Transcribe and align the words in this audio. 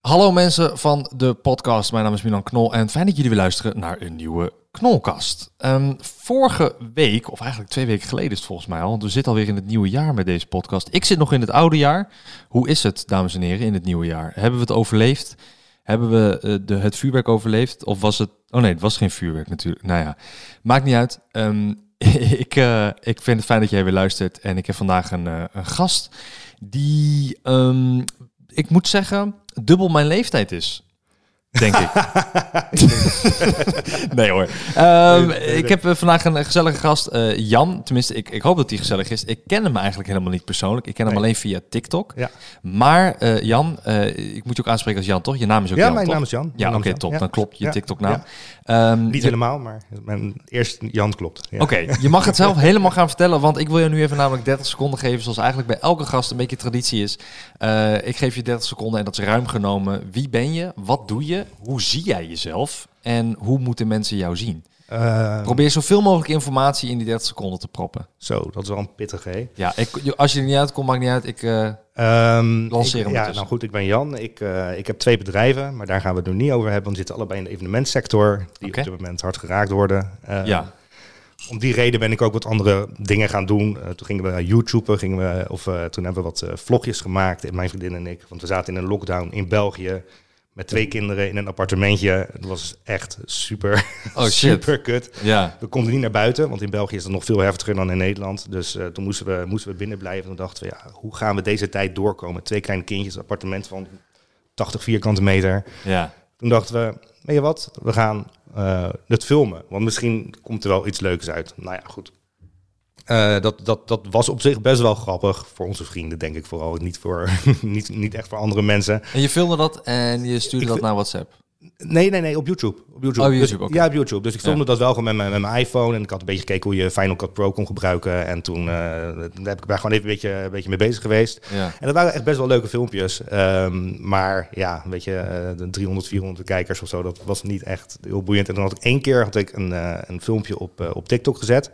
Hallo 0.00 0.32
mensen 0.32 0.78
van 0.78 1.10
de 1.16 1.34
podcast. 1.34 1.92
Mijn 1.92 2.04
naam 2.04 2.14
is 2.14 2.22
Milan 2.22 2.42
Knol 2.42 2.74
en 2.74 2.88
fijn 2.88 3.06
dat 3.06 3.14
jullie 3.14 3.30
weer 3.30 3.40
luisteren 3.40 3.78
naar 3.78 4.00
een 4.00 4.16
nieuwe 4.16 4.52
Knolkast. 4.70 5.52
Ehm, 5.56 5.94
vorige 5.98 6.76
week, 6.94 7.30
of 7.32 7.40
eigenlijk 7.40 7.70
twee 7.70 7.86
weken 7.86 8.08
geleden 8.08 8.30
is 8.30 8.36
het 8.36 8.46
volgens 8.46 8.68
mij 8.68 8.80
al, 8.80 8.90
want 8.90 9.02
we 9.02 9.08
zitten 9.08 9.32
alweer 9.32 9.48
in 9.48 9.54
het 9.54 9.66
nieuwe 9.66 9.88
jaar 9.88 10.14
met 10.14 10.26
deze 10.26 10.46
podcast. 10.46 10.88
Ik 10.90 11.04
zit 11.04 11.18
nog 11.18 11.32
in 11.32 11.40
het 11.40 11.50
oude 11.50 11.76
jaar. 11.76 12.12
Hoe 12.48 12.68
is 12.68 12.82
het, 12.82 13.02
dames 13.06 13.34
en 13.34 13.40
heren, 13.40 13.66
in 13.66 13.74
het 13.74 13.84
nieuwe 13.84 14.06
jaar? 14.06 14.32
Hebben 14.34 14.54
we 14.54 14.66
het 14.66 14.76
overleefd? 14.76 15.34
Hebben 15.82 16.10
we 16.10 16.38
eh, 16.40 16.54
de, 16.62 16.76
het 16.76 16.96
vuurwerk 16.96 17.28
overleefd? 17.28 17.84
Of 17.84 18.00
was 18.00 18.18
het... 18.18 18.30
Oh 18.50 18.60
nee, 18.60 18.72
het 18.72 18.80
was 18.80 18.96
geen 18.96 19.10
vuurwerk 19.10 19.48
natuurlijk. 19.48 19.84
Nou 19.84 20.00
ja, 20.04 20.16
maakt 20.62 20.84
niet 20.84 20.94
uit. 20.94 21.20
Ehm, 21.30 21.74
ik, 22.44 22.56
eh, 22.56 22.86
ik 22.86 23.22
vind 23.22 23.36
het 23.36 23.46
fijn 23.46 23.60
dat 23.60 23.70
jij 23.70 23.84
weer 23.84 23.92
luistert. 23.92 24.40
En 24.40 24.56
ik 24.56 24.66
heb 24.66 24.76
vandaag 24.76 25.10
een, 25.10 25.26
eh, 25.26 25.44
een 25.52 25.66
gast 25.66 26.16
die, 26.60 27.38
ehm, 27.42 28.00
ik 28.48 28.70
moet 28.70 28.88
zeggen, 28.88 29.34
dubbel 29.54 29.88
mijn 29.88 30.06
leeftijd 30.06 30.52
is. 30.52 30.82
Denk 31.50 31.76
ik. 31.76 31.88
nee 34.14 34.30
hoor. 34.30 34.48
Ehm, 34.74 35.26
Nee, 35.26 35.38
nee, 35.38 35.56
ik 35.56 35.68
heb 35.68 35.84
eh, 35.84 35.94
vandaag 35.94 36.24
een 36.24 36.44
gezellige 36.44 36.78
gast, 36.78 37.06
eh, 37.06 37.38
Jan. 37.38 37.82
Tenminste, 37.82 38.14
ik, 38.14 38.28
ik 38.30 38.42
hoop 38.42 38.56
dat 38.56 38.70
hij 38.70 38.78
gezellig 38.78 39.10
is. 39.10 39.24
Ik 39.24 39.40
ken 39.46 39.64
hem 39.64 39.76
eigenlijk 39.76 40.08
helemaal 40.08 40.30
niet 40.30 40.44
persoonlijk. 40.44 40.86
Ik 40.86 40.94
ken 40.94 41.06
hem 41.06 41.16
alleen 41.16 41.34
via 41.34 41.60
TikTok. 41.70 42.12
Ja. 42.16 42.30
Maar 42.62 43.14
eh, 43.14 43.42
Jan, 43.42 43.78
ik 44.14 44.44
moet 44.44 44.56
je 44.56 44.62
ook 44.62 44.68
aanspreken 44.68 44.98
als 45.00 45.08
Jan, 45.08 45.20
toch? 45.20 45.36
Je 45.36 45.46
naam 45.46 45.64
is 45.64 45.70
ook 45.70 45.76
Ja, 45.76 45.84
Jan, 45.84 45.94
mijn 45.94 46.08
naam 46.08 46.22
is 46.22 46.30
Jan. 46.30 46.52
Ja, 46.56 46.74
oké, 46.74 46.94
top. 46.94 47.12
Ja. 47.12 47.18
Dan 47.18 47.30
klopt 47.30 47.58
je. 47.58 47.68
TikTok-naam. 47.68 48.22
Ehm, 48.62 49.06
Niet 49.06 49.22
helemaal, 49.22 49.58
maar 49.58 49.82
mijn 50.04 50.42
eerste 50.44 50.88
Jan 50.90 51.14
klopt. 51.14 51.48
Ja. 51.50 51.58
Oké, 51.60 51.76
je 52.00 52.08
mag 52.08 52.24
het 52.24 52.36
zelf 52.36 52.56
helemaal 52.68 52.90
gaan 52.90 53.08
vertellen, 53.08 53.40
want 53.40 53.58
ik 53.58 53.68
wil 53.68 53.78
je 53.78 53.88
nu 53.88 54.02
even 54.02 54.16
namelijk 54.16 54.44
30 54.44 54.66
seconden 54.66 54.98
geven, 54.98 55.22
zoals 55.22 55.38
eigenlijk 55.38 55.68
bij 55.68 55.78
elke 55.78 56.04
gast 56.04 56.30
een 56.30 56.36
beetje 56.36 56.56
traditie 56.56 57.02
is. 57.02 57.18
Ik 58.04 58.16
geef 58.16 58.34
je 58.34 58.42
30 58.42 58.64
seconden 58.64 58.98
en 58.98 59.04
dat 59.04 59.18
is 59.18 59.24
ruim 59.24 59.46
genomen. 59.46 60.08
Wie 60.12 60.28
ben 60.28 60.52
je? 60.52 60.72
Wat 60.74 61.08
doe 61.08 61.26
je? 61.26 61.39
Hoe 61.58 61.82
zie 61.82 62.02
jij 62.04 62.26
jezelf? 62.26 62.88
En 63.02 63.36
hoe 63.38 63.58
moeten 63.58 63.86
mensen 63.88 64.16
jou 64.16 64.36
zien? 64.36 64.64
Eh, 64.86 65.42
Probeer 65.42 65.70
zoveel 65.70 66.00
mogelijk 66.02 66.28
informatie 66.28 66.90
in 66.90 66.96
die 66.96 67.06
30 67.06 67.26
seconden 67.26 67.58
te 67.58 67.68
proppen. 67.68 68.06
Zo, 68.16 68.50
dat 68.52 68.62
is 68.62 68.68
wel 68.68 68.78
een 68.78 68.94
pittige. 68.94 69.28
hè? 69.28 69.48
Ja, 69.54 69.72
ik, 69.76 69.88
als 70.16 70.32
je 70.32 70.38
er 70.38 70.44
niet 70.44 70.56
uitkomt, 70.56 70.86
maakt 70.86 71.00
niet 71.00 71.08
uit. 71.08 71.26
Ik, 71.26 71.42
eh, 71.42 71.68
Ehm, 71.94 72.66
Lanceer 72.68 72.98
ik- 73.00 73.04
hem 73.06 73.14
Ja, 73.14 73.30
nou 73.32 73.46
goed, 73.46 73.62
ik 73.62 73.70
ben 73.70 73.84
Jan. 73.84 74.16
Ik, 74.18 74.40
eh, 74.40 74.78
ik 74.78 74.86
heb 74.86 74.98
twee 74.98 75.18
bedrijven, 75.18 75.76
maar 75.76 75.86
daar 75.86 76.00
gaan 76.00 76.14
we 76.14 76.20
het 76.20 76.28
nu 76.28 76.34
niet 76.34 76.50
over 76.52 76.64
hebben. 76.70 76.82
Want 76.84 76.90
we 76.90 76.96
zitten 76.96 77.14
allebei 77.14 77.38
in 77.38 77.44
de 77.44 77.50
evenementsector, 77.50 78.46
die 78.58 78.68
op 78.68 78.74
dit 78.74 78.90
moment 78.90 79.20
hard 79.20 79.36
geraakt 79.36 79.70
worden. 79.70 80.10
Eh, 80.22 80.44
ja, 80.46 80.72
Om 81.50 81.58
die 81.58 81.74
reden 81.74 82.00
ben 82.00 82.12
ik 82.12 82.22
ook 82.22 82.32
wat 82.32 82.46
andere 82.46 82.88
dingen 82.98 83.28
gaan 83.28 83.46
doen. 83.46 83.78
Eh, 83.80 83.88
toen 83.88 84.06
gingen 84.06 84.34
we 84.34 84.46
YouTuben, 84.46 84.98
gingen 84.98 85.18
we, 85.18 85.44
of 85.48 85.62
toen 85.62 86.04
hebben 86.04 86.14
we 86.14 86.20
wat 86.22 86.44
vlogjes 86.54 87.00
gemaakt, 87.00 87.52
mijn 87.52 87.68
vriendin 87.68 87.94
en 87.94 88.06
ik. 88.06 88.24
Want 88.28 88.40
we 88.40 88.46
zaten 88.46 88.74
in 88.76 88.82
een 88.82 88.88
lockdown 88.88 89.28
in 89.30 89.48
België 89.48 90.02
met 90.52 90.66
twee 90.66 90.86
kinderen 90.86 91.28
in 91.28 91.36
een 91.36 91.46
appartementje. 91.46 92.28
Het 92.32 92.44
was 92.44 92.74
echt 92.84 93.18
super, 93.24 93.84
Oh, 94.14 94.22
shit. 94.28 94.32
super 94.32 94.80
kut. 94.80 95.10
ja. 95.22 95.56
We 95.60 95.66
konden 95.66 95.92
niet 95.92 96.00
naar 96.00 96.10
buiten, 96.10 96.48
want 96.48 96.62
in 96.62 96.70
België 96.70 96.96
is 96.96 97.02
het 97.04 97.12
nog 97.12 97.24
veel 97.24 97.38
heftiger 97.38 97.74
dan 97.74 97.90
in 97.90 97.96
Nederland. 97.96 98.50
Dus 98.50 98.76
eh, 98.76 98.86
toen 98.86 99.04
moesten 99.04 99.26
we, 99.26 99.44
moesten 99.46 99.70
we 99.70 99.76
binnen 99.76 99.98
blijven. 99.98 100.26
Toen 100.26 100.36
dachten 100.36 100.62
we, 100.62 100.68
ja, 100.74 100.90
hoe 100.92 101.16
gaan 101.16 101.36
we 101.36 101.42
deze 101.42 101.68
tijd 101.68 101.94
doorkomen? 101.94 102.42
Twee 102.42 102.60
kleine 102.60 102.84
kindjes, 102.84 103.18
appartement 103.18 103.66
van 103.68 103.86
80 104.54 104.82
vierkante 104.82 105.22
meter. 105.22 105.64
ja. 105.84 106.12
Toen 106.36 106.48
dachten 106.48 106.74
we, 106.74 106.94
weet 107.22 107.36
je 107.36 107.42
wat, 107.42 107.70
we 107.82 107.92
gaan 107.92 108.26
eh, 108.54 108.88
het 109.06 109.24
filmen. 109.24 109.62
Want 109.68 109.84
misschien 109.84 110.34
komt 110.42 110.64
er 110.64 110.70
wel 110.70 110.86
iets 110.86 111.00
leuks 111.00 111.30
uit. 111.30 111.52
Nou 111.56 111.74
ja, 111.74 111.82
goed. 111.84 112.12
Eh, 113.10 113.40
dat, 113.40 113.60
dat, 113.62 113.88
dat 113.88 114.00
was 114.10 114.28
op 114.28 114.40
zich 114.40 114.60
best 114.60 114.80
wel 114.80 114.94
grappig 114.94 115.46
voor 115.54 115.66
onze 115.66 115.84
vrienden, 115.84 116.18
denk 116.18 116.36
ik 116.36 116.46
vooral. 116.46 116.74
Niet, 116.74 116.98
voor, 116.98 117.30
niet, 117.60 117.88
niet 117.88 118.14
echt 118.14 118.28
voor 118.28 118.38
andere 118.38 118.62
mensen. 118.62 119.02
En 119.12 119.20
je 119.20 119.28
filmde 119.28 119.56
dat 119.56 119.80
en 119.82 120.24
je 120.24 120.38
stuurde 120.38 120.66
Ik 120.66 120.72
dat 120.72 120.80
naar 120.80 120.92
WhatsApp. 120.94 121.32
Nee, 121.76 122.10
nee, 122.10 122.20
nee, 122.20 122.36
op 122.36 122.46
YouTube. 122.46 122.76
Op 122.92 123.02
YouTube. 123.02 123.26
Oh, 123.34 123.38
Dus-. 123.38 123.54
Ja, 123.68 123.86
op 123.86 123.92
YouTube. 123.92 124.22
Dus 124.22 124.34
ik 124.34 124.40
filmde 124.40 124.60
Ja. 124.60 124.66
dat 124.66 124.78
wel 124.78 124.88
gewoon 124.88 125.04
met 125.04 125.14
mijn, 125.14 125.30
met 125.30 125.40
mijn 125.40 125.60
iPhone. 125.60 125.96
En 125.96 126.02
ik 126.02 126.10
had 126.10 126.20
een 126.20 126.26
beetje 126.26 126.40
gekeken 126.40 126.70
hoe 126.70 126.78
je 126.78 126.90
Final 126.90 127.16
Cut 127.16 127.32
Pro 127.32 127.52
kon 127.52 127.66
gebruiken. 127.66 128.26
En 128.26 128.42
toen 128.42 128.60
eh, 128.60 128.66
daar 128.66 129.30
heb 129.42 129.60
ik 129.60 129.66
daar 129.66 129.78
gewoon 129.78 129.92
even 129.92 130.04
een 130.04 130.12
beetje, 130.12 130.30
een 130.30 130.50
beetje 130.50 130.68
mee 130.68 130.78
bezig 130.78 131.02
geweest. 131.02 131.46
Ja. 131.52 131.64
En 131.64 131.86
dat 131.86 131.94
waren 131.94 132.12
echt 132.12 132.24
best 132.24 132.38
wel 132.38 132.46
leuke 132.46 132.68
filmpjes. 132.68 133.24
Ehm, 133.24 134.08
maar 134.08 134.48
ja, 134.50 134.82
weet 134.86 135.04
je, 135.04 135.16
eh, 135.16 135.56
de 135.56 135.70
300, 135.70 136.06
400 136.08 136.46
kijkers 136.46 136.82
of 136.82 136.88
zo, 136.88 137.02
dat 137.02 137.20
was 137.24 137.42
niet 137.42 137.62
echt 137.62 137.98
heel 138.02 138.22
boeiend. 138.22 138.48
En 138.48 138.54
dan 138.54 138.62
had 138.62 138.72
ik 138.72 138.82
één 138.82 139.00
keer 139.00 139.24
had 139.24 139.34
ik 139.36 139.52
een, 139.52 139.72
eh, 139.72 139.98
een 140.06 140.20
filmpje 140.20 140.58
op, 140.58 140.90
op 140.92 141.08
TikTok 141.08 141.38
gezet. 141.38 141.70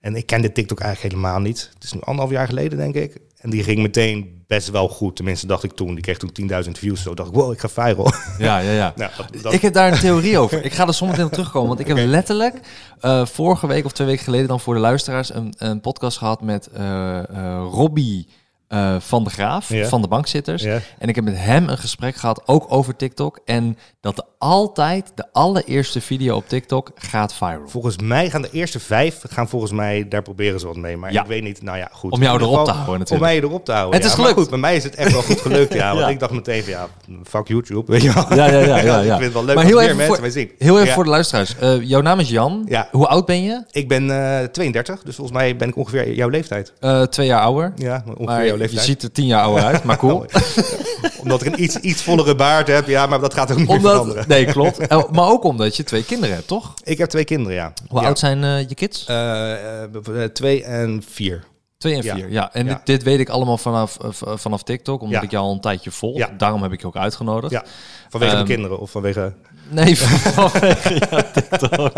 En 0.00 0.16
ik 0.16 0.26
kende 0.26 0.52
TikTok 0.52 0.80
eigenlijk 0.80 1.14
helemaal 1.14 1.40
niet. 1.40 1.70
Het 1.74 1.84
is 1.84 1.92
nu 1.92 2.00
anderhalf 2.00 2.30
jaar 2.34 2.46
geleden, 2.46 2.78
denk 2.78 2.94
ik. 2.94 3.16
En 3.38 3.50
die 3.50 3.62
ging 3.62 3.78
meteen 3.82 4.42
best 4.46 4.70
wel 4.70 4.88
goed. 4.88 5.16
Tenminste, 5.16 5.46
dacht 5.46 5.62
ik 5.62 5.72
toen. 5.72 5.94
Die 5.94 6.02
kreeg 6.02 6.18
toen 6.18 6.50
10.000 6.64 6.70
views. 6.70 7.02
Zo 7.02 7.14
dacht 7.14 7.28
ik, 7.28 7.34
wow, 7.34 7.52
ik 7.52 7.58
ga 7.60 7.68
viral. 7.68 8.12
Ja, 8.38 8.58
ja, 8.58 8.72
ja. 8.72 8.92
nou, 8.96 9.10
dat, 9.16 9.42
dat- 9.42 9.52
Ik 9.52 9.62
heb 9.62 9.72
daar 9.72 9.92
een 9.92 9.98
theorie 9.98 10.38
over. 10.38 10.64
Ik 10.64 10.72
ga 10.72 10.86
er 10.86 10.94
zometeen 10.94 11.24
op 11.24 11.32
terugkomen. 11.32 11.68
Want 11.68 11.80
ik 11.80 11.86
heb 11.86 11.96
letterlijk 11.96 12.60
eh, 13.00 13.26
vorige 13.26 13.66
week 13.66 13.84
of 13.84 13.92
twee 13.92 14.06
weken 14.06 14.24
geleden 14.24 14.48
dan 14.48 14.60
voor 14.60 14.74
de 14.74 14.80
luisteraars 14.80 15.34
een, 15.34 15.54
een 15.58 15.80
podcast 15.80 16.18
gehad 16.18 16.42
met 16.42 16.66
eh 16.66 17.18
eh, 17.18 17.66
Robbie 17.70 18.28
eh, 18.68 18.96
van 18.98 19.24
de 19.24 19.30
Graaf 19.30 19.68
Ja. 19.68 19.86
van 19.86 20.02
de 20.02 20.08
bankzitters. 20.08 20.62
Ja. 20.62 20.78
En 20.98 21.08
ik 21.08 21.14
heb 21.14 21.24
met 21.24 21.36
hem 21.36 21.68
een 21.68 21.78
gesprek 21.78 22.16
gehad, 22.16 22.42
ook 22.46 22.64
over 22.68 22.96
TikTok. 22.96 23.38
En 23.44 23.78
dat 24.00 24.26
altijd 24.38 25.12
de 25.14 25.24
allereerste 25.32 26.00
video 26.00 26.36
op 26.36 26.48
TikTok 26.48 26.90
gaat 26.94 27.34
viral. 27.34 27.60
Volgens 27.68 27.96
mij 27.98 28.30
gaan 28.30 28.42
de 28.42 28.50
eerste 28.52 28.80
vijf, 28.80 29.20
gaan 29.28 29.48
volgens 29.48 29.72
mij, 29.72 30.08
daar 30.08 30.22
proberen 30.22 30.60
ze 30.60 30.66
wat 30.66 30.76
mee. 30.76 30.96
Maar 30.96 31.12
Ja. 31.12 31.20
ik 31.22 31.26
weet 31.28 31.42
niet, 31.42 31.62
nou 31.62 31.78
ja, 31.78 31.88
goed. 31.92 32.12
Om 32.12 32.22
jou 32.22 32.40
erop 32.42 32.64
te 32.64 32.70
houden 32.70 32.98
natuurlijk. 32.98 33.10
Om 33.10 33.18
mij 33.40 33.48
erop 33.48 33.64
te 33.64 33.72
houden, 33.72 33.94
Het 33.94 34.04
is 34.04 34.08
Maar 34.16 34.20
gelukt. 34.20 34.40
goed, 34.40 34.50
bij 34.50 34.58
mij 34.58 34.76
is 34.76 34.84
het 34.84 34.94
echt 34.94 35.12
wel 35.12 35.22
goed 35.22 35.40
gelukt, 35.40 35.74
ja. 35.74 35.94
Want 35.96 36.08
ik 36.08 36.18
dacht 36.20 36.32
meteen 36.32 36.62
van, 36.62 36.72
ja, 36.72 36.86
fuck 37.24 37.48
YouTube, 37.48 37.92
weet 37.92 38.02
je 38.02 38.12
wel. 38.12 38.34
Ja, 38.34 38.46
ja, 38.50 38.58
ja, 38.58 38.76
ja, 38.80 38.98
ik 39.00 39.08
vind 39.10 39.20
het 39.20 39.32
wel 39.32 39.44
leuk 39.44 39.54
Maar 39.54 39.64
heel 39.64 39.74
meer 39.74 39.84
even 39.84 39.96
mensen 39.96 40.14
voor- 40.14 40.24
mij 40.24 40.32
zien. 40.32 40.50
Heel 40.58 40.80
even 40.80 40.94
voor 40.94 41.04
de 41.04 41.10
luisteraars. 41.10 41.56
Eh, 41.58 41.82
jouw 41.82 42.00
naam 42.00 42.18
is 42.18 42.28
Jan. 42.28 42.64
Ja. 42.68 42.88
Hoe 42.90 43.06
oud 43.06 43.26
ben 43.26 43.42
je? 43.42 43.62
Ik 43.70 43.88
ben 43.88 44.10
eh 44.40 44.44
32, 44.44 45.02
dus 45.02 45.14
volgens 45.16 45.36
mij 45.38 45.56
ben 45.56 45.68
ik 45.68 45.76
ongeveer 45.76 46.14
jouw 46.14 46.28
leeftijd. 46.28 46.72
Eh, 46.80 47.02
twee 47.02 47.26
jaar 47.26 47.40
ouder. 47.40 47.72
Ja, 47.76 48.04
ongeveer 48.16 48.57
Jouw 48.58 48.66
je 48.66 48.74
leeftijd. 48.74 48.86
ziet 48.86 49.02
er 49.02 49.12
tien 49.12 49.26
jaar 49.26 49.42
ouder 49.42 49.64
uit, 49.64 49.84
maar 49.84 49.96
cool. 49.96 50.24
Omdat 51.22 51.42
ik 51.42 51.52
een 51.52 51.62
iets, 51.62 51.76
iets 51.76 52.02
vollere 52.02 52.34
baard 52.34 52.66
heb, 52.68 52.86
ja, 52.86 53.06
maar 53.06 53.20
dat 53.20 53.34
gaat 53.34 53.50
ook 53.50 53.58
niet 53.58 53.68
meer 53.68 53.80
veranderen. 53.80 54.12
Omdat, 54.12 54.26
nee, 54.26 54.44
klopt. 54.44 54.88
Maar 55.16 55.28
ook 55.28 55.44
omdat 55.44 55.76
je 55.76 55.84
twee 55.84 56.04
kinderen 56.04 56.34
hebt, 56.34 56.46
toch? 56.46 56.74
Ik 56.84 56.98
heb 56.98 57.08
twee 57.08 57.24
kinderen, 57.24 57.54
ja. 57.54 57.72
Hoe 57.88 58.00
ja. 58.00 58.06
oud 58.06 58.18
zijn 58.18 58.44
eh, 58.44 58.68
je 58.68 58.74
kids? 58.74 59.04
Eh, 59.06 59.82
eh, 59.84 59.90
twee 60.32 60.64
en 60.64 61.02
vier. 61.08 61.44
Twee 61.78 61.94
en 61.94 62.02
vier, 62.02 62.30
ja. 62.30 62.52
En 62.52 62.66
Ja. 62.66 62.74
Dit, 62.74 62.86
dit 62.86 63.02
weet 63.02 63.20
ik 63.20 63.28
allemaal 63.28 63.58
vanaf, 63.58 63.96
vanaf 64.20 64.62
TikTok, 64.62 65.00
omdat 65.00 65.16
Ja. 65.18 65.22
ik 65.24 65.30
jou 65.30 65.44
al 65.44 65.52
een 65.52 65.60
tijdje 65.60 65.90
volg. 65.90 66.16
Ja. 66.16 66.30
Daarom 66.38 66.62
heb 66.62 66.72
ik 66.72 66.80
je 66.80 66.86
ook 66.86 66.96
uitgenodigd. 66.96 67.52
Ja, 67.52 67.64
vanwege 68.08 68.32
Ehm, 68.32 68.44
de 68.44 68.52
kinderen 68.52 68.78
of 68.78 68.90
vanwege... 68.90 69.32
Nee, 69.70 69.96
vanwege 69.98 71.24
TikTok. 71.32 71.92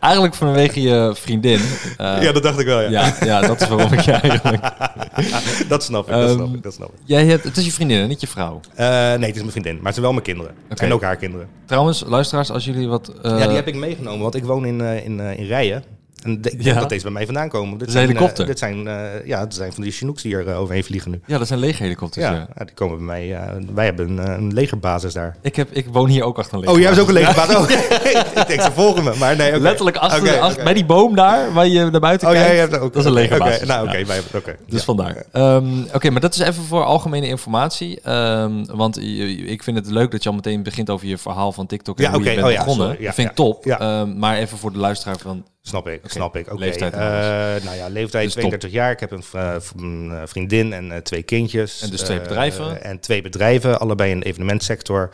Eigenlijk 0.00 0.34
vanwege 0.34 0.82
je 0.82 1.12
vriendin. 1.14 1.60
Eh, 1.96 2.22
ja, 2.22 2.32
dat 2.32 2.42
dacht 2.42 2.58
ik 2.58 2.66
wel, 2.66 2.80
ja. 2.80 2.88
ja, 2.88 3.14
ja, 3.24 3.40
dat 3.40 3.60
is 3.60 3.68
waarom 3.68 3.92
ik 3.92 4.00
je 4.00 4.12
eigenlijk... 4.22 4.62
dat 5.68 5.82
snap 5.82 6.06
ik, 6.06 6.12
dat 6.12 6.30
snap 6.30 6.44
Ehm, 6.46 6.54
ik, 6.54 6.62
dat 6.62 6.74
snap 6.74 6.88
ik. 6.88 6.94
Jij 7.04 7.24
hebt, 7.26 7.44
het 7.44 7.56
is 7.56 7.64
je 7.64 7.72
vriendin, 7.72 8.08
niet 8.08 8.20
je 8.20 8.26
vrouw. 8.26 8.60
Eh, 8.74 8.86
nee, 8.88 9.26
het 9.26 9.34
is 9.34 9.40
mijn 9.40 9.50
vriendin, 9.50 9.74
maar 9.74 9.84
het 9.84 9.92
zijn 9.94 10.04
wel 10.04 10.12
mijn 10.12 10.24
kinderen. 10.24 10.54
En 10.74 10.92
ook 10.92 11.02
haar 11.02 11.16
kinderen. 11.16 11.48
Trouwens, 11.66 12.04
luisteraars, 12.06 12.50
als 12.50 12.64
jullie 12.64 12.88
wat... 12.88 13.12
eh, 13.22 13.38
ja, 13.38 13.46
die 13.46 13.56
heb 13.56 13.68
ik 13.68 13.74
meegenomen, 13.74 14.20
want 14.20 14.34
ik 14.34 14.44
woon 14.44 14.64
in, 14.66 14.80
eh, 14.80 15.04
in, 15.04 15.20
eh, 15.20 15.38
in 15.38 15.46
Rijen. 15.46 15.84
En 16.26 16.32
ik 16.32 16.42
denk 16.42 16.62
Ja. 16.62 16.80
dat 16.80 16.88
deze 16.88 17.02
bij 17.02 17.12
mij 17.12 17.24
vandaan 17.24 17.48
komen. 17.48 17.78
Dit 17.78 17.90
zijn, 17.90 18.02
eh, 18.08 18.14
helikopter. 18.14 18.46
dit 18.46 18.58
zijn, 18.58 18.86
eh, 18.88 19.26
ja, 19.26 19.44
dit 19.44 19.54
zijn 19.54 19.72
van 19.72 19.82
die 19.82 19.92
Chinooks 19.92 20.22
die 20.22 20.36
er 20.36 20.48
eh, 20.48 20.60
overheen 20.60 20.84
vliegen 20.84 21.10
nu. 21.10 21.20
Ja, 21.26 21.38
dat 21.38 21.46
zijn 21.46 21.58
legerhelikopters, 21.60 22.24
ja. 22.24 22.32
ja, 22.32 22.46
ja, 22.56 22.64
die 22.64 22.74
komen 22.74 22.96
bij 22.96 23.06
mij. 23.06 23.38
wij 23.74 23.84
hebben 23.84 24.18
een, 24.18 24.30
een 24.30 24.52
legerbasis 24.52 25.12
daar. 25.12 25.36
Ik, 25.42 25.56
heb, 25.56 25.68
ik 25.72 25.86
woon 25.92 26.08
hier 26.08 26.24
ook 26.24 26.38
achter 26.38 26.58
een 26.58 26.68
Oh, 26.68 26.76
jij 26.78 26.86
hebt 26.86 26.98
ook 27.00 27.08
een 27.08 27.14
legerbasis. 27.14 27.68
legerbasis? 27.68 28.24
Oh, 28.34 28.40
ik 28.42 28.46
denk, 28.48 28.60
ze 28.60 28.72
volgen 28.72 29.04
me. 29.04 29.14
Maar 29.18 29.36
nee. 29.36 29.60
Letterlijk 29.60 29.96
achter, 29.96 30.64
bij 30.64 30.74
die 30.74 30.84
boom 30.86 31.14
daar, 31.14 31.52
waar 31.52 31.66
je 31.66 31.90
naar 31.90 32.00
buiten 32.00 32.28
Oh, 32.28 32.34
kijkt. 32.34 32.48
jij 32.48 32.58
hebt 32.58 32.78
ook. 32.78 32.92
Dat 32.92 33.02
is 33.02 33.08
een 33.08 33.14
legerbasis. 33.14 33.56
oké, 33.56 33.66
Nou, 33.66 33.86
oké, 33.88 33.96
Ja. 33.96 34.04
oké. 34.34 34.56
Dus 34.66 34.78
Ja. 34.78 34.84
vandaar. 34.84 35.24
Ehm, 35.32 35.64
Oké, 35.94 36.10
maar 36.10 36.20
dat 36.20 36.34
is 36.34 36.40
even 36.40 36.62
voor 36.64 36.84
algemene 36.84 37.26
informatie. 37.26 38.00
Ehm, 38.00 38.64
want 38.64 38.94
je- 39.00 39.36
ik 39.36 39.62
vind 39.62 39.76
het 39.76 39.90
leuk 39.90 40.10
dat 40.10 40.22
je 40.22 40.28
al 40.28 40.34
meteen 40.34 40.62
begint 40.62 40.90
over 40.90 41.06
je 41.06 41.18
verhaal 41.18 41.52
van 41.52 41.66
TikTok 41.66 41.96
en 41.98 42.02
Ja, 42.04 42.10
hoe 42.10 42.18
je 42.18 42.24
oké. 42.26 42.34
bent 42.34 42.46
Oh 42.46 42.52
ja, 42.52 42.58
begonnen. 42.58 42.86
sorry. 42.86 43.00
Ja, 43.00 43.06
dat 43.06 43.14
vind 43.14 43.30
ik 43.30 43.36
ja. 43.38 43.44
top. 43.44 43.64
Ja. 43.64 43.80
Ehm, 43.80 44.18
maar 44.18 44.36
even 44.36 44.58
voor 44.58 44.72
de 44.72 44.78
luisteraar 44.78 45.18
van... 45.18 45.44
Snap 45.68 45.88
ik, 45.88 46.00
snap 46.04 46.36
ik. 46.36 46.46
Oké. 46.46 46.58
Leeftijd 46.58 46.92
Eh, 46.92 47.00
nou 47.64 47.76
ja, 47.76 47.88
leeftijd 47.88 48.24
Dus 48.24 48.32
top. 48.32 48.42
32 48.42 48.70
jaar. 48.70 48.90
Ik 48.90 49.00
heb 49.00 49.10
een, 49.10 49.22
eh, 49.32 50.22
vriendin 50.24 50.72
en 50.72 50.92
eh, 50.92 50.98
twee 50.98 51.22
kindjes. 51.22 51.82
En 51.82 51.90
dus 51.90 52.00
twee 52.00 52.20
bedrijven? 52.20 52.82
en 52.82 53.00
twee 53.00 53.22
bedrijven, 53.22 53.80
allebei 53.80 54.10
in 54.10 54.20
de 54.20 54.26
evenementsector. 54.26 55.10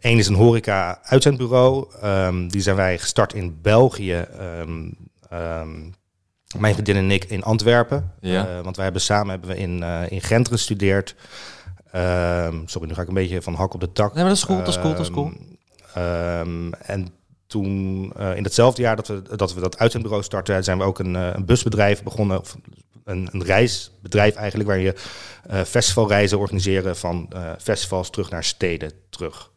Eén 0.00 0.18
is 0.18 0.26
een 0.26 0.34
horeca-uitzendbureau. 0.34 1.86
Ehm, 2.00 2.48
die 2.48 2.60
zijn 2.60 2.76
wij 2.76 2.98
gestart 2.98 3.34
in 3.34 3.58
België. 3.62 4.26
Ehm, 4.38 4.90
ehm, 5.28 5.70
mijn 6.58 6.72
vriendin 6.72 6.96
en 6.96 7.10
ik 7.10 7.24
in 7.24 7.42
Antwerpen. 7.42 8.12
Ja. 8.20 8.62
Want 8.62 8.76
wij 8.76 8.84
hebben 8.84 9.02
samen 9.02 9.30
hebben 9.30 9.48
we 9.48 9.56
in, 9.56 9.82
in 10.08 10.20
Gent 10.20 10.48
gestudeerd. 10.48 11.14
Sorry, 12.64 12.88
nu 12.88 12.94
ga 12.94 13.02
ik 13.02 13.08
een 13.08 13.14
beetje 13.14 13.42
van 13.42 13.54
hak 13.54 13.74
op 13.74 13.80
de 13.80 13.92
tak. 13.92 14.14
Nee, 14.14 14.22
maar 14.22 14.32
dat 14.32 14.42
is 14.42 14.46
cool, 14.46 14.58
dat 14.58 14.68
is 14.68 14.78
cool, 14.80 14.94
dat 14.94 15.00
is 15.00 15.10
cool. 15.10 15.32
En 16.82 17.12
toen, 17.54 18.12
eh, 18.16 18.36
in 18.36 18.44
hetzelfde 18.44 18.82
jaar 18.82 18.96
dat 18.96 19.06
we 19.06 19.22
dat, 19.36 19.54
we 19.54 19.60
dat 19.60 19.78
uitzendbureau 19.78 20.24
starten, 20.24 20.64
zijn 20.64 20.78
we 20.78 20.84
ook 20.84 20.98
een, 20.98 21.16
eh, 21.16 21.30
een 21.32 21.44
busbedrijf 21.44 22.02
begonnen. 22.02 22.40
Of 22.40 22.56
een, 23.04 23.28
een 23.32 23.44
reisbedrijf 23.44 24.34
eigenlijk, 24.34 24.68
waar 24.68 24.78
je 24.78 24.94
eh, 25.46 25.62
festivalreizen 25.62 26.38
organiseren 26.38 26.96
van 26.96 27.28
festivals 27.60 28.10
terug 28.10 28.30
naar 28.30 28.44
steden 28.44 28.92
terug. 29.10 29.50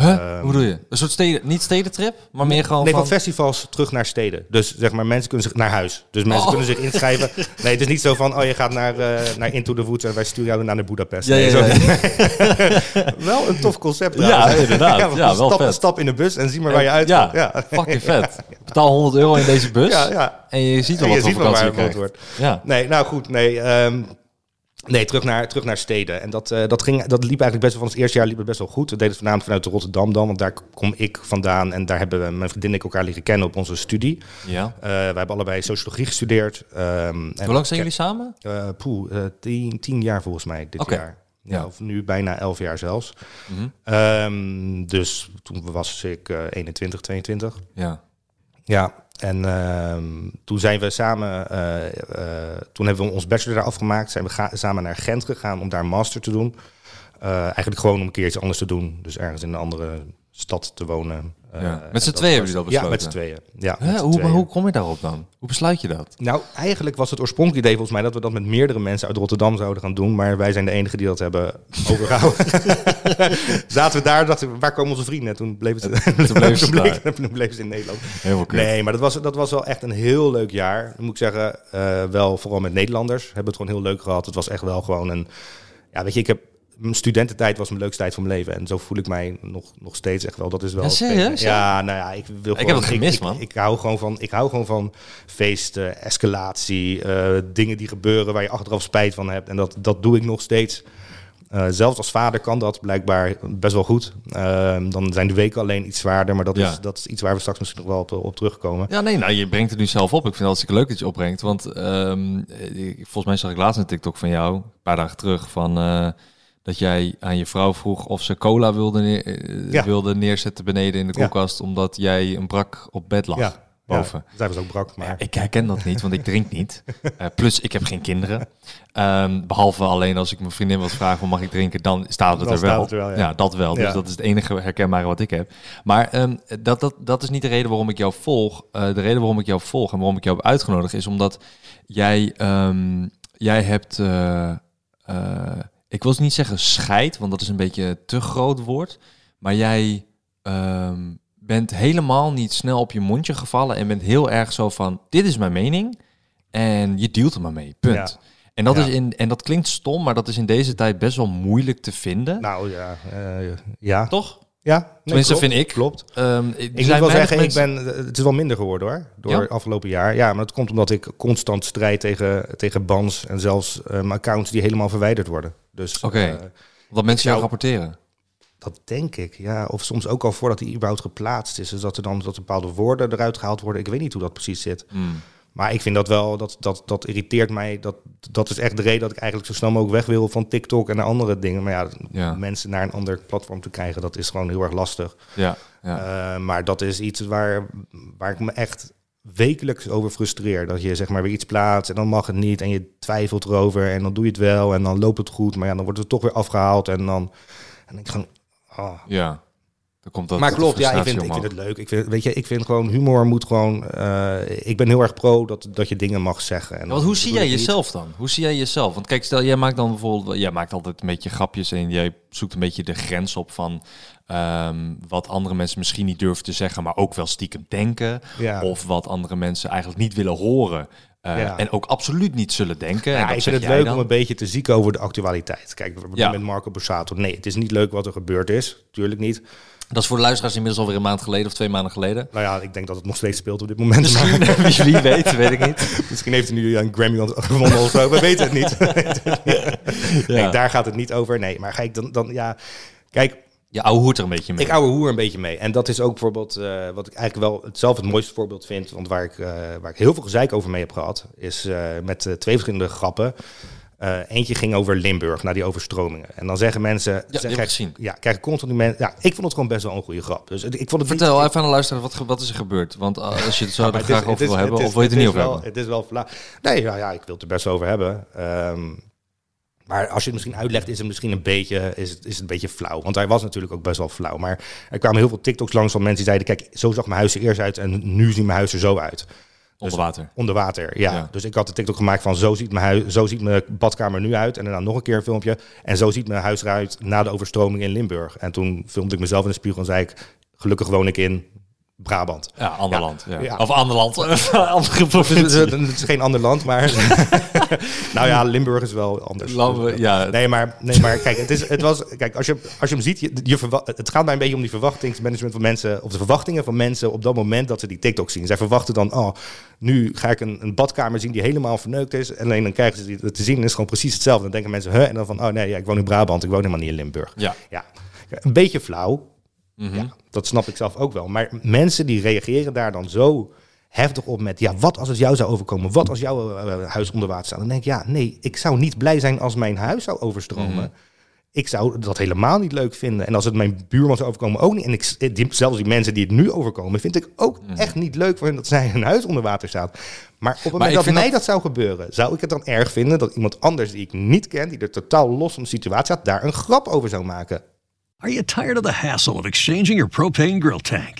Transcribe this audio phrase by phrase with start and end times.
[0.00, 0.10] Huh?
[0.10, 0.78] Ehm, Hoe bedoel je?
[0.88, 3.00] Een soort steden, niet stedentrip, maar meer gewoon nee, van...
[3.00, 4.44] van festivals terug naar steden.
[4.48, 6.04] Dus zeg maar, mensen kunnen zich naar huis.
[6.10, 6.48] Dus mensen Oh.
[6.48, 7.30] kunnen zich inschrijven.
[7.62, 10.04] Nee, het is niet zo van, oh, je gaat naar, eh, naar Into the Woods
[10.04, 11.28] en wij sturen jou naar naar Budapest.
[11.28, 11.66] Ja, Nee, ja,
[13.30, 14.18] wel een tof concept.
[14.18, 14.98] Ja, inderdaad.
[15.00, 15.74] Ja, wel stap, vet.
[15.74, 17.64] stap in de bus en zie maar waar je uit ja, Ja.
[17.72, 18.36] fucking vet.
[18.64, 20.44] Betaal 100 euro in deze bus Ja, ja.
[20.48, 22.18] en je ziet En wat je ziet wel waar het wordt.
[22.38, 22.60] Ja.
[22.64, 23.60] Nee, nou goed, nee.
[23.60, 24.02] ehm,
[24.86, 26.22] nee, terug naar, terug naar steden.
[26.22, 28.36] En dat, eh, dat, ging, dat liep eigenlijk best wel, van het eerste jaar liep
[28.36, 28.90] het best wel goed.
[28.90, 31.72] We deden het voornamelijk vanuit Rotterdam dan, want daar kom ik vandaan.
[31.72, 34.18] En daar hebben we, mijn vriendin en ik elkaar leren kennen op onze studie.
[34.46, 34.74] ja.
[34.80, 36.64] Eh, wij hebben allebei sociologie gestudeerd.
[36.74, 38.34] ehm, en Hoe lang zijn jullie samen?
[38.46, 41.18] Uh, poeh, eh, tien, tien jaar volgens mij dit jaar.
[41.42, 41.64] Ja, Ja.
[41.64, 43.12] Of nu bijna elf jaar zelfs.
[43.46, 43.68] Mhm.
[43.84, 47.58] Ehm, dus toen was ik eh 21, 22.
[47.74, 48.02] Ja.
[48.70, 53.64] Ja, en ehm, toen zijn we samen, eh, eh, toen hebben we ons bachelor daar
[53.64, 54.10] afgemaakt.
[54.10, 56.54] Zijn we samen naar Gent gegaan om daar master te doen.
[57.18, 58.98] Eh, eigenlijk gewoon om een keer iets anders te doen.
[59.02, 61.34] Dus ergens in een andere stad te wonen.
[61.52, 61.80] Eh, Ja.
[61.92, 63.12] Met en z'n tweeën hebben jullie dat Ja, met besloten?
[63.12, 63.38] z'n tweeën.
[63.58, 64.30] Ja, met hoe, tweeën.
[64.30, 65.26] hoe kom je daarop dan?
[65.38, 66.14] Hoe besluit je dat?
[66.18, 69.16] Nou, eigenlijk was het oorspronkelijk idee volgens mij dat we dat met meerdere mensen uit
[69.16, 70.14] Rotterdam zouden gaan doen.
[70.14, 71.54] Maar wij zijn de enigen die dat hebben
[71.90, 72.46] overgehouden.
[73.66, 75.28] Zaten we daar, dachten we, waar komen onze vrienden?
[75.28, 75.88] En toen bleven ze,
[76.26, 77.98] Toen bleven ze toen ze in Nederland.
[78.02, 78.44] Heel.
[78.48, 80.84] Nee, maar dat was, dat was wel echt een heel leuk jaar.
[80.96, 83.24] Dan moet ik zeggen, eh, wel vooral met Nederlanders.
[83.24, 84.26] Hebben het gewoon heel leuk gehad.
[84.26, 85.26] Het was echt wel gewoon een...
[85.92, 86.40] Ja, weet je, ik heb...
[86.80, 88.54] Mijn studententijd was mijn leukste tijd van mijn leven.
[88.54, 90.48] En zo voel ik mij nog, nog steeds echt wel.
[90.48, 90.82] Dat is wel...
[90.82, 92.82] Ja, serieus, Ja, nou ja, ik wil heb gewoon...
[92.82, 93.34] het gemist, ik, man.
[93.34, 94.92] Ik, ik hou gewoon van, ik hou gewoon van
[95.26, 99.48] feesten, escalatie, eh, dingen die gebeuren waar je achteraf spijt van hebt.
[99.48, 100.82] En dat, dat doe ik nog steeds.
[101.48, 104.12] Eh, zelfs als vader kan dat blijkbaar best wel goed.
[104.28, 106.70] Ehm, dan zijn de weken alleen iets zwaarder, maar dat, Ja.
[106.70, 108.86] is, dat is iets waar we straks misschien nog wel op, op terugkomen.
[108.90, 110.18] Ja, nee, nou, je brengt het nu zelf op.
[110.18, 111.40] Ik vind het hartstikke leuk dat je opbrengt.
[111.40, 112.38] Want ehm,
[112.74, 115.78] ik- volgens mij zag ik laatst een TikTok van jou, een paar dagen terug, van
[115.78, 116.08] eh,
[116.62, 119.84] dat jij aan je vrouw vroeg of ze cola wilde, neer- eh, Ja.
[119.84, 121.26] wilde neerzetten beneden in de Ja.
[121.26, 123.38] koelkast, omdat jij een brak op bed lag.
[123.38, 123.52] Ja,
[123.86, 124.24] boven.
[124.30, 125.14] Ja, zij was ook brak, maar...
[125.18, 126.82] Ik herken dat niet, want ik drink niet.
[127.18, 128.48] Eh, plus, ik heb geen kinderen.
[128.92, 132.38] Ehm, behalve alleen als ik mijn vriendin wat vraag, van mag ik drinken, dan staat
[132.40, 132.70] het Dan er wel.
[132.70, 133.32] staat het er wel, ja.
[133.32, 133.74] dat wel.
[133.74, 135.52] Dus dat is het enige herkenbare wat ik heb.
[135.84, 138.62] Maar ehm, dat, dat, dat is niet de reden waarom ik jou volg.
[138.72, 141.38] Eh, de reden waarom ik jou volg en waarom ik jou heb uitgenodigd, is omdat
[141.86, 143.98] jij, ehm, jij hebt...
[145.90, 148.98] ik wil niet zeggen scheid, want dat is een beetje te groot woord.
[149.38, 150.06] Maar jij
[150.42, 155.00] ehm, bent helemaal niet snel op je mondje gevallen en bent heel erg zo van:
[155.08, 155.98] dit is mijn mening
[156.50, 157.76] en je dealt er maar mee.
[157.80, 157.94] Punt.
[157.94, 158.08] Ja.
[158.54, 158.86] En, dat Ja.
[158.86, 161.80] is in, en dat klinkt stom, maar dat is in deze tijd best wel moeilijk
[161.80, 162.40] te vinden.
[162.40, 164.06] Nou ja, eh, ja.
[164.06, 164.38] Toch?
[164.62, 165.72] Ja, nee, Tenminste, klopt, vind ik.
[165.74, 166.04] Klopt.
[166.14, 169.32] Ehm, Ik moet wel zeggen, mensen- ik ben, het is wel minder geworden hoor, door
[169.32, 169.40] Ja?
[169.40, 170.14] het afgelopen jaar.
[170.14, 174.50] Ja, maar dat komt omdat ik constant strijd tegen, tegen bans en zelfs ehm, accounts
[174.50, 175.54] die helemaal verwijderd worden.
[175.72, 176.18] Dus Oké.
[176.24, 176.34] eh,
[176.90, 177.96] Dat mensen jou rapporteren.
[178.58, 179.64] dat denk ik, ja.
[179.66, 181.68] Of soms ook al voordat die überhaupt geplaatst is.
[181.68, 183.82] Dus dat er dan dat bepaalde woorden eruit gehaald worden.
[183.82, 184.84] Ik weet niet hoe dat precies zit.
[184.88, 185.20] Hmm.
[185.52, 187.78] Maar ik vind dat wel, dat, dat, dat irriteert mij.
[187.80, 187.96] Dat,
[188.30, 190.88] dat is echt de reden dat ik eigenlijk zo snel mogelijk weg wil van TikTok
[190.90, 191.62] en naar andere dingen.
[191.62, 192.34] Maar ja, Ja.
[192.34, 195.16] mensen naar een ander platform te krijgen, dat is gewoon heel erg lastig.
[195.34, 196.34] Ja, ja.
[196.34, 197.66] Eh, maar dat is iets waar,
[198.18, 198.92] waar ik me echt
[199.34, 200.66] wekelijks over frustreer.
[200.66, 203.44] Dat je zeg maar weer iets plaatst en dan mag het niet en je twijfelt
[203.44, 205.56] erover en dan doe je het wel en dan loopt het goed.
[205.56, 207.32] Maar ja, dan wordt het toch weer afgehaald en dan...
[207.86, 208.26] En ik gewoon...
[208.68, 209.00] ah.
[209.06, 209.42] ja.
[210.02, 211.76] Dan komt dat maar klopt, ja, ik vind, ik vind het leuk.
[211.78, 213.88] Ik vind, weet je, ik vind gewoon humor moet gewoon...
[213.90, 216.80] eh, ik ben heel erg pro dat, dat je dingen mag zeggen.
[216.80, 218.12] En Ja, want hoe zie jij niet- jezelf dan?
[218.16, 218.94] Hoe zie jij jezelf?
[218.94, 222.14] Want kijk, stel jij maakt dan bijvoorbeeld, jij maakt altijd een beetje grapjes en jij
[222.30, 223.82] zoekt een beetje de grens op van
[224.26, 228.20] ehm, wat andere mensen misschien niet durven te zeggen, maar ook wel stiekem denken.
[228.38, 228.62] Ja.
[228.62, 230.88] Of wat andere mensen eigenlijk niet willen horen.
[231.20, 231.56] eh, Ja.
[231.58, 233.12] En ook absoluut niet zullen denken.
[233.12, 233.94] en Ja, dat ik vind het leuk dan.
[233.94, 235.74] om een beetje te zieken over de actualiteit.
[235.74, 236.30] Kijk, we Ja.
[236.30, 237.14] met Marco Borsato.
[237.16, 238.84] Nee, het is niet leuk wat er gebeurd is.
[238.92, 239.42] Tuurlijk niet.
[239.92, 242.28] Dat is voor de luisteraars inmiddels alweer een maand geleden of twee maanden geleden.
[242.32, 244.00] Nou ja, ik denk dat het nog steeds speelt op dit moment.
[244.00, 246.00] Misschien, Maar wie, weet, weet ik niet.
[246.10, 248.10] misschien heeft hij nu een Grammy gewonnen of zo.
[248.10, 248.78] We weten het niet.
[250.28, 251.38] Nee, daar gaat het niet over.
[251.38, 252.56] Nee, maar ga ik dan, dan ja...
[253.10, 253.36] Kijk,
[253.68, 254.64] Je ouwe hoert er een beetje mee.
[254.64, 255.58] Ik ouwe hoer een beetje mee.
[255.58, 258.90] En dat is ook bijvoorbeeld eh, wat ik eigenlijk wel zelf het mooiste voorbeeld vind.
[258.90, 261.78] Want waar ik, eh, waar ik heel veel gezeik over mee heb gehad, is eh,
[262.04, 263.34] met twee verschillende grappen.
[264.00, 266.28] Eh, eentje ging over Limburg, naar die overstromingen.
[266.34, 267.14] En dan zeggen mensen...
[267.14, 267.78] heb ik krijg-.
[267.96, 268.96] Ja, krijgen mensen...
[268.98, 270.48] Ja, ik vond het gewoon best wel een goede grap.
[270.48, 272.96] Dus ik vond het niet- Vertel even aan de luisteraar, wat, wat is er gebeurd?
[272.96, 275.02] Want uh, als je het zo Ja, er graag is- over wil hebben, of wil
[275.02, 275.68] je het er niet over wel- hebben?
[275.68, 276.26] Het is wel flauw.
[276.62, 278.26] Nee, ja, ja, ik wil het er best over hebben.
[278.34, 278.88] Ehm,
[279.86, 282.40] maar als je het misschien uitlegt, is het misschien een beetje, is het, is het
[282.40, 283.02] een beetje flauw.
[283.02, 284.36] Want hij was natuurlijk ook best wel flauw.
[284.36, 284.58] Maar
[284.90, 286.56] er kwamen heel veel TikToks langs van mensen die zeiden...
[286.56, 288.98] kijk, zo zag mijn huis er eerst uit en nu ziet mijn huis er zo
[288.98, 289.26] uit.
[289.80, 290.28] Onder water.
[290.34, 291.12] Onder water, ja.
[291.12, 291.28] Ja.
[291.30, 294.20] Dus ik had de TikTok gemaakt van zo ziet, mijn huis, zo ziet mijn badkamer
[294.20, 294.58] nu uit.
[294.58, 295.58] En daarna nog een keer een filmpje.
[295.82, 298.36] En zo ziet mijn huis eruit na de overstroming in Limburg.
[298.36, 300.36] En toen filmde ik mezelf in de spiegel en zei ik...
[300.56, 301.44] gelukkig woon ik in
[301.96, 302.50] Brabant.
[302.56, 303.04] Ja, ander Ja.
[303.04, 303.26] land.
[303.40, 303.56] Ja.
[303.56, 304.18] Of ander land.
[304.52, 305.60] Andere Dus het, provincie.
[305.60, 306.82] het is geen ander land, maar...
[308.14, 309.52] nou ja, Limburg is wel anders.
[309.98, 310.24] Ja.
[310.24, 313.04] Nee, maar, nee, maar kijk, het, is, het was, kijk als, je, als je hem
[313.04, 316.64] ziet, je, het gaat mij een beetje om die verwachtingsmanagement van mensen, of de verwachtingen
[316.64, 318.46] van mensen op dat moment dat ze die TikTok zien.
[318.46, 319.30] Zij verwachten dan, oh,
[319.78, 322.34] nu ga ik een, een badkamer zien die helemaal verneukt is.
[322.34, 324.42] En alleen dan krijgen ze die te zien en is gewoon precies hetzelfde.
[324.42, 325.08] Dan denken mensen, huh?
[325.08, 326.94] En dan van, oh nee, ja, ik woon in Brabant, ik woon helemaal niet in
[326.94, 327.32] Limburg.
[327.36, 327.54] Ja.
[327.70, 327.84] Ja,
[328.28, 329.28] een beetje flauw,
[329.76, 329.94] Mhm.
[329.96, 331.28] ja, dat snap ik zelf ook wel.
[331.28, 333.52] Maar mensen die reageren daar dan zo
[333.90, 334.60] heftig op met...
[334.60, 335.92] ja, wat als het jou zou overkomen?
[335.92, 337.58] Wat als jouw eh, huis onder water staat?
[337.58, 340.74] Dan denk ik, ja, nee, ik zou niet blij zijn als mijn huis zou overstromen.
[340.74, 340.86] Mhm.
[341.52, 343.26] Ik zou dat helemaal niet leuk vinden.
[343.26, 344.84] En als het mijn buurman zou overkomen, ook niet.
[344.84, 348.14] En ik, die, zelfs die mensen die het nu overkomen, vind ik ook echt niet
[348.14, 349.98] leuk voor hen dat zij hun huis onder water staat.
[350.38, 351.44] Maar op het moment dat mij dat- dat...
[351.44, 354.68] zou gebeuren, zou ik het dan erg vinden dat iemand anders die ik niet ken,
[354.68, 357.62] die er totaal los van de situatie staat, daar een grap over zou maken?
[358.18, 361.19] Are you tired of the hassle of exchanging your propane grill tank?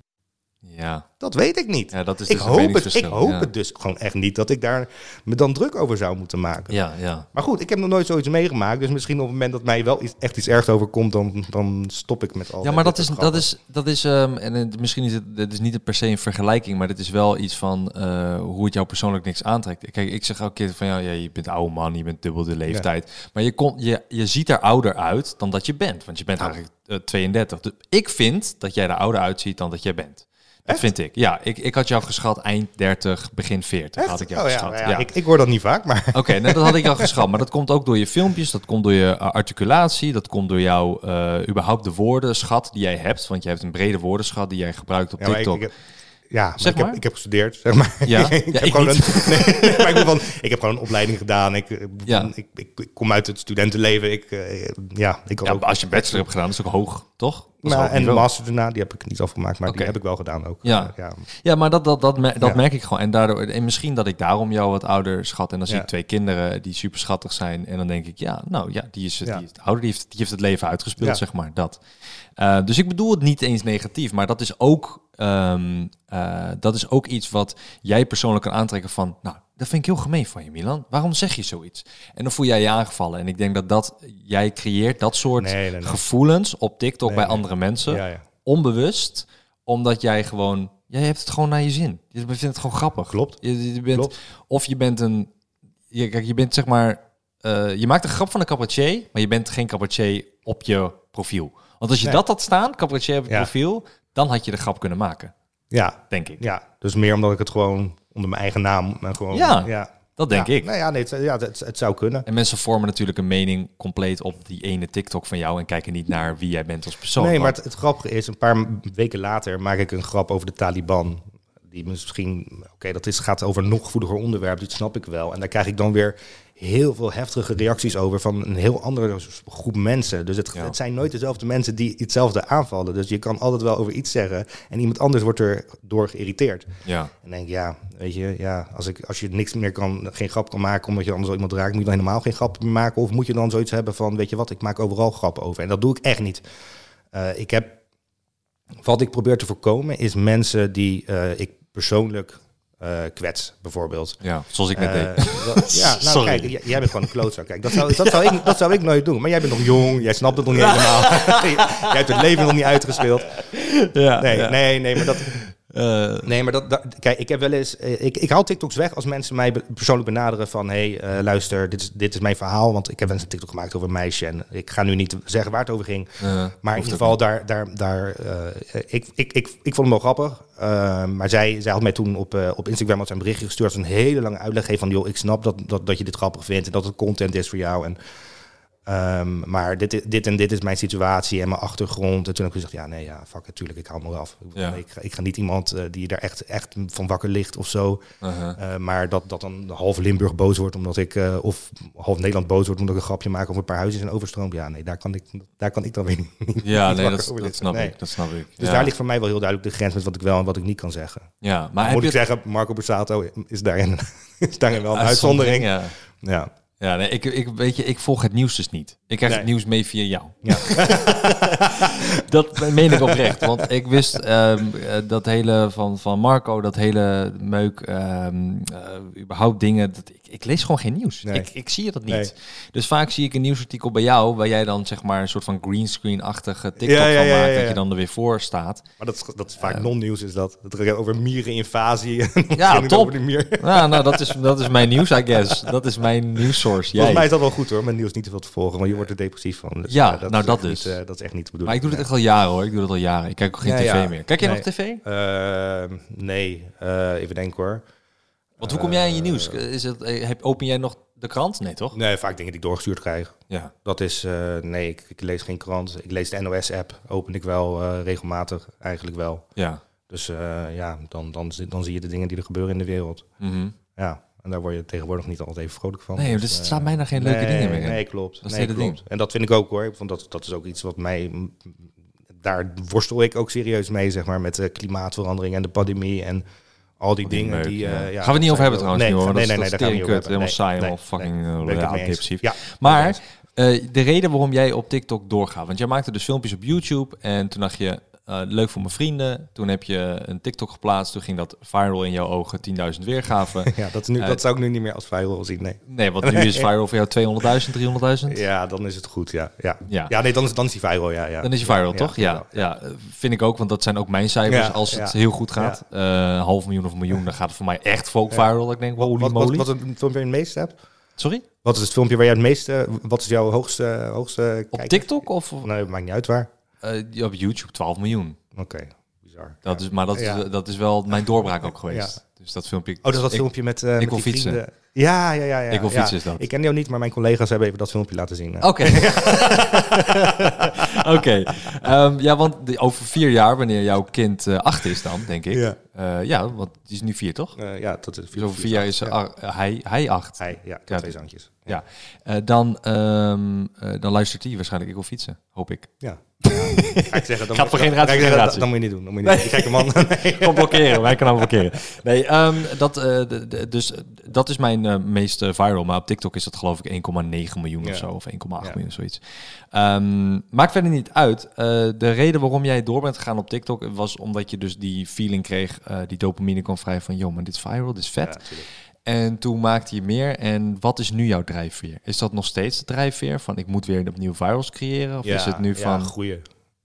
[0.81, 1.05] Ja.
[1.17, 1.91] Dat weet ik niet.
[1.91, 3.39] Ja, dat is ik dus een hoop, het, ik hoop ja.
[3.39, 4.89] het dus gewoon echt niet dat ik daar
[5.23, 6.73] me dan druk over zou moeten maken.
[6.73, 7.27] Ja, ja.
[7.31, 8.79] Maar goed, ik heb nog nooit zoiets meegemaakt.
[8.79, 11.83] Dus misschien op het moment dat mij wel iets, echt iets ergs overkomt, dan, dan
[11.87, 12.63] stop ik met al.
[12.63, 15.53] Ja, maar dat is, dat is, dat is ehm, en het, misschien is het, het
[15.53, 18.73] is niet per se een vergelijking, maar het is wel iets van eh, hoe het
[18.73, 19.91] jou persoonlijk niks aantrekt.
[19.91, 22.43] Kijk, ik zeg elke keer van ja, ja je bent oude man, je bent dubbel
[22.43, 26.05] de leeftijd, maar je, komt je, je ziet er ouder uit dan dat je bent,
[26.05, 27.59] want je bent eigenlijk eh, 32.
[27.59, 30.29] Dus ik vind dat jij er ouder uitziet dan dat jij bent.
[30.65, 31.15] Dat vind ik.
[31.15, 34.09] Ja, ik, ik had jou geschat eind 30, begin 40 Echt?
[34.11, 34.79] had ik jou oh, geschat.
[34.79, 34.97] ja, ja.
[34.97, 36.03] Ik, ik hoor dat niet vaak, maar.
[36.13, 37.29] Oké, nou, dat had ik al geschat.
[37.29, 40.49] Maar dat komt ook door je filmpjes, dat komt door je uh, articulatie, dat komt
[40.49, 43.27] door jouw uh, überhaupt de woordenschat die jij hebt.
[43.27, 45.55] Want je hebt een brede woordenschat die jij gebruikt op ik- TikTok.
[45.55, 45.71] ik heb-
[46.31, 47.95] ja, maar Zeg ik, heb, ik heb gestudeerd, zeg maar.
[48.05, 48.29] Ja?
[48.29, 48.95] ik, Ja, heb ik gewoon een,
[49.61, 51.55] nee, maar ik, bedoel van, ik heb gewoon een opleiding gedaan.
[51.55, 52.29] Ik, eh, Ja.
[52.33, 54.11] ik, ik, ik kom uit het studentenleven.
[54.11, 57.49] Ik, eh, ja, ik ja, als je bachelor hebt gedaan, dat is ook hoog, toch?
[57.61, 60.15] Nou, en de master daarna, die heb ik niet afgemaakt, maar die heb ik wel
[60.15, 60.59] gedaan ook.
[60.61, 60.93] Ja.
[60.97, 61.13] Ja.
[61.41, 62.53] Ja, maar dat, dat, dat, dat Ja.
[62.55, 62.99] merk ik gewoon.
[63.03, 65.51] En, daardoor, en misschien dat ik daarom jou wat ouder schat.
[65.51, 67.65] En dan zie ik twee kinderen die super schattig zijn.
[67.65, 69.37] En dan denk ik, ja, nou ja, die is, Ja.
[69.37, 71.51] die is ouder, die heeft, die heeft het leven uitgespeeld, zeg maar.
[71.53, 71.79] Dat.
[72.33, 76.75] Eh, dus ik bedoel het niet eens negatief, maar dat is ook, ehm, eh, dat
[76.75, 80.25] is ook iets wat jij persoonlijk kan aantrekken van, nou, dat vind ik heel gemeen
[80.25, 80.85] van je, Milan.
[80.89, 81.85] Waarom zeg je zoiets?
[82.13, 83.19] En dan voel jij je aangevallen.
[83.19, 85.81] En ik denk dat dat, jij creëert dat soort Nee, nee, nee.
[85.81, 88.21] gevoelens op TikTok bij andere mensen Ja, ja.
[88.43, 89.27] onbewust,
[89.63, 91.99] omdat jij gewoon, jij hebt het gewoon naar je zin.
[92.09, 93.07] Je vindt het gewoon grappig.
[93.07, 93.37] Klopt.
[93.39, 94.17] Je, je bent, Klopt.
[94.47, 95.31] Of je bent een,
[95.87, 99.21] je, kijk, je bent zeg maar, eh, je maakt een grap van een cabaretier, maar
[99.21, 101.51] je bent geen cabaretier op je profiel.
[101.79, 103.37] Want als je dat had staan, cabaretier op je Ja.
[103.37, 105.33] profiel, dan had je de grap kunnen maken,
[105.67, 106.43] Ja, denk ik.
[106.43, 109.35] ja, dus meer omdat ik het gewoon onder mijn eigen naam en gewoon.
[109.35, 109.99] Ja, ja.
[110.15, 110.53] Dat denk Ja.
[110.53, 110.63] ik.
[110.65, 112.25] Nou ja, nee, het, ja, het, het zou kunnen.
[112.25, 115.93] En mensen vormen natuurlijk een mening compleet op die ene TikTok van jou en kijken
[115.93, 117.23] niet naar wie jij bent als persoon.
[117.25, 120.45] nee, maar het, het grappige is, een paar weken later maak ik een grap over
[120.45, 121.21] de Taliban.
[121.71, 125.33] Die misschien, oké, dat is, gaat over een nog gevoeliger onderwerp, dit snap ik wel.
[125.33, 126.15] En daar krijg ik dan weer
[126.53, 130.25] heel veel heftige reacties over van een heel andere groep mensen.
[130.25, 130.63] Dus het, Ja.
[130.63, 132.93] het zijn nooit dezelfde mensen die hetzelfde aanvallen.
[132.93, 136.65] Dus je kan altijd wel over iets zeggen en iemand anders wordt er door geïrriteerd.
[136.85, 137.09] ja.
[137.23, 140.49] En denk ja, weet je, ja, als, ik, als je niks meer kan, geen grap
[140.49, 143.01] kan maken omdat je anders iemand raakt, moet je dan helemaal geen grap meer maken?
[143.01, 145.63] Of moet je dan zoiets hebben van, weet je wat, ik maak overal grappen over.
[145.63, 146.41] En dat doe ik echt niet.
[147.09, 147.67] Eh, ik heb,
[148.83, 152.37] wat ik probeer te voorkomen, is mensen die eh, ik persoonlijk
[152.79, 154.17] eh, kwets, bijvoorbeeld.
[154.21, 155.15] Ja, zoals ik net Eh, deed.
[155.55, 156.39] dat- ja, nou Sorry.
[156.39, 157.45] kijk, jij bent gewoon een klootzak.
[157.47, 159.21] Kijk, dat zou, dat, zou ik, dat zou ik nooit doen.
[159.21, 161.01] Maar jij bent nog jong, jij snapt het nog niet helemaal.
[161.01, 163.21] jij hebt het leven nog niet uitgespeeld.
[163.93, 165.17] Ja, Nee, nee, nee, maar dat...
[165.73, 167.77] Eh, Nee, maar dat, dat- kijk, ik heb wel eens.
[167.77, 171.23] eh, Ik, ik haal TikToks weg als mensen mij persoonlijk benaderen van: hé, hey, eh,
[171.23, 172.73] luister, dit is, dit is mijn verhaal.
[172.73, 174.25] Want ik heb eens een TikTok gemaakt over een meisje.
[174.25, 176.07] En ik ga nu niet zeggen waar het over ging.
[176.61, 178.15] Maar in ieder geval, daar, daar, daar,
[178.87, 180.41] ik, ik, ik, ik vond hem wel grappig.
[181.15, 183.73] Maar zij, zij had mij toen op, op Instagram had zij een berichtje gestuurd.
[183.75, 186.45] Een hele lange uitleg gegeven van, joh, ik snap dat, dat, dat je dit grappig
[186.45, 187.85] vindt en dat het content is voor jou.
[187.85, 187.97] En,
[188.83, 192.27] ehm, maar dit, dit en dit is mijn situatie en mijn achtergrond.
[192.27, 194.37] En toen heb ik gezegd, ja, nee, ja, fuck, natuurlijk, ik hou me af.
[194.41, 194.73] Ik, Ja.
[194.73, 197.67] ik, ga, ik ga niet iemand eh, die daar echt, echt van wakker ligt of
[197.67, 198.01] zo.
[198.21, 198.73] uh-huh.
[198.73, 202.47] Eh, maar dat, dat dan half Limburg boos wordt omdat ik, eh, of half Nederland
[202.47, 204.53] boos wordt omdat ik een grapje maak over een paar huizen in overstroom.
[204.53, 205.23] Ja, nee, daar kan ik,
[205.57, 206.61] daar kan ik dan weer niet.
[206.63, 207.87] Ja, niet nee, dat, snap Nee.
[207.87, 207.99] ik.
[207.99, 208.45] Dat snap ik.
[208.57, 208.73] Dus ja.
[208.73, 210.57] daar ligt voor mij wel heel duidelijk de grens met wat ik wel en wat
[210.57, 211.21] ik niet kan zeggen.
[211.39, 213.99] Ja, maar Moet ik zeggen, Marco Borsato is daarin,
[214.39, 215.91] is daarin wel een Uitzondering, uitzondering.
[216.19, 216.59] Ja.
[216.81, 216.95] Ja.
[216.95, 218.97] Nee, ik, ik, weet je, ik volg het nieuws dus niet.
[219.07, 220.23] Ik krijg het nieuws mee via jou.
[220.41, 220.57] Ja.
[222.29, 223.45] dat meen ik oprecht.
[223.45, 228.35] Want ik wist ehm, eh, dat hele van, van Marco, dat hele meuk, ehm,
[228.73, 229.93] eh, überhaupt dingen.
[229.93, 231.23] Dat, ik, ik lees gewoon geen nieuws.
[231.23, 231.39] Nee.
[231.39, 232.15] Ik, ik zie dat niet.
[232.15, 232.31] Nee.
[232.71, 235.43] Dus vaak zie ik een nieuwsartikel bij jou, waar jij dan zeg maar een soort
[235.43, 238.81] van greenscreen-achtige TikTok Ja, ja, van maakt, dat je dan er weer voor staat.
[238.97, 240.57] Maar dat is, dat is vaak non-nieuws, is dat.
[240.61, 242.31] Dat gaat over miereninvasie.
[242.33, 243.07] en Ja, top.
[243.07, 243.47] over mier.
[243.63, 245.61] Ja, nou, dat is, dat is mijn nieuws, I guess.
[245.61, 246.31] Dat is mijn
[246.73, 248.89] Volgens mij is dat wel goed hoor, met nieuws niet te veel te volgen, want
[248.89, 249.81] je wordt er depressief van.
[249.81, 250.85] Dus, Ja, eh, nou, is dat dus.
[250.85, 251.65] Niet, eh, dat is echt niet bedoeling.
[251.67, 252.65] Maar ik doe dit echt al jaren hoor.
[252.65, 253.29] Ik doe dat al jaren.
[253.29, 254.23] Ik kijk ook geen tv meer.
[254.23, 254.57] Kijk jij Nee.
[254.57, 254.79] nog tv?
[255.03, 256.67] Eh, nee,
[257.19, 257.81] even denken hoor.
[258.57, 259.49] Want hoe kom jij in je nieuws?
[259.49, 261.59] Is het, heb, open jij nog de krant?
[261.59, 261.95] Nee, toch?
[261.95, 263.35] Nee, vaak dingen die ik doorgestuurd krijg.
[263.47, 263.73] Ja.
[263.83, 264.25] Dat is,
[264.61, 265.97] nee, ik, ik lees geen krant.
[266.03, 269.45] Ik lees de NOS-app, open ik wel regelmatig, eigenlijk wel.
[269.53, 269.81] Ja.
[270.07, 270.25] Dus
[270.75, 273.25] ja, dan, dan, dan zie je de dingen die er gebeuren in de wereld.
[273.37, 273.67] Mhm.
[273.95, 276.15] Ja, en daar word je tegenwoordig niet altijd even vrolijk van.
[276.15, 277.89] Nee, dus er staan bijna geen leuke nee, dingen meer in.
[277.89, 278.41] Nee, klopt.
[278.43, 279.03] Dat nee, het klopt.
[279.07, 279.93] En dat vind ik ook hoor.
[279.97, 281.31] Want dat, dat is ook iets wat mij...
[282.41, 286.45] Daar worstel ik ook serieus mee, zeg maar, met de klimaatverandering en de pandemie en
[286.97, 287.55] al die Die dingen.
[287.57, 287.87] meuk, die, ja.
[287.87, 289.33] eh, Gaan we het dat niet over hebben trouwens, nee, hoor.
[289.33, 290.31] Nee, Dat nee, nee, dat daar is gaan we niet over terinkkut, hebben.
[290.31, 292.07] helemaal Nee, saai, nee, helemaal fucking, nee, het eens.
[292.07, 292.41] depressief.
[292.41, 293.19] Ja, Maar
[293.53, 297.15] eh, de reden waarom jij op TikTok doorgaat, want jij maakte dus filmpjes op YouTube
[297.19, 299.49] en toen dacht je, eh, leuk voor mijn vrienden.
[299.53, 302.59] Toen heb je een TikTok geplaatst, toen ging dat viral in jouw ogen,
[302.99, 303.63] 10.000 weergaven.
[303.75, 305.79] Ja, dat, is nu, Eh, dat zou ik nu niet meer als viral zien, nee.
[305.85, 308.37] Nee, want nu is viral voor jou 200.000, 300.000.
[308.39, 309.51] Ja, dan is het goed, ja.
[309.57, 310.05] Ja, Ja.
[310.09, 310.21] ja.
[310.21, 311.25] nee, dan is, dan is die viral, ja.
[311.25, 311.41] ja.
[311.41, 312.15] Dan is je viral, Ja, toch?
[312.15, 314.73] Ja, ja, vind ik ook, want dat zijn ook mijn cijfers.
[314.73, 317.79] Als het heel goed gaat, Eh, half miljoen of miljoen, dan gaat het voor mij
[317.81, 318.71] echt folk viral.
[318.71, 320.73] Ik denk, Wat, wat, wat is het filmpje je het meeste hebt?
[321.15, 321.41] Sorry?
[321.61, 322.87] Wat is het filmpje waar jij het meeste...
[323.01, 324.09] Wat is jouw hoogste...
[324.13, 324.99] hoogste Op kijker?
[324.99, 326.49] TikTok of, Nee, maakt niet uit waar.
[326.81, 328.37] Eh, op YouTube 12 miljoen?
[328.57, 328.87] Oké,
[329.23, 329.57] bizar.
[329.61, 329.85] Dat Ja.
[329.85, 330.35] is, maar dat, Ja.
[330.43, 332.25] is, dat is wel mijn doorbraak ook geweest.
[332.37, 332.95] Dus dat filmpje...
[332.97, 334.51] Oh, dat is dat ik- filmpje met, eh met wil die fietsen.
[334.51, 334.73] vrienden.
[334.93, 335.69] Ja, ja, ja, ja.
[335.69, 336.35] Ik wil fietsen is dat.
[336.37, 338.63] Ik ken jou niet, maar mijn collega's hebben even dat filmpje laten zien.
[338.63, 338.83] Oké.
[341.15, 341.43] Oké.
[341.81, 345.53] Ehm, ja, want over vier jaar, wanneer jouw kind eh, acht is dan, denk ik.
[345.53, 345.75] Ja.
[345.97, 347.57] Ja, ja want die is nu vier, toch?
[347.57, 349.31] Eh, ja, dat is Dus over vier jaar is ja.
[349.39, 350.37] hij, hij acht.
[350.37, 351.51] Hij, ja, ik heb twee zoontjes.
[351.63, 351.83] Ja.
[352.23, 353.33] Eh, dan, eh,
[353.99, 355.87] dan luistert hij waarschijnlijk Ik wil fietsen, hoop ik.
[355.97, 356.17] Ja.
[356.41, 358.35] Ga ik zeggen, dan Gaat moet- generatie tot zeggen, generatie.
[358.35, 359.03] Dat, dat moet je niet doen.
[359.03, 359.49] Dat moet je niet doen.
[359.49, 359.91] Die gekke man.
[360.23, 360.33] Nee.
[360.33, 361.79] Gewoon blokkeren, wij kunnen hem blokkeren.
[362.03, 363.21] Nee, ehm, dat, eh,
[363.69, 363.99] dus, eh,
[364.29, 365.83] dat is mijn eh, meest eh, viral.
[365.83, 368.07] Maar op TikTok is dat geloof ik 1,9 miljoen of zo.
[368.09, 368.31] Of 1,8
[368.67, 368.71] Ja.
[368.73, 369.21] miljoen, zoiets.
[369.69, 371.47] Ehm, maakt verder niet uit.
[371.47, 371.55] Eh,
[371.97, 373.87] de reden waarom jij door bent gegaan op TikTok...
[373.93, 375.79] was omdat je dus die feeling kreeg...
[376.07, 377.17] die dopamine kwam vrij van...
[377.17, 378.51] joh, maar dit is viral, dit is vet.
[379.03, 380.37] En toen maakte je meer.
[380.37, 381.99] En wat is nu jouw drijfveer?
[382.03, 383.57] Is dat nog steeds de drijfveer van...
[383.57, 385.17] ik moet weer opnieuw virals creëren?
[385.19, 386.03] Of Ja, is het nu ja, van...
[386.03, 386.41] goeie.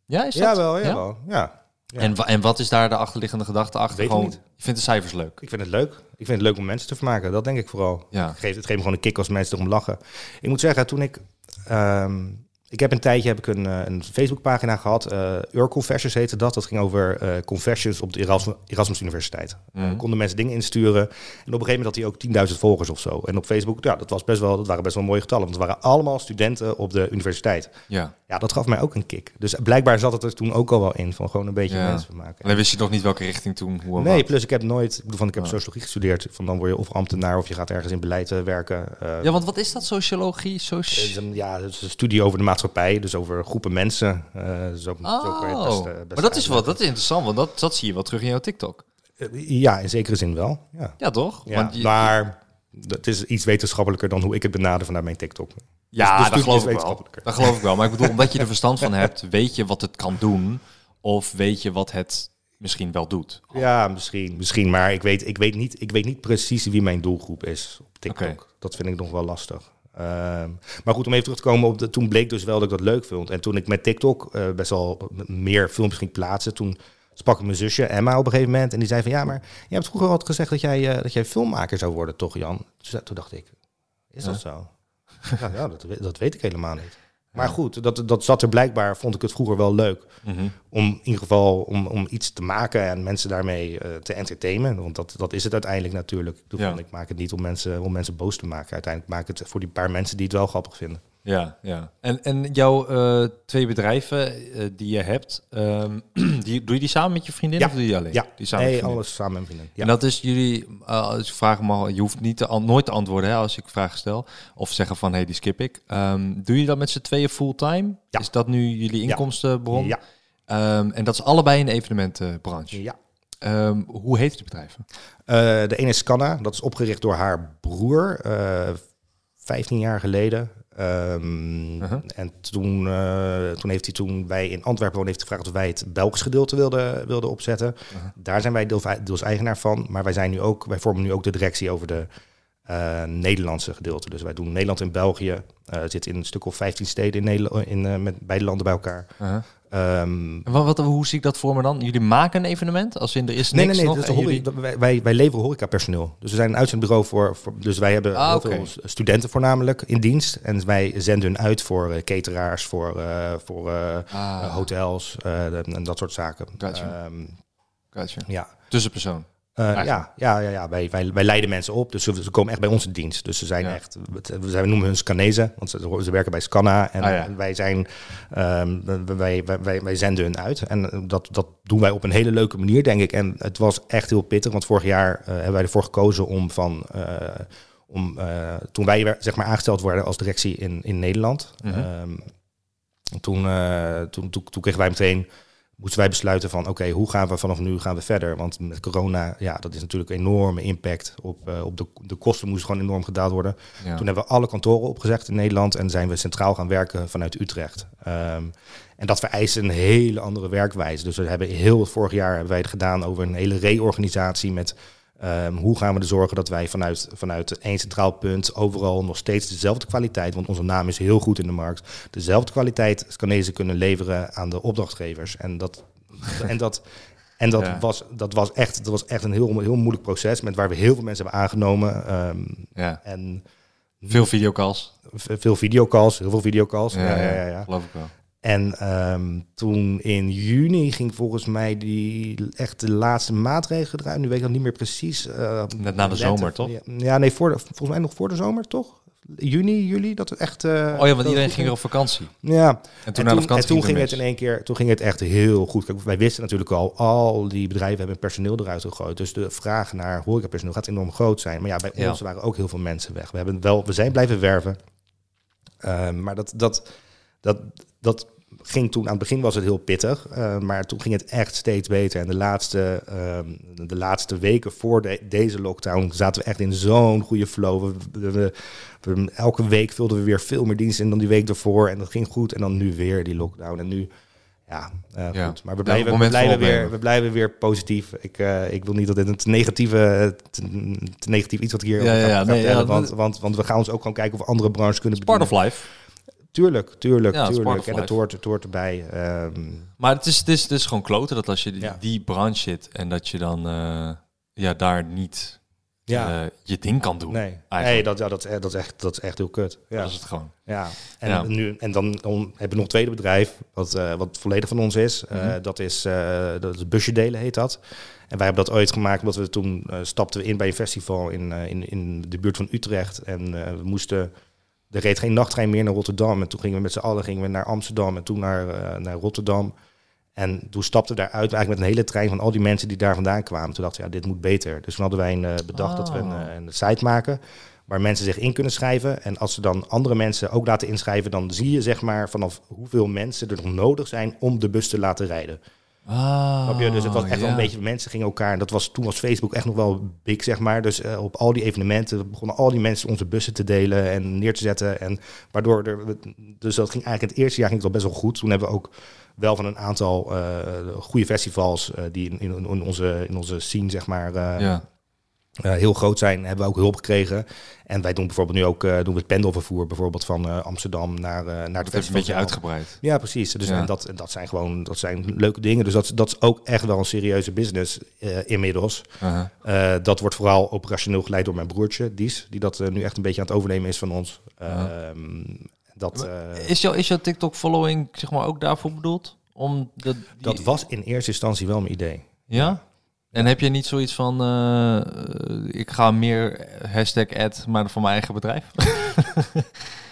[0.07, 0.43] Ja, is dat?
[0.43, 1.15] Ja, wel, Ja?
[1.29, 1.65] ja.
[1.87, 2.01] Ja.
[2.01, 3.97] En, en wat is daar de achterliggende gedachte achter?
[3.97, 4.41] Weet ik Gewoon, niet.
[4.57, 5.41] je vindt de cijfers leuk?
[5.41, 5.93] Ik vind het leuk.
[5.93, 7.33] Ik vind het leuk om mensen te vermaken.
[7.33, 8.07] Dat denk ik vooral.
[8.11, 8.29] Ja.
[8.29, 9.99] Het, geeft, het geeft me gewoon een kick als mensen erom lachen.
[10.41, 11.19] Ik moet zeggen, toen ik...
[11.67, 12.27] ehm,
[12.69, 15.07] ik heb een tijdje heb ik een, eh, een Facebookpagina gehad.
[15.13, 16.55] eh Ur Confessions heette dat.
[16.55, 19.57] Dat ging over eh, confessions op de Erasmus, Erasmus Universiteit.
[19.73, 21.01] Eh, konden mensen dingen insturen.
[21.03, 22.19] En op een gegeven moment had hij ook
[22.51, 23.21] 10.000 volgers of zo.
[23.25, 25.45] En op Facebook, ja, dat, was best wel, dat waren best wel mooie getallen.
[25.45, 27.69] Want het waren allemaal studenten op de universiteit.
[27.89, 28.15] Ja.
[28.29, 29.33] Ja, dat gaf mij ook een kick.
[29.39, 31.13] Dus blijkbaar zat het er toen ook al wel in.
[31.13, 31.89] Van gewoon een beetje Ja.
[31.89, 32.35] mensen vermaken.
[32.39, 34.25] En dan wist je nog niet welke richting toen, hoe Nee, wat.
[34.25, 36.27] plus ik heb nooit, ik bedoel van ik heb sociologie gestudeerd.
[36.31, 39.01] Van dan word je of ambtenaar of je gaat ergens in beleid eh, werken.
[39.01, 40.59] Eh, Ja, want wat is dat, sociologie?
[40.59, 41.21] Soci...
[41.33, 42.55] ja, het is een studie over de maatschappij,
[43.01, 44.25] dus over groepen mensen.
[44.33, 44.95] eh, zo, zo
[45.41, 47.59] kan je het best, Oh, best maar dat is wel, dat is interessant, want dat,
[47.59, 48.85] dat zie je wel terug in jouw TikTok.
[49.17, 49.29] Eh,
[49.61, 50.61] Ja, in zekere zin wel.
[50.79, 51.43] Ja, Ja, toch?
[51.45, 52.43] ja Want je- maar
[52.89, 55.51] het is iets wetenschappelijker dan hoe ik het benader vanuit mijn TikTok.
[55.89, 57.07] ja, dus dat geloof ik wel.
[57.23, 57.77] Dat geloof ik wel.
[57.77, 60.59] Maar ik bedoel, omdat je er verstand van hebt, weet je wat het kan doen.
[61.01, 63.41] Of weet je wat het misschien wel doet.
[63.53, 64.71] Ja, misschien, misschien.
[64.71, 67.99] Maar ik weet, ik, weet niet, ik weet niet precies wie mijn doelgroep is op
[67.99, 68.55] TikTok.
[68.59, 69.73] Dat vind ik nog wel lastig.
[69.97, 70.51] Ehm,
[70.85, 72.79] maar goed, om even terug te komen op de, toen bleek dus wel dat ik
[72.79, 73.31] dat leuk vond.
[73.31, 76.79] En toen ik met TikTok eh, best wel meer filmpjes ging plaatsen, toen
[77.15, 79.43] sprak ik mijn zusje Emma op een gegeven moment en die zei van ja, maar
[79.69, 82.65] je hebt vroeger altijd gezegd dat jij, eh, dat jij filmmaker zou worden, toch Jan?
[82.79, 83.53] Dus, toen dacht ik,
[84.11, 84.69] is dat zo?
[85.41, 86.99] ja, ja dat, dat weet ik helemaal niet.
[87.37, 90.49] Maar goed, dat, dat zat er blijkbaar, vond ik het vroeger wel leuk Mhm.
[90.69, 94.77] om in ieder geval om, om iets te maken en mensen daarmee eh, te entertainen.
[94.83, 96.37] Want dat, dat is het uiteindelijk natuurlijk.
[96.49, 96.69] Ik, Ja.
[96.71, 98.73] van, ik maak het niet om mensen, om mensen boos te maken.
[98.73, 101.01] Uiteindelijk maak ik het voor die paar mensen die het wel grappig vinden.
[101.27, 101.91] Ja, ja.
[102.01, 105.99] En, en jouw eh, twee bedrijven eh, die je hebt, ehm,
[106.45, 107.67] die, doe je die samen met je vriendin Ja.
[107.67, 108.13] of doe je die alleen?
[108.13, 108.99] Ja, die samen met nee, vriendin.
[109.01, 109.69] alles samen met vrienden.
[109.75, 109.83] Ja.
[109.83, 112.91] En dat is jullie, uh, als ik vraag mag, je hoeft niet te nooit te
[112.93, 114.27] antwoorden hè, als ik vragen stel.
[114.55, 115.83] Of zeggen van, hé, hey, die skip ik.
[115.87, 117.95] Ehm, doe je dat met z'n tweeën fulltime?
[118.11, 118.19] Ja.
[118.21, 119.87] Is dat nu jullie inkomstenbron?
[119.87, 119.99] ja,
[120.45, 122.83] Ehm, en dat is allebei in de evenementenbranche.
[122.83, 122.95] ja.
[123.87, 124.87] Hoe heet die bedrijven?
[125.25, 125.37] Eh,
[125.69, 128.69] de ene is Scanna, dat is opgericht door haar broer, eh
[129.37, 130.51] 15 jaar geleden.
[130.77, 132.01] Ehm, Uh-huh.
[132.15, 135.67] En toen, eh, toen heeft hij toen wij in Antwerpen wonen, heeft gevraagd of wij
[135.67, 137.75] het Belgisch gedeelte wilden, wilden opzetten.
[137.95, 138.11] Uh-huh.
[138.15, 141.13] Daar zijn wij deels, deels eigenaar van, maar wij zijn nu ook, wij vormen nu
[141.13, 142.07] ook de directie over de
[142.63, 144.11] eh, Nederlandse gedeelte.
[144.11, 145.43] Dus wij doen Nederland en België.
[145.67, 148.73] eh zit in een stuk of 15 steden in Nederland, in, met beide landen bij
[148.73, 149.07] elkaar.
[149.21, 149.43] Uh-huh.
[149.71, 151.81] En wat, wat, hoe zie ik dat voor me dan?
[151.81, 152.99] Jullie maken een evenement?
[152.99, 153.95] Als in er is Nee, niks nee, nee.
[153.97, 156.17] nog dat is de en horeca- jullie- dat- wij, wij, wij leveren horecapersoneel.
[156.21, 157.53] Dus we zijn een uitzendbureau voor, voor...
[157.61, 158.43] Dus wij hebben Ah,
[158.85, 160.35] studenten voornamelijk in dienst.
[160.35, 165.83] En wij zenden hun uit voor eh, cateraars, voor, eh, voor eh, Ah, hotels en
[165.85, 166.47] dat soort zaken.
[166.59, 167.09] Gotcha.
[167.91, 168.21] Gotcha.
[168.27, 168.49] ja.
[168.69, 169.25] Tussenpersoon.
[169.57, 170.69] Eh, ja, ja, ja, ja.
[170.69, 173.25] Wij, wij, wij leiden mensen op, dus ze, ze komen echt bij in dienst.
[173.25, 173.75] Dus ze zijn Ja.
[173.75, 173.97] echt,
[174.41, 176.93] we, zijn, we noemen hun Scanezen, want ze, ze werken bij Scanna.
[176.93, 177.35] En Ah, ja.
[177.37, 177.87] wij, zijn,
[178.31, 178.81] ehm,
[179.17, 180.63] wij, wij, wij, wij zenden hun uit.
[180.63, 183.13] En eh, dat, dat doen wij op een hele leuke manier, denk ik.
[183.13, 186.51] En het was echt heel pittig, want vorig jaar eh, hebben wij ervoor gekozen om
[186.51, 186.87] van...
[187.87, 188.19] om,
[188.73, 191.79] toen wij zeg maar aangesteld worden als directie in, in Nederland, Mhm.
[191.79, 192.17] ehm,
[193.21, 193.47] toen,
[194.11, 195.29] toen, toen, toen kregen wij meteen
[195.77, 198.37] moesten wij besluiten van oké, hoe gaan we vanaf nu gaan we verder?
[198.37, 202.15] Want met corona, ja, dat is natuurlijk een enorme impact op, eh, op de, de
[202.15, 203.57] kosten moesten gewoon enorm gedaald worden.
[203.85, 203.97] Ja.
[203.97, 207.41] Toen hebben we alle kantoren opgezegd in Nederland en zijn we centraal gaan werken vanuit
[207.41, 207.87] Utrecht.
[208.03, 208.45] Ehm,
[208.97, 211.05] en dat vereist een hele andere werkwijze.
[211.05, 214.75] Dus we hebben heel vorig jaar hebben wij het gedaan over een hele reorganisatie met
[215.21, 219.17] ehm, hoe gaan we er zorgen dat wij vanuit, vanuit één centraal punt overal nog
[219.17, 223.53] steeds dezelfde kwaliteit, want onze naam is heel goed in de markt, dezelfde kwaliteit Scanezen
[223.53, 225.37] kunnen leveren aan de opdrachtgevers.
[225.37, 225.85] En dat,
[226.49, 226.83] en dat,
[227.37, 227.79] en dat, Ja.
[227.79, 230.75] was, dat, was echt, dat was echt een heel, heel moeilijk proces met waar we
[230.75, 232.07] heel veel mensen hebben aangenomen.
[232.07, 232.39] ehm,
[232.75, 233.01] ja.
[233.05, 233.45] en
[234.01, 234.99] Veel videocalls.
[235.15, 236.95] veel videocalls, heel veel videocalls.
[236.95, 237.65] Ja, Ja, ja, ja, ja.
[237.65, 238.09] Geloof ik wel.
[238.47, 244.21] En ehm, toen in juni ging volgens mij die echt de laatste maatregelen eruit.
[244.21, 245.27] Nu weet ik dat niet meer precies.
[245.27, 246.71] eh, Net na de zomer, toch?
[246.71, 248.87] Ja, ja, nee, voor de, volgens mij nog voor de zomer, toch?
[249.37, 250.65] Juni, juli, dat het echt...
[250.65, 252.27] eh, Oh ja, want iedereen ging er op vakantie.
[252.41, 254.63] Ja, En toen en na de toen, vakantie en toen ging het in één keer,
[254.65, 255.85] toen ging het echt heel goed.
[255.85, 259.17] Kijk, wij wisten natuurlijk al, al die bedrijven hebben personeel eruit gegooid.
[259.17, 261.61] Dus de vraag naar horecapersoneel gaat enorm groot zijn.
[261.61, 262.09] Maar ja, bij Ja.
[262.11, 263.31] ons waren ook heel veel mensen weg.
[263.31, 264.77] We, hebben wel, we zijn blijven werven.
[265.79, 266.89] Ehm, maar dat, dat,
[267.41, 267.59] dat,
[268.01, 268.27] dat
[268.63, 270.27] ging toen, aan het begin was het heel pittig.
[270.31, 272.21] eh, maar toen ging het echt steeds beter.
[272.21, 273.47] En de laatste, ehm,
[273.87, 277.85] de laatste weken voor de, deze lockdown zaten we echt in zo'n goede flow.
[278.13, 278.53] We, we- we-
[279.01, 281.89] we- elke week vulden we weer veel meer diensten in dan die week ervoor.
[281.89, 282.53] En dat ging goed.
[282.53, 283.79] En dan nu weer die lockdown.
[283.79, 284.09] En nu,
[284.69, 285.47] ja, eh, Ja.
[285.47, 285.65] goed.
[285.65, 288.13] Maar we blijven, we, blijven weer, we blijven weer positief.
[288.21, 290.63] Ik, eh, ik wil niet dat dit een te negatieve, te,
[291.19, 293.91] te negatief iets wat ik hier Ja, ja, Nee, want, want, want we gaan ons
[293.91, 295.87] ook gewoon kijken of andere branches kunnen Part of life.
[296.57, 297.87] Tuurlijk, tuurlijk, Ja, tuurlijk.
[297.87, 299.07] En het hoort, het hoort erbij.
[299.11, 301.97] Ehm, Maar het is, het, is, het is gewoon kloten dat als je die, Ja.
[302.01, 304.11] die branche zit en dat je dan eh,
[304.53, 305.61] ja, daar niet
[306.05, 307.33] ja, eh, je ding kan doen.
[307.33, 309.79] nee, nee dat, ja, dat, is, echt- dat, is echt, dat is echt heel kut.
[309.89, 310.01] Ja.
[310.01, 310.51] Dat is het gewoon.
[310.65, 310.89] Ja,
[311.19, 311.43] en, Ja.
[311.43, 314.79] Nu, en dan, dan hebben we nog een tweede bedrijf, wat, eh, wat volledig van
[314.79, 315.25] ons is.
[315.29, 315.63] Mhm.
[315.63, 316.03] dat, is
[316.61, 317.79] dat is busje delen, heet dat.
[318.29, 321.29] En wij hebben dat ooit gemaakt omdat we toen stapten we in bij een festival
[321.29, 323.19] in, in, in de buurt van Utrecht.
[323.19, 324.33] En we moesten,
[324.91, 326.43] er reed geen nachttrein meer naar Rotterdam.
[326.43, 328.99] En toen gingen we met z'n allen gingen we naar Amsterdam en toen naar, eh,
[328.99, 329.75] naar Rotterdam.
[330.33, 332.97] En toen stapten we daaruit eigenlijk met een hele trein van al die mensen die
[332.97, 333.75] daar vandaan kwamen.
[333.75, 334.81] Toen dachten we, ja, dit moet beter.
[334.83, 336.41] Dus toen hadden wij een, eh, bedacht dat we een, Oh.
[336.41, 337.41] eh, een site maken
[337.85, 339.23] waar mensen zich in kunnen schrijven.
[339.23, 342.61] En als ze dan andere mensen ook laten inschrijven, dan zie je zeg maar vanaf
[342.67, 345.61] hoeveel mensen er nog nodig zijn om de bus te laten rijden.
[346.09, 346.91] Ah, Snap je?
[346.91, 349.19] Dus het was echt wel een beetje, mensen gingen elkaar, en dat was, toen was
[349.19, 350.83] Facebook echt nog wel big, zeg maar.
[350.83, 354.39] Dus eh, op al die evenementen begonnen al die mensen onze bussen te delen en
[354.39, 355.01] neer te zetten.
[355.01, 355.19] En
[355.51, 356.17] waardoor er,
[356.59, 358.39] dus dat ging eigenlijk het eerste jaar ging het al best wel goed.
[358.39, 358.91] Toen hebben we ook
[359.35, 360.63] wel van een aantal eh,
[360.99, 364.33] goede festivals eh, die in, in, in onze, in onze scene, zeg maar,
[365.63, 367.47] Eh, heel groot zijn, hebben we ook hulp gekregen.
[367.87, 371.21] En wij doen bijvoorbeeld nu ook eh, doen we het pendelvervoer, bijvoorbeeld van eh, Amsterdam
[371.21, 372.99] naar, eh naar Dat het is een beetje uitgebreid.
[373.01, 373.53] Ja, precies.
[373.53, 373.81] Dus Ja.
[373.81, 375.85] En dat, dat zijn gewoon dat zijn leuke dingen.
[375.85, 379.03] Dus dat, dat is ook echt wel een serieuze business eh, inmiddels.
[379.63, 383.23] Eh, dat wordt vooral operationeel geleid door mijn broertje, Dies, die dat nu echt een
[383.23, 384.41] beetje aan het overnemen is van ons.
[384.59, 385.45] Ehm,
[385.95, 389.37] dat, eh, Is jouw, is jouw TikTok-following zeg maar ook daarvoor bedoeld?
[389.53, 392.23] Om de, die- dat was in eerste instantie wel mijn idee.
[392.47, 392.83] Ja?
[393.37, 395.01] En heb je niet zoiets van, eh,
[395.81, 398.65] ik ga meer hashtag ad, maar van mijn eigen bedrijf?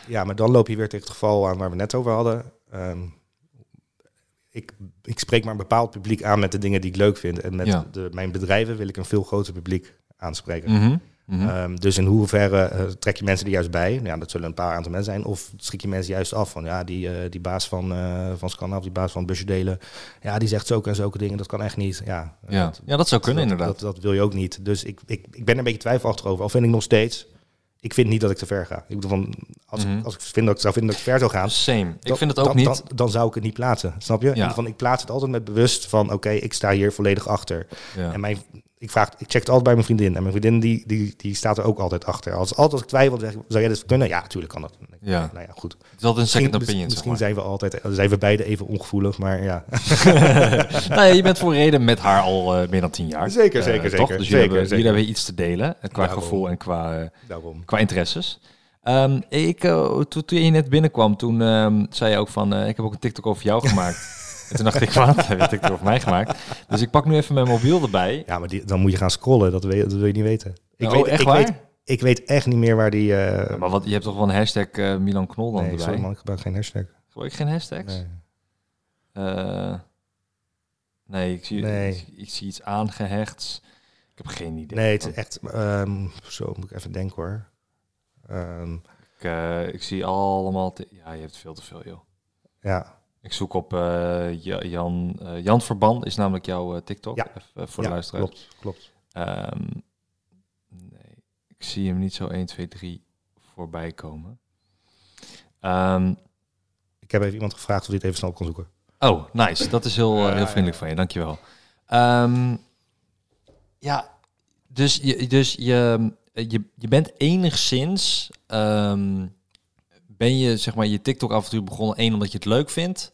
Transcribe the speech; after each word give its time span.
Ja, 0.07 0.25
maar 0.25 0.37
dan 0.37 0.51
loop 0.51 0.69
je 0.69 0.77
weer 0.77 0.89
tegen 0.89 1.05
het 1.07 1.15
geval 1.15 1.49
aan 1.49 1.59
waar 1.59 1.71
we 1.71 1.77
net 1.77 1.95
over 1.95 2.13
hadden. 2.13 2.53
Ehm, 2.71 2.99
ik, 4.51 4.73
ik 5.03 5.19
spreek 5.19 5.43
maar 5.43 5.53
een 5.53 5.59
bepaald 5.59 5.91
publiek 5.91 6.23
aan 6.23 6.39
met 6.39 6.53
de 6.53 6.59
dingen 6.59 6.81
die 6.81 6.91
ik 6.91 6.97
leuk 6.97 7.17
vind. 7.17 7.41
En 7.41 7.57
met 7.57 7.67
Ja. 7.67 7.87
de, 7.93 8.09
mijn 8.13 8.33
bedrijven 8.33 8.77
wil 8.77 8.89
ik 8.89 8.97
een 8.97 9.05
veel 9.05 9.23
groter 9.23 9.53
publiek 9.53 9.95
aanspreken. 10.17 11.01
Mhm. 11.25 11.39
Mhm. 11.41 11.49
Ehm, 11.49 11.75
dus 11.77 11.99
in 11.99 12.05
hoeverre 12.05 12.63
eh, 12.63 12.85
trek 12.85 13.17
je 13.17 13.25
mensen 13.25 13.47
er 13.47 13.53
juist 13.53 13.71
bij? 13.71 13.93
Nou 13.95 14.07
Ja, 14.07 14.17
dat 14.17 14.31
zullen 14.31 14.47
een 14.47 14.55
paar 14.55 14.75
aantal 14.77 14.93
mensen 14.93 15.13
zijn. 15.13 15.25
Of 15.25 15.51
schrik 15.57 15.81
je 15.83 15.89
mensen 15.89 16.13
juist 16.13 16.33
af 16.33 16.51
van 16.51 16.65
ja, 16.65 16.85
die, 16.85 17.09
eh, 17.09 17.31
die 17.31 17.41
baas 17.41 17.69
van, 17.69 17.93
eh 17.93 18.33
van 18.37 18.81
die 18.81 18.91
baas 18.91 19.13
van 19.13 19.27
busje 19.27 19.45
delen. 19.45 19.79
Ja, 20.23 20.39
die 20.39 20.49
zegt 20.49 20.67
zulke 20.67 20.89
en 20.89 20.95
zulke 20.95 21.19
dingen. 21.19 21.37
Dat 21.37 21.47
kan 21.47 21.63
echt 21.63 21.77
niet. 21.77 22.03
Ja, 22.05 22.37
ja. 22.49 22.73
ja, 22.85 22.97
dat 22.97 23.09
zou 23.09 23.21
kunnen 23.21 23.43
dat, 23.43 23.53
inderdaad. 23.53 23.81
Dat, 23.81 23.95
dat 23.95 24.03
wil 24.03 24.13
je 24.13 24.21
ook 24.21 24.35
niet. 24.35 24.65
Dus 24.65 24.85
ik, 24.85 25.01
ik, 25.07 25.27
ik 25.31 25.45
ben 25.45 25.53
er 25.55 25.59
een 25.59 25.65
beetje 25.65 25.79
twijfelachtig 25.79 26.27
over. 26.27 26.43
Al 26.43 26.49
vind 26.49 26.65
ik 26.65 26.71
nog 26.71 26.83
steeds. 26.83 27.27
Ik 27.81 27.95
vind 27.95 28.09
niet 28.09 28.21
dat 28.21 28.31
ik 28.31 28.37
te 28.37 28.47
ver 28.47 28.67
ga. 28.67 28.85
Ik 28.89 29.01
bedoel 29.01 29.11
van, 29.11 29.35
als, 29.67 29.85
Mhm. 29.85 29.99
ik, 29.99 30.05
als 30.05 30.15
ik 30.15 30.21
vind 30.21 30.47
dat 30.47 30.55
ik 30.55 30.61
zou 30.61 30.73
vinden 30.75 30.91
dat 30.93 31.01
ik 31.01 31.07
ver 31.09 31.19
zou 31.19 31.31
gaan. 31.31 31.51
Same. 31.51 31.95
Ik 32.03 32.17
vind 32.17 32.31
het 32.31 32.39
ook 32.39 32.47
dan, 32.47 32.57
niet. 32.57 32.65
Dan, 32.65 32.81
dan 32.95 33.11
zou 33.11 33.29
ik 33.29 33.35
het 33.35 33.43
niet 33.43 33.55
plaatsen. 33.55 33.95
Snap 33.99 34.23
je? 34.23 34.31
Ja. 34.35 34.55
Van, 34.55 34.67
ik 34.67 34.77
plaats 34.77 35.03
het 35.03 35.11
altijd 35.11 35.31
met 35.31 35.45
bewust 35.45 35.87
van 35.87 36.13
oké, 36.13 36.31
ik 36.31 36.53
sta 36.53 36.71
hier 36.71 36.93
volledig 36.93 37.29
achter. 37.29 37.67
ja. 37.97 38.13
En 38.13 38.21
mijn, 38.21 38.39
ik, 38.85 38.91
vraag, 38.91 39.09
ik 39.09 39.17
check 39.31 39.33
het 39.41 39.47
altijd 39.49 39.63
bij 39.65 39.73
mijn 39.75 39.85
vriendin. 39.85 40.17
En 40.17 40.23
mijn 40.23 40.35
vriendin 40.35 40.61
die, 40.61 40.83
die, 40.87 41.15
die 41.17 41.35
staat 41.35 41.59
er 41.59 41.65
ook 41.65 41.79
altijd 41.79 42.07
achter. 42.07 42.33
Als, 42.35 42.51
altijd 42.51 42.73
als 42.73 42.81
ik 42.83 42.89
twijfel, 42.89 43.19
zeg 43.19 43.31
zou 43.49 43.61
jij 43.63 43.69
dit 43.69 43.85
kunnen? 43.87 44.09
Ja, 44.09 44.21
natuurlijk 44.21 44.53
kan 44.53 44.63
dat. 44.63 44.73
Ja. 45.01 45.31
Nou 45.33 45.45
ja, 45.47 45.53
goed. 45.57 45.73
het 45.73 45.99
is 46.01 46.05
altijd 46.05 46.25
een 46.25 46.31
second 46.31 46.51
Misschien, 46.51 46.69
opinion. 46.69 46.87
misschien 46.87 47.17
zijn 47.17 47.35
we 47.35 47.41
altijd, 47.41 47.81
zijn 47.91 48.09
we 48.09 48.19
beide 48.19 48.45
even 48.45 48.67
ongevoelig, 48.67 49.19
maar 49.19 49.43
ja. 49.43 49.65
nou 50.89 50.95
ja, 50.95 51.03
je 51.05 51.23
bent 51.23 51.39
voor 51.39 51.55
reden 51.55 51.85
met 51.85 51.99
haar 51.99 52.23
al 52.23 52.57
eh, 52.57 52.69
meer 52.69 52.81
dan 52.81 52.91
tien 52.91 53.07
jaar. 53.09 53.31
Zeker, 53.31 53.59
Eh, 53.61 53.65
zeker, 53.67 53.91
toch? 53.91 54.09
zeker. 54.09 54.19
Dus 54.19 54.27
Zeker, 54.29 54.29
jullie, 54.29 54.41
hebben, 54.41 54.59
zeker. 54.69 54.77
jullie 54.77 54.85
hebben 54.93 55.09
iets 55.11 55.25
te 55.25 55.35
delen, 55.35 55.77
eh, 55.81 55.91
qua 55.91 56.05
Daarom. 56.07 56.23
gevoel 56.23 56.49
en 56.49 56.57
qua, 56.57 57.11
eh, 57.29 57.37
qua 57.65 57.79
interesses. 57.79 58.41
Ehm, 58.83 59.21
ik, 59.29 59.65
eh, 59.65 60.01
toen, 60.01 60.25
toen 60.25 60.43
je 60.43 60.51
net 60.51 60.69
binnenkwam, 60.69 61.17
toen 61.17 61.43
ehm, 61.43 61.85
zei 61.91 62.11
je 62.11 62.19
ook 62.19 62.29
van, 62.29 62.55
eh, 62.55 62.69
ik 62.69 62.77
heb 62.77 62.87
ook 62.87 62.93
een 62.93 62.99
TikTok 62.99 63.27
over 63.27 63.45
jou 63.45 63.69
gemaakt. 63.69 63.99
en 64.51 64.57
toen 64.57 64.65
dacht 64.65 64.81
ik, 64.81 64.91
wat? 64.91 65.27
Heb 65.27 65.41
een 65.41 65.49
TikTok 65.49 65.71
over 65.73 65.85
mij 65.85 66.01
gemaakt? 66.01 66.39
Dus 66.69 66.81
ik 66.81 66.91
pak 66.91 67.05
nu 67.05 67.15
even 67.17 67.35
mijn 67.35 67.47
mobiel 67.47 67.83
erbij. 67.83 68.23
Ja, 68.27 68.39
maar 68.39 68.49
die, 68.49 68.65
dan 68.65 68.81
moet 68.81 68.91
je 68.91 68.97
gaan 68.97 69.11
scrollen. 69.11 69.53
Dat, 69.53 69.65
weet, 69.65 69.83
dat 69.83 69.93
wil 69.93 70.07
je 70.07 70.13
niet 70.13 70.23
weten. 70.23 70.55
Ik, 70.77 70.87
Oh, 70.87 70.93
weet, 70.93 71.07
echt 71.07 71.21
ik, 71.21 71.27
waar? 71.27 71.37
weet, 71.37 71.53
ik 71.85 72.01
weet 72.01 72.25
echt 72.25 72.47
niet 72.47 72.59
meer 72.59 72.77
waar 72.77 72.91
die... 72.91 73.17
eh 73.17 73.49
Ja, 73.51 73.57
maar 73.57 73.71
wat, 73.71 73.85
je 73.85 73.93
hebt 73.93 74.05
toch 74.05 74.15
wel 74.15 74.29
een 74.29 74.35
hashtag 74.35 74.67
eh, 74.67 74.97
Milan 74.97 75.27
Knol 75.27 75.53
dan 75.53 75.61
nee, 75.63 75.71
erbij? 75.71 75.85
sorry 75.85 76.01
man, 76.01 76.11
ik 76.11 76.19
gebruik 76.19 76.41
geen 76.41 76.55
hashtag. 76.55 76.83
Gebruik 77.09 77.31
je 77.31 77.37
geen 77.37 77.49
hashtags? 77.49 77.95
Nee. 77.95 78.07
Eh, 79.13 79.75
nee, 81.07 81.35
ik 81.35 81.45
zie, 81.45 81.61
Nee. 81.63 81.95
Ik, 81.97 82.07
ik 82.17 82.29
zie 82.31 82.47
iets 82.47 82.63
aangehecht. 82.63 83.61
Ik 84.17 84.25
heb 84.25 84.27
geen 84.27 84.57
idee. 84.57 84.79
Nee, 84.79 84.93
het 84.93 85.07
is 85.07 85.13
echt... 85.15 85.37
ehm, 85.53 86.07
zo 86.23 86.53
moet 86.57 86.71
ik 86.71 86.77
even 86.77 86.93
denken 86.93 87.17
hoor. 87.17 87.49
Ehm, 88.29 88.75
Ik, 89.19 89.73
ik 89.75 89.83
zie 89.83 90.05
allemaal... 90.05 90.73
te- 90.73 90.89
ja, 90.91 91.13
je 91.13 91.21
hebt 91.21 91.37
veel 91.37 91.55
te 91.55 91.63
veel, 91.63 91.85
joh. 91.85 92.01
ja, 92.61 92.99
Ik 93.25 93.33
zoek 93.33 93.53
op 93.53 93.73
eh, 93.75 94.43
Ja- 94.45 94.65
Jan, 94.65 95.17
eh, 95.23 95.45
Jan 95.45 95.61
Verban, 95.61 96.05
is 96.05 96.15
namelijk 96.17 96.47
jouw 96.47 96.77
eh, 96.77 96.83
TikTok. 96.83 97.17
Ja. 97.17 97.29
Even, 97.29 97.69
voor 97.69 97.83
ja, 97.83 97.89
de 97.89 97.95
luisteraars. 97.95 98.31
klopt, 98.31 98.49
klopt. 98.61 98.91
Ehm, 99.13 99.63
nee, 100.69 101.25
ik 101.49 101.65
zie 101.65 101.89
hem 101.89 101.99
niet 101.99 102.15
zo 102.15 102.27
1, 102.27 102.47
2, 102.47 102.69
3 102.69 103.05
voorbij 103.55 103.93
komen. 103.93 104.39
Ehm, 105.61 106.15
Ik 107.01 107.11
heb 107.11 107.23
even 107.23 107.35
iemand 107.35 107.55
gevraagd 107.55 107.81
of 107.81 107.87
hij 107.87 107.97
het 107.97 108.05
even 108.05 108.17
snel 108.19 108.33
kon 108.33 108.47
zoeken. 108.47 108.67
oh, 108.99 109.25
nice. 109.33 109.69
Dat 109.69 109.85
is 109.85 109.97
heel, 109.97 110.17
Ja, 110.17 110.29
heel 110.29 110.37
ja, 110.39 110.47
vriendelijk 110.49 110.73
ja. 110.73 110.79
van 110.79 110.89
je. 110.89 110.95
Dankjewel. 110.95 111.39
Ehm 111.87 112.57
ja, 113.79 114.11
dus 114.67 114.97
je, 115.03 115.27
dus 115.27 115.53
je, 115.53 116.11
je, 116.33 116.63
je 116.79 116.89
bent 116.89 117.21
enigszins... 117.21 118.31
ehm, 118.47 119.27
ben 120.07 120.39
je 120.39 120.57
zeg 120.57 120.75
maar 120.75 120.87
je 120.87 121.03
TikTok-avontuur 121.03 121.65
begonnen 121.65 121.97
één 121.97 122.13
omdat 122.13 122.31
je 122.33 122.37
het 122.39 122.47
leuk 122.47 122.71
vindt. 122.71 123.13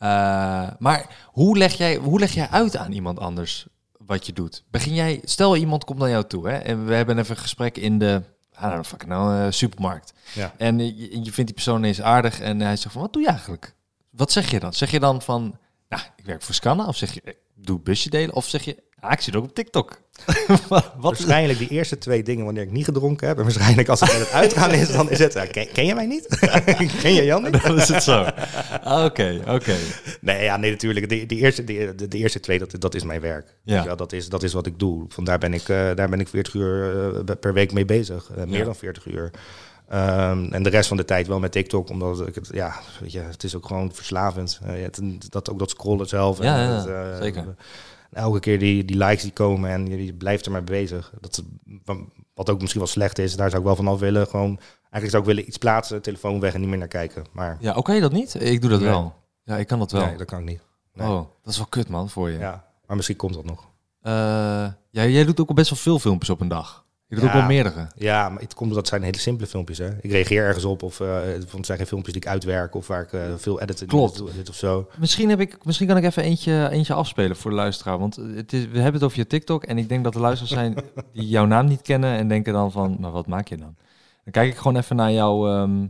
Eh, 0.00 0.68
maar 0.78 1.06
hoe 1.26 1.58
leg, 1.58 1.72
jij, 1.72 1.96
hoe 1.96 2.18
leg 2.18 2.32
jij 2.32 2.48
uit 2.48 2.76
aan 2.76 2.92
iemand 2.92 3.18
anders 3.18 3.66
wat 3.98 4.26
je 4.26 4.32
doet? 4.32 4.64
Begin 4.70 4.94
jij, 4.94 5.20
stel 5.24 5.56
iemand 5.56 5.84
komt 5.84 5.98
naar 5.98 6.08
jou 6.08 6.24
toe 6.26 6.48
hè, 6.48 6.56
en 6.56 6.86
we 6.86 6.94
hebben 6.94 7.18
even 7.18 7.36
een 7.36 7.42
gesprek 7.42 7.76
in 7.76 7.98
de 7.98 8.22
know, 8.50 8.84
fucking 8.84 9.10
nou, 9.10 9.52
supermarkt. 9.52 10.12
Ja. 10.34 10.52
En 10.56 10.78
je, 10.78 11.24
je 11.24 11.32
vindt 11.32 11.34
die 11.34 11.52
persoon 11.52 11.78
ineens 11.78 12.02
aardig 12.02 12.40
en 12.40 12.60
hij 12.60 12.76
zegt 12.76 12.92
van, 12.92 13.02
wat 13.02 13.12
doe 13.12 13.22
je 13.22 13.28
eigenlijk? 13.28 13.74
Wat 14.10 14.32
zeg 14.32 14.50
je 14.50 14.60
dan? 14.60 14.72
Zeg 14.72 14.90
je 14.90 15.00
dan 15.00 15.22
van, 15.22 15.58
nou, 15.88 16.02
ik 16.16 16.24
werk 16.24 16.42
voor 16.42 16.54
Scanna? 16.54 16.86
Of 16.86 16.96
zeg 16.96 17.14
je, 17.14 17.36
doe 17.62 17.80
busje 17.80 18.10
delen? 18.10 18.34
Of 18.34 18.46
zeg 18.46 18.62
je, 18.64 18.76
ah, 19.00 19.12
ik 19.12 19.20
zit 19.20 19.36
ook 19.36 19.44
op 19.44 19.54
TikTok? 19.54 20.00
wat 20.68 20.92
Waarschijnlijk 20.96 21.58
die 21.58 21.68
eerste 21.68 21.98
twee 21.98 22.22
dingen 22.22 22.44
wanneer 22.44 22.62
ik 22.62 22.70
niet 22.70 22.84
gedronken 22.84 23.28
heb. 23.28 23.36
En 23.36 23.42
waarschijnlijk 23.42 23.88
als 23.88 24.00
het 24.00 24.12
met 24.12 24.18
het 24.20 24.30
uitgaan 24.30 24.70
is, 24.70 24.92
dan 24.92 25.10
is 25.10 25.18
het... 25.18 25.32
ja, 25.32 25.46
ken, 25.46 25.68
ken 25.72 25.86
je 25.86 25.94
mij 25.94 26.06
niet? 26.06 26.26
ken 27.02 27.12
je 27.14 27.24
Jan 27.24 27.42
niet? 27.42 27.62
Dan 27.62 27.80
is 27.80 27.88
het 27.88 28.02
zo. 28.02 28.26
Ah, 28.82 29.04
Oké, 29.04 29.40
oké. 29.48 29.76
Nee, 30.20 30.42
ja, 30.44 30.56
nee, 30.56 30.70
natuurlijk. 30.70 31.08
De, 31.08 31.26
de, 31.26 31.36
eerste, 31.36 31.64
de, 31.64 31.92
de, 31.96 32.08
de 32.08 32.18
eerste 32.18 32.40
twee, 32.40 32.58
dat, 32.58 32.74
dat 32.78 32.94
is 32.94 33.04
mijn 33.04 33.20
werk. 33.20 33.54
Ja. 33.64 33.94
Dat, 33.94 34.12
is, 34.12 34.28
dat 34.28 34.42
is 34.42 34.52
wat 34.52 34.66
ik 34.66 34.78
doe. 34.78 35.04
Vandaar 35.08 35.38
ben 35.38 35.54
ik, 35.54 35.68
eh, 35.68 35.90
daar 35.94 36.08
ben 36.08 36.20
ik 36.20 36.28
40 36.28 36.54
uur 36.54 37.06
eh, 37.28 37.36
per 37.40 37.52
week 37.52 37.72
mee 37.72 37.84
bezig. 37.84 38.30
Eh, 38.36 38.44
meer 38.44 38.58
Ja. 38.58 38.64
dan 38.64 38.76
40 38.76 39.06
uur. 39.06 39.30
Ehm, 39.90 40.52
en 40.52 40.62
de 40.62 40.68
rest 40.70 40.88
van 40.88 40.96
de 40.96 41.04
tijd 41.04 41.26
wel 41.26 41.38
met 41.38 41.52
TikTok, 41.52 41.88
omdat 41.88 42.26
ik 42.26 42.34
het, 42.34 42.48
ja, 42.52 42.74
weet 43.00 43.12
je, 43.12 43.18
het 43.18 43.44
is 43.44 43.56
ook 43.56 43.66
gewoon 43.66 43.92
verslavend. 43.92 44.60
Eh, 44.62 44.82
het, 44.82 45.00
dat 45.32 45.50
ook 45.50 45.58
dat 45.58 45.70
scrollen 45.70 46.06
zelf. 46.08 46.38
en 46.40 46.44
Ja, 46.46 46.62
ja, 46.62 46.68
het, 46.68 46.86
eh, 46.86 47.20
zeker. 47.22 47.54
Elke 48.12 48.40
keer 48.40 48.58
die, 48.58 48.84
die 48.84 48.96
likes 48.96 49.22
die 49.22 49.32
komen 49.32 49.70
en 49.70 49.86
je, 49.86 50.04
je 50.04 50.12
blijft 50.14 50.46
er 50.46 50.52
maar 50.52 50.64
bezig. 50.64 51.12
Dat, 51.20 51.42
wat 52.34 52.50
ook 52.50 52.60
misschien 52.60 52.80
wel 52.80 52.90
slecht 52.90 53.18
is, 53.18 53.36
daar 53.36 53.48
zou 53.50 53.60
ik 53.60 53.66
wel 53.66 53.76
van 53.76 53.88
af 53.88 53.98
willen. 53.98 54.26
Gewoon, 54.26 54.58
eigenlijk 54.80 55.10
zou 55.10 55.22
ik 55.22 55.28
willen 55.28 55.46
iets 55.48 55.56
plaatsen, 55.58 56.02
telefoon 56.02 56.40
weg 56.40 56.54
en 56.54 56.60
niet 56.60 56.68
meer 56.68 56.78
naar 56.78 56.88
kijken. 56.88 57.24
Maar 57.32 57.56
Ja, 57.60 57.74
oké, 57.74 58.00
dat 58.00 58.12
niet? 58.12 58.34
Ik 58.42 58.60
doe 58.60 58.70
dat 58.70 58.80
Nee. 58.80 58.88
wel. 58.88 59.14
Ja, 59.44 59.56
ik 59.56 59.66
kan 59.66 59.78
dat 59.78 59.92
wel. 59.92 60.06
nee, 60.06 60.16
dat 60.16 60.26
kan 60.26 60.38
ik 60.38 60.44
niet. 60.44 60.60
Nee. 60.94 61.08
Oh, 61.08 61.16
dat 61.42 61.52
is 61.52 61.56
wel 61.58 61.66
kut, 61.66 61.88
man, 61.88 62.10
voor 62.10 62.30
je. 62.30 62.38
Ja, 62.38 62.64
maar 62.86 62.96
misschien 62.96 63.16
komt 63.16 63.34
dat 63.34 63.44
nog. 63.44 63.68
Ja, 64.02 64.76
jij 65.06 65.24
doet 65.24 65.40
ook 65.40 65.48
al 65.48 65.54
best 65.54 65.70
wel 65.70 65.78
veel 65.78 65.98
filmpjes 65.98 66.30
op 66.30 66.40
een 66.40 66.48
dag. 66.48 66.84
Je 67.10 67.16
doet 67.16 67.24
Ja. 67.24 67.30
ook 67.30 67.36
wel 67.38 67.46
meerdere. 67.46 67.86
Ja, 67.94 68.28
maar 68.28 68.40
het 68.42 68.54
komt 68.54 68.74
dat 68.74 68.88
zijn 68.88 69.02
hele 69.02 69.18
simpele 69.18 69.46
filmpjes. 69.48 69.78
Hè. 69.78 69.88
Ik 70.00 70.10
reageer 70.10 70.44
ergens 70.44 70.64
op 70.64 70.82
of 70.82 71.00
eh 71.00 71.20
het 71.22 71.66
zijn 71.66 71.78
geen 71.78 71.86
filmpjes 71.86 72.14
die 72.14 72.22
ik 72.22 72.28
uitwerk 72.28 72.74
of 72.74 72.86
waar 72.86 73.02
ik 73.02 73.12
eh, 73.12 73.20
veel 73.36 73.60
editen 73.60 73.86
Klopt. 73.86 74.16
doe, 74.16 74.32
dit 74.32 74.48
of 74.48 74.54
zo. 74.54 74.88
Misschien, 74.98 75.28
heb 75.28 75.40
ik, 75.40 75.64
misschien 75.64 75.86
kan 75.86 75.96
ik 75.96 76.04
even 76.04 76.22
eentje, 76.22 76.68
eentje 76.70 76.94
afspelen 76.94 77.36
voor 77.36 77.50
de 77.50 77.56
luisteraar. 77.56 77.98
Want 77.98 78.16
het 78.16 78.52
is, 78.52 78.62
we 78.68 78.74
hebben 78.76 78.94
het 78.94 79.02
over 79.02 79.18
je 79.18 79.26
TikTok. 79.26 79.64
En 79.64 79.78
ik 79.78 79.88
denk 79.88 80.04
dat 80.04 80.14
er 80.14 80.20
luisteraars 80.20 80.54
zijn 80.54 80.74
die 81.12 81.28
jouw 81.28 81.46
naam 81.46 81.66
niet 81.66 81.82
kennen. 81.82 82.16
En 82.16 82.28
denken 82.28 82.52
dan 82.52 82.72
van, 82.72 82.96
maar 83.00 83.10
wat 83.10 83.26
maak 83.26 83.48
je 83.48 83.56
dan? 83.56 83.74
Dan 84.24 84.32
kijk 84.32 84.50
ik 84.52 84.56
gewoon 84.56 84.76
even 84.76 84.96
naar 84.96 85.12
jouw, 85.12 85.48
ehm, 85.48 85.82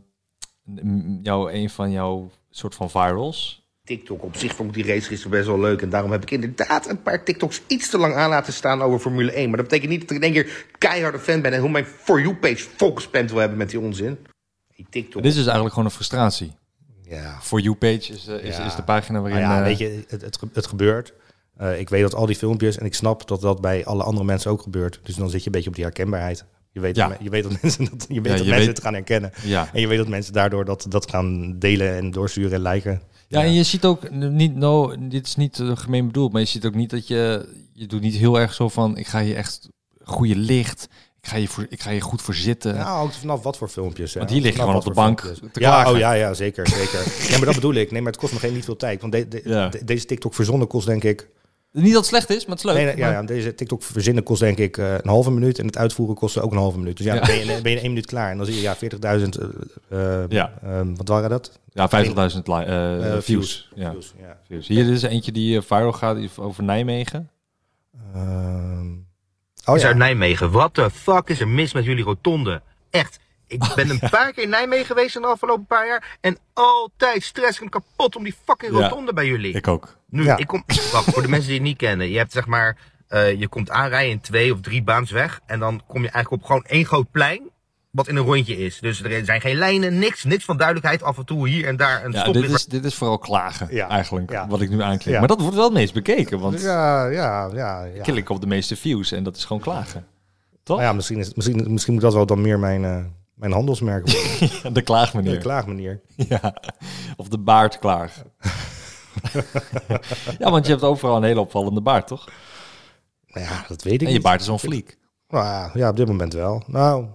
m- 0.65 1.19
jouw 1.23 1.49
een 1.51 1.71
van 1.71 1.91
jouw 1.91 2.31
soort 2.51 2.75
van 2.75 2.91
virals. 2.91 3.60
TikTok 3.97 4.23
op 4.23 4.37
zich 4.37 4.55
vond 4.55 4.69
ik 4.69 4.75
die 4.85 4.93
race 4.95 5.09
gisteren 5.09 5.31
best 5.31 5.47
wel 5.47 5.61
leuk. 5.61 5.83
En 5.83 5.91
daarom 5.91 6.11
heb 6.13 6.23
ik 6.23 6.31
inderdaad 6.31 6.89
een 6.89 7.03
paar 7.03 7.25
TikToks 7.25 7.63
iets 7.67 7.91
te 7.91 7.99
lang 7.99 8.15
aan 8.15 8.29
laten 8.29 8.53
staan 8.53 8.83
over 8.83 8.99
Formule 8.99 9.33
1. 9.33 9.49
Maar 9.49 9.57
dat 9.57 9.69
betekent 9.69 9.91
niet 9.91 10.01
dat 10.01 10.11
ik 10.11 10.17
in 10.17 10.23
één 10.23 10.33
keer 10.33 10.67
keiharde 10.79 11.19
fan 11.19 11.41
ben 11.41 11.53
en 11.53 11.61
hoe 11.61 11.71
mijn 11.71 11.85
For 11.85 12.21
You-page 12.21 12.67
volgespamd 12.77 13.31
wil 13.31 13.41
hebben 13.41 13.59
met 13.59 13.71
die 13.71 13.81
onzin. 13.81 14.19
Die 14.77 14.87
TikTok. 14.91 15.23
Dit 15.23 15.31
is 15.31 15.37
dus 15.37 15.45
eigenlijk 15.45 15.75
gewoon 15.75 15.89
een 15.89 15.95
frustratie. 15.95 16.53
Ja, 17.03 17.39
For 17.41 17.61
You 17.61 17.75
page 17.75 18.13
is, 18.13 18.27
eh, 18.27 18.45
is, 18.45 18.57
Ja. 18.57 18.67
is 18.67 18.75
de 18.75 18.83
pagina 18.83 19.21
waarin... 19.21 19.41
Nou 19.41 19.53
ja, 19.53 19.59
eh, 19.59 19.67
weet 19.67 19.79
je, 19.79 20.05
het, 20.09 20.41
het 20.53 20.67
gebeurt. 20.67 21.13
Eh, 21.57 21.79
ik 21.79 21.89
weet 21.89 22.03
dat 22.03 22.15
al 22.15 22.27
die 22.27 22.37
filmpjes 22.37 22.79
en 22.79 22.87
ik 22.87 22.95
snap 22.95 23.29
dat 23.29 23.41
dat 23.41 23.61
bij 23.61 23.85
alle 23.85 24.03
andere 24.03 24.27
mensen 24.27 24.51
ook 24.51 24.63
gebeurt. 24.63 25.01
Dus 25.03 25.15
dan 25.15 25.31
zit 25.31 25.41
je 25.41 25.47
een 25.47 25.53
beetje 25.53 25.69
op 25.69 25.75
die 25.75 25.85
herkenbaarheid. 25.85 26.45
Je 26.73 26.81
weet, 26.81 26.97
Ja. 26.97 27.09
dat, 27.09 27.17
je 27.21 27.31
weet 27.31 27.43
dat 27.43 27.53
mensen, 27.63 27.85
dat, 27.85 28.05
je 28.09 28.15
weet 28.21 28.25
Ja, 28.25 28.31
dat 28.31 28.39
je 28.39 28.45
mensen 28.45 28.57
weet- 28.57 28.67
het 28.67 28.81
gaan 28.81 28.93
herkennen. 28.95 29.33
Ja. 29.43 29.71
En 29.73 29.81
je 29.81 29.87
weet 29.87 29.99
dat 29.99 30.09
mensen 30.09 30.33
daardoor 30.33 30.65
dat, 30.65 30.87
dat 30.89 31.11
gaan 31.11 31.59
delen 31.59 31.97
en 31.97 32.11
doorsturen 32.11 32.53
en 32.53 32.63
liken. 32.73 33.03
Ja, 33.29 33.43
en 33.43 33.53
je 33.53 33.63
ziet 33.63 33.85
ook 33.85 34.11
niet, 34.11 34.55
no, 34.57 34.95
dit 35.09 35.27
is 35.27 35.37
niet 35.37 35.59
eh, 35.61 35.77
gemeen 35.77 36.07
bedoeld, 36.07 36.33
maar 36.33 36.41
je 36.41 36.47
ziet 36.47 36.65
ook 36.67 36.75
niet 36.75 36.91
dat 36.91 37.09
je, 37.09 37.49
je 37.73 37.87
doet 37.87 38.01
niet 38.01 38.15
heel 38.17 38.39
erg 38.41 38.55
zo 38.55 38.69
van, 38.69 38.97
ik 38.97 39.07
ga 39.07 39.19
je 39.19 39.35
echt 39.35 39.69
goede 40.03 40.37
licht, 40.37 40.89
ik 41.21 41.29
ga 41.29 41.37
je, 41.37 41.49
voor, 41.49 41.67
ik 41.69 41.81
ga 41.81 41.91
je 41.91 42.01
goed 42.01 42.23
voor 42.23 42.35
zitten. 42.35 42.75
Nou, 42.75 43.09
er 43.09 43.15
vanaf 43.15 43.43
wat 43.43 43.57
voor 43.57 43.69
filmpjes. 43.69 44.13
hè. 44.15 44.19
Want 44.19 44.31
hier 44.33 44.41
lig 44.41 44.51
je 44.53 44.59
Vanaf 44.59 44.71
gewoon 44.83 44.87
op 44.89 44.95
de 44.95 45.01
bank 45.01 45.21
filmpjes. 45.21 45.53
te 45.53 45.61
Ja, 45.61 45.91
oh 45.93 45.99
ja, 45.99 46.13
ja, 46.13 46.35
zeker, 46.35 46.69
zeker. 46.69 47.05
ja, 47.31 47.37
maar 47.37 47.47
dat 47.47 47.55
bedoel 47.55 47.75
ik. 47.75 47.91
Nee, 47.91 48.03
maar 48.03 48.13
het 48.13 48.21
kost 48.21 48.33
me 48.33 48.39
geen 48.39 48.53
niet 48.55 48.65
veel 48.65 48.77
tijd. 48.77 49.01
Want 49.01 49.13
de- 49.13 49.29
de- 49.29 49.43
Ja. 49.45 49.69
de- 49.69 49.85
deze 49.85 50.05
TikTok 50.05 50.35
verzonnen 50.35 50.69
kost 50.69 50.87
denk 50.87 51.05
ik... 51.05 51.29
Niet 51.73 51.85
dat 51.87 51.95
het 51.97 52.07
slecht 52.07 52.31
is, 52.31 52.47
maar 52.47 52.57
het 52.57 52.65
is 52.65 52.65
leuk. 52.65 52.75
Nee, 52.75 52.85
nee, 52.85 52.97
ja, 52.97 53.05
Maar- 53.11 53.21
ja, 53.21 53.23
deze 53.27 53.55
TikTok 53.55 53.83
verzinnen 53.83 54.23
kost 54.23 54.41
denk 54.41 54.59
ik 54.59 54.77
eh, 54.77 54.93
een 54.95 55.09
halve 55.09 55.31
minuut. 55.31 55.59
En 55.59 55.67
het 55.67 55.77
uitvoeren 55.79 56.17
kost 56.17 56.39
ook 56.41 56.53
een 56.53 56.59
halve 56.59 56.79
minuut. 56.79 56.97
Dus 56.97 57.07
ja, 57.07 57.15
Ja. 57.15 57.21
dan 57.21 57.29
ben 57.29 57.39
je, 57.39 57.47
ben 57.63 57.71
je 57.71 57.77
in 57.77 57.83
één 57.83 57.89
minuut 57.89 58.07
klaar. 58.07 58.31
En 58.31 58.37
dan 58.37 58.47
zie 58.47 58.55
je 58.55 58.61
ja, 58.61 58.77
40.000... 58.77 59.39
eh, 59.89 60.23
eh, 60.23 60.29
Ja. 60.29 60.53
ehm, 60.63 60.95
wat 60.95 61.09
waren 61.09 61.31
dat? 61.31 61.59
Ja, 61.73 61.89
50.000 61.89 62.47
li- 62.47 62.53
eh, 62.55 62.95
Eh, 62.97 63.03
views. 63.13 63.25
views. 63.25 63.69
Ja. 63.75 63.91
Views, 63.91 64.15
ja. 64.21 64.37
views. 64.47 64.69
Hier 64.69 64.91
is 64.93 65.03
eentje 65.03 65.33
die 65.33 65.61
viral 65.61 65.93
gaat 65.93 66.19
over 66.39 66.63
Nijmegen. 66.65 67.31
Ehm, 68.15 68.91
oh 69.65 69.77
is 69.77 69.83
ja. 69.83 69.89
uit 69.89 69.97
Nijmegen. 69.97 70.51
What 70.51 70.75
the 70.75 70.91
fuck 70.91 71.29
is 71.29 71.41
er 71.41 71.49
mis 71.49 71.73
met 71.73 71.85
jullie 71.85 72.05
rotonde? 72.05 72.63
Echt. 72.91 73.19
Ik 73.51 73.73
ben 73.75 73.91
een 73.91 73.99
paar 74.11 74.33
keer 74.33 74.43
in 74.43 74.49
Nijmegen 74.49 74.87
geweest 74.87 75.17
in 75.17 75.23
de 75.23 75.29
afgelopen 75.29 75.67
paar 75.67 75.87
jaar. 75.87 76.19
En 76.21 76.39
altijd 76.53 77.23
stress 77.23 77.57
ik 77.59 77.65
me 77.65 77.69
kapot 77.71 78.17
om 78.17 78.25
die 78.25 78.35
fucking 78.45 78.73
Ja. 78.79 78.79
rotonde 78.89 79.13
bij 79.13 79.27
jullie. 79.27 79.53
Ik 79.55 79.69
ook. 79.69 79.97
Nu, 80.09 80.25
Ja. 80.25 80.37
ik 80.37 80.47
kom. 80.47 80.65
Wacht, 80.93 81.05
voor 81.13 81.23
de 81.23 81.29
mensen 81.29 81.49
die 81.49 81.59
het 81.59 81.67
niet 81.67 81.77
kennen. 81.77 82.11
Je 82.11 82.19
hebt 82.19 82.33
zeg 82.33 82.47
maar. 82.47 82.77
eh, 83.09 83.39
je 83.41 83.49
komt 83.49 83.71
aanrijden 83.71 84.11
in 84.11 84.21
twee 84.21 84.53
of 84.53 84.61
drie 84.61 84.83
baans 84.83 85.11
weg. 85.11 85.41
En 85.47 85.59
dan 85.59 85.83
kom 85.87 86.03
je 86.03 86.09
eigenlijk 86.11 86.43
op 86.43 86.49
gewoon 86.49 86.65
één 86.65 86.85
groot 86.87 87.11
plein. 87.11 87.51
Wat 87.91 88.09
in 88.09 88.17
een 88.17 88.25
rondje 88.25 88.57
is. 88.57 88.79
Dus 88.79 89.03
er 89.03 89.25
zijn 89.25 89.41
geen 89.41 89.57
lijnen, 89.57 89.99
niks. 89.99 90.25
Niks 90.25 90.45
van 90.45 90.57
duidelijkheid. 90.57 91.03
Af 91.03 91.19
en 91.19 91.25
toe 91.25 91.49
hier 91.49 91.67
en 91.67 91.77
daar 91.77 92.05
een 92.05 92.13
Ja, 92.13 92.21
stoplicht. 92.21 92.47
dit 92.49 92.57
is, 92.57 92.65
dit 92.67 92.85
is 92.85 92.95
vooral 92.95 93.19
klagen 93.19 93.69
Ja. 93.75 93.89
eigenlijk, 93.89 94.31
Ja. 94.31 94.47
wat 94.49 94.61
ik 94.61 94.71
nu 94.71 94.83
aanklik. 94.83 95.13
Ja. 95.15 95.19
Maar 95.19 95.29
dat 95.29 95.41
wordt 95.41 95.55
wel 95.57 95.65
het 95.65 95.73
meest 95.73 95.95
bekeken, 95.95 96.39
want 96.41 96.61
Ja, 96.61 97.07
ja, 97.07 97.51
ja. 97.53 97.85
ja. 97.85 97.93
ik 97.95 98.03
klik 98.03 98.29
op 98.29 98.41
de 98.41 98.47
meeste 98.47 98.77
views 98.77 99.13
en 99.13 99.23
dat 99.23 99.37
is 99.37 99.45
gewoon 99.45 99.63
klagen. 99.63 100.07
Toch? 100.63 100.77
Nou 100.77 100.89
ja, 100.89 100.95
misschien, 100.95 101.19
is, 101.19 101.35
misschien, 101.35 101.73
misschien 101.73 101.93
moet 101.93 102.03
dat 102.03 102.15
wel 102.15 102.27
dan 102.27 102.41
meer 102.41 102.59
mijn, 102.59 102.85
eh, 102.85 103.05
mijn 103.41 103.53
handelsmerk 103.53 104.09
worden. 104.11 104.73
de 104.75 104.83
klaagmanier. 104.83 105.33
De 105.33 105.39
klaagmanier. 105.39 106.01
Ja, 106.17 106.55
of 107.17 107.29
de 107.29 107.39
baardklaag. 107.39 108.23
ja, 110.39 110.51
want 110.51 110.65
je 110.67 110.71
hebt 110.73 110.85
overal 110.85 111.17
een 111.17 111.23
hele 111.23 111.41
opvallende 111.41 111.81
baard, 111.81 112.07
toch? 112.07 112.29
Nou 113.27 113.47
ja, 113.47 113.65
dat 113.69 113.83
weet 113.83 113.95
ik 113.95 114.01
En 114.01 114.07
je 114.07 114.13
niet. 114.13 114.23
baard 114.23 114.41
is 114.41 114.47
zo'n 114.47 114.59
fliek. 114.59 114.99
Nou 115.29 115.45
ja, 115.45 115.71
ja, 115.75 115.89
op 115.89 115.97
dit 115.97 116.07
moment 116.07 116.33
wel. 116.33 116.63
Nou, 116.67 117.07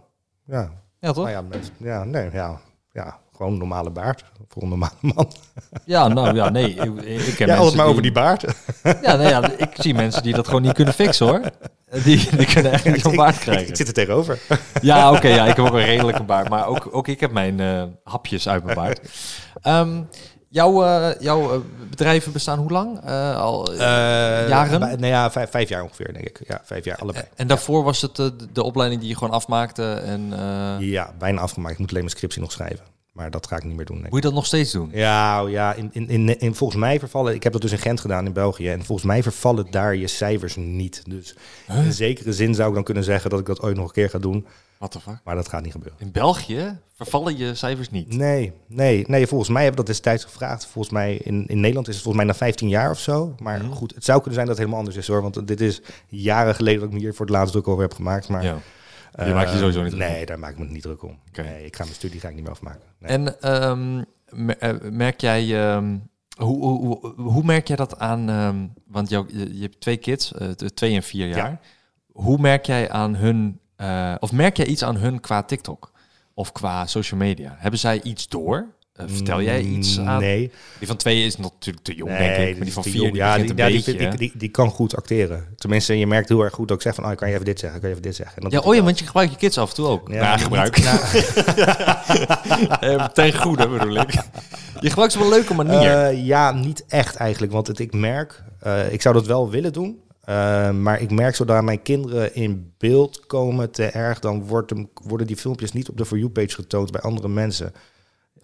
ja. 0.46 0.72
Ja, 1.00 1.12
toch? 1.12 1.24
Nou 1.24 1.30
ja, 1.36 1.42
met- 1.42 1.72
ja, 1.78 2.04
nee, 2.04 2.30
ja, 2.32 2.60
ja, 2.92 3.20
gewoon 3.36 3.52
een 3.52 3.58
normale 3.58 3.90
baard 3.90 4.24
voor 4.48 4.64
een 4.64 4.70
normale 4.70 4.94
man. 5.02 5.32
Ja, 5.86 6.08
nou 6.08 6.36
ja, 6.36 6.50
nee. 6.50 6.70
Ik, 6.74 7.02
ik 7.28 7.36
ken 7.36 7.48
Ja, 7.48 7.56
altijd 7.56 7.76
maar 7.76 7.86
over 7.86 8.02
die 8.02 8.12
baard. 8.12 8.46
Ja, 8.84 9.16
nou 9.16 9.22
ja, 9.28 9.52
ik 9.58 9.70
zie 9.74 9.94
mensen 9.94 10.24
die 10.24 10.34
dat 10.34 10.46
gewoon 10.48 10.62
niet 10.62 10.74
kunnen 10.74 10.94
fixen, 10.94 11.28
hoor. 11.28 11.42
Die, 12.04 12.30
die 12.38 12.46
kunnen 12.46 12.72
echt 12.72 12.86
niet 12.86 13.02
zo'n 13.06 13.16
baard 13.16 13.38
krijgen. 13.40 13.68
ik 13.68 13.76
zit 13.76 13.88
er 13.88 13.94
tegenover. 13.94 14.40
Ja, 14.82 15.12
oké, 15.12 15.28
ja, 15.28 15.46
ik 15.46 15.56
heb 15.56 15.66
ook 15.66 15.74
een 15.74 15.86
redelijke 15.86 16.24
baard. 16.24 16.50
Maar 16.50 16.68
ook, 16.68 16.88
ook 16.92 17.08
ik 17.08 17.20
heb 17.20 17.32
mijn 17.32 17.60
eh, 17.60 17.84
hapjes 18.04 18.48
uit 18.50 18.64
mijn 18.64 18.76
baard. 18.76 19.00
Ehm, 19.62 20.02
jouw 20.50 20.84
eh, 20.86 21.20
jouw 21.22 21.54
eh, 21.54 21.60
bedrijven 21.90 22.32
bestaan 22.32 22.60
hoe 22.60 22.72
lang? 22.72 23.06
Al, 23.36 23.74
Jaren? 23.74 24.80
bij- 24.80 24.96
nou 24.96 25.06
ja, 25.06 25.32
vijf, 25.32 25.50
vijf 25.50 25.70
jaar 25.70 25.84
ongeveer, 25.84 26.14
denk 26.14 26.26
ik. 26.28 26.42
Ja, 26.48 26.62
vijf 26.64 26.86
jaar, 26.86 26.98
allebei. 26.98 27.26
en 27.36 27.48
daarvoor 27.48 27.84
was 27.84 28.02
het 28.02 28.16
de, 28.16 28.36
de 28.54 28.64
opleiding 28.64 29.02
die 29.02 29.10
je 29.10 29.18
gewoon 29.18 29.34
afmaakte. 29.34 29.94
En 29.94 30.34
Ja, 30.80 31.14
bijna 31.18 31.42
afgemaakt. 31.42 31.74
Ik 31.74 31.80
moet 31.80 31.90
alleen 31.90 32.04
mijn 32.04 32.16
scriptie 32.16 32.42
nog 32.42 32.52
schrijven. 32.52 32.94
Maar 33.16 33.32
dat 33.32 33.48
ga 33.48 33.56
ik 33.56 33.64
niet 33.64 33.76
meer 33.76 33.86
doen. 33.86 33.98
moet 33.98 34.14
je 34.14 34.22
dat 34.22 34.34
nog 34.34 34.46
steeds 34.46 34.72
doen? 34.72 34.90
Ja, 34.94 35.44
oh 35.44 35.50
ja 35.50 35.74
in, 35.74 35.90
in, 35.94 36.10
in, 36.10 36.40
in, 36.40 36.56
volgens 36.56 36.80
mij 36.80 37.00
vervallen... 37.00 37.34
Ik 37.34 37.44
heb 37.44 37.54
dat 37.54 37.62
dus 37.62 37.72
in 37.72 37.78
Gent 37.78 38.00
gedaan, 38.00 38.26
in 38.26 38.34
België. 38.34 38.70
En 38.70 38.86
volgens 38.86 39.08
mij 39.08 39.24
vervallen 39.24 39.68
daar 39.72 39.96
je 39.96 40.08
cijfers 40.08 40.56
niet. 40.56 41.04
Dus 41.08 41.36
in 41.68 41.94
zekere 41.94 42.34
zin 42.34 42.56
zou 42.56 42.70
ik 42.70 42.76
dan 42.76 42.84
kunnen 42.84 43.04
zeggen... 43.04 43.30
dat 43.30 43.40
ik 43.40 43.46
dat 43.46 43.62
ooit 43.62 43.76
nog 43.76 43.86
een 43.86 43.94
keer 43.94 44.10
ga 44.10 44.18
doen. 44.20 44.46
What 44.78 44.92
the 44.92 45.00
fuck? 45.00 45.20
Maar 45.24 45.36
dat 45.36 45.48
gaat 45.48 45.64
niet 45.64 45.72
gebeuren. 45.72 45.98
In 46.00 46.12
België 46.12 46.78
vervallen 46.96 47.38
je 47.38 47.56
cijfers 47.56 47.90
niet. 47.90 48.16
Nee, 48.16 48.52
nee, 48.68 49.04
nee. 49.08 49.28
Volgens 49.28 49.50
mij 49.50 49.64
hebben 49.64 49.80
we 49.80 49.86
dat 49.86 49.96
destijds 49.96 50.24
gevraagd. 50.24 50.66
Volgens 50.66 50.94
mij 50.94 51.16
in, 51.16 51.48
in 51.48 51.60
Nederland 51.60 51.88
is 51.88 51.94
het 51.94 52.04
volgens 52.04 52.24
mij 52.26 52.34
na 52.34 52.40
15 52.40 52.70
jaar 52.70 52.92
of 52.92 53.00
zo. 53.00 53.36
Maar 53.40 53.60
goed, 53.60 53.96
het 53.96 54.06
zou 54.06 54.18
kunnen 54.18 54.36
zijn 54.36 54.48
dat 54.48 54.58
het 54.58 54.66
helemaal 54.66 54.80
anders 54.80 54.98
is 54.98 55.08
hoor. 55.08 55.22
Want 55.22 55.48
dit 55.48 55.62
is 55.62 55.82
jaren 56.08 56.56
geleden 56.56 56.80
dat 56.80 56.90
ik 56.90 56.96
me 56.96 57.02
hier 57.02 57.14
voor 57.14 57.26
het 57.26 57.36
laatst 57.36 57.52
druk 57.52 57.68
over 57.68 57.82
heb 57.82 57.94
gemaakt. 57.94 58.28
Maar 58.30 58.44
Ja. 58.44 58.58
Eh, 59.16 59.28
Je 59.28 59.34
maakt 59.34 59.52
je 59.52 59.58
sowieso 59.58 59.82
niet 59.82 59.92
druk 59.92 60.08
Nee, 60.08 60.26
daar 60.26 60.40
maak 60.40 60.52
ik 60.52 60.58
me 60.58 60.66
niet 60.66 60.82
druk 60.82 61.04
om. 61.04 61.20
Oké. 61.30 61.42
Nee, 61.42 61.66
ik 61.66 61.76
ga 61.76 61.84
mijn 61.84 61.96
studie 61.96 62.20
ga 62.20 62.28
ik 62.28 62.36
niet 62.36 62.44
meer 62.44 62.54
afmaken. 62.54 62.82
Nee. 63.00 63.12
En 63.12 63.42
ehm, 63.42 64.04
eh, 64.60 64.74
merk 64.92 65.22
jij, 65.22 65.74
ehm, 65.74 65.98
hoe, 66.38 66.64
hoe, 66.64 67.14
hoe, 67.16 67.44
merk 67.44 67.68
jij 67.68 67.76
dat 67.76 68.00
aan, 68.00 68.30
ehm, 68.30 68.68
want 68.88 69.10
jou, 69.10 69.26
je, 69.38 69.56
je 69.56 69.62
hebt 69.62 69.80
twee 69.80 69.98
kids, 69.98 70.34
eh, 70.34 70.50
twee 70.50 70.96
en 70.96 71.04
vier 71.04 71.28
jaar. 71.28 71.60
Hoe 72.12 72.38
merk 72.38 72.66
jij 72.66 72.90
aan 72.90 73.16
hun, 73.16 73.60
eh, 73.76 74.16
of 74.20 74.32
merk 74.32 74.58
jij 74.58 74.66
iets 74.66 74.84
aan 74.84 74.98
hun 74.98 75.20
qua 75.20 75.44
TikTok? 75.44 75.92
Of 76.34 76.52
qua 76.52 76.86
social 76.86 77.20
media? 77.20 77.56
Hebben 77.58 77.80
zij 77.80 78.02
iets 78.02 78.28
door? 78.28 78.68
Eh, 78.96 79.06
vertel 79.08 79.42
jij 79.42 79.62
iets 79.62 80.00
aan? 80.00 80.14
Mm, 80.14 80.20
Nee, 80.20 80.52
Die 80.80 80.88
van 80.88 80.98
twee 80.98 81.26
is 81.26 81.38
natuurlijk 81.38 81.86
te 81.86 81.96
jong, 81.96 82.12
nee, 82.12 82.36
denk 82.36 82.48
ik. 82.50 82.56
Maar 82.56 82.64
die 82.64 82.74
van 82.74 82.84
vier, 82.84 83.02
die 83.02 83.16
ja, 83.16 83.36
die, 83.38 83.50
een 83.50 83.58
ja, 83.58 83.66
beetje. 83.66 83.82
vind 83.98 84.14
ik- 84.14 84.18
die, 84.20 84.32
die 84.36 84.50
kan 84.50 84.70
goed 84.70 84.96
acteren. 84.96 85.46
Tenminste, 85.56 85.98
je 86.00 86.08
merkt 86.08 86.30
heel 86.30 86.44
erg 86.44 86.54
goed 86.54 86.68
dat 86.68 86.78
ik 86.78 86.84
zeg 86.84 86.96
van, 86.96 87.06
oh, 87.06 87.16
kan 87.16 87.28
je 87.28 87.34
even 87.34 87.46
dit 87.46 87.60
zeggen, 87.60 87.80
kan 87.80 87.90
je 87.90 87.96
even 87.96 88.08
dit 88.08 88.16
zeggen. 88.16 88.36
En 88.38 88.44
dat 88.44 88.52
ja, 88.52 88.60
oh 88.70 88.76
ja, 88.76 88.84
want 88.84 89.00
je 89.00 89.06
gebruikt 89.06 89.32
je 89.32 89.38
kids 89.38 89.58
af 89.58 89.70
en 89.70 89.76
toe 89.76 89.88
ook. 89.88 90.10
Ja, 90.12 90.38
gebruik. 90.38 90.78
Eh, 92.80 93.06
ten 93.08 93.34
goede 93.40 93.68
bedoel 93.68 93.96
ik. 93.96 94.12
Je 94.80 94.88
gebruikt 94.90 95.14
ze 95.14 95.20
op 95.20 95.24
een 95.26 95.30
leuke 95.32 95.54
manier. 95.54 95.92
Eh, 96.04 96.26
ja, 96.26 96.52
niet 96.52 96.86
echt 96.88 97.16
eigenlijk. 97.16 97.52
Want 97.52 97.68
het, 97.68 97.80
ik 97.80 97.94
merk, 97.94 98.44
eh, 98.60 98.94
ik 98.94 99.02
zou 99.02 99.16
dat 99.16 99.26
wel 99.26 99.50
willen 99.50 99.74
doen. 99.74 100.00
eh, 100.24 100.72
maar 100.72 101.02
ik 101.02 101.12
merk 101.12 101.36
zodra 101.36 101.62
mijn 101.62 101.82
kinderen 101.82 102.36
in 102.36 102.74
beeld 102.78 103.26
komen 103.26 103.72
te 103.72 103.84
erg, 103.86 104.20
dan 104.20 104.46
wordt 104.46 104.70
hem, 104.70 104.90
worden 105.04 105.28
die 105.28 105.38
filmpjes 105.38 105.72
niet 105.72 105.90
op 105.90 105.98
de 105.98 106.06
For 106.06 106.18
You-page 106.18 106.50
getoond 106.56 106.92
bij 106.92 107.02
andere 107.02 107.28
mensen. 107.28 107.74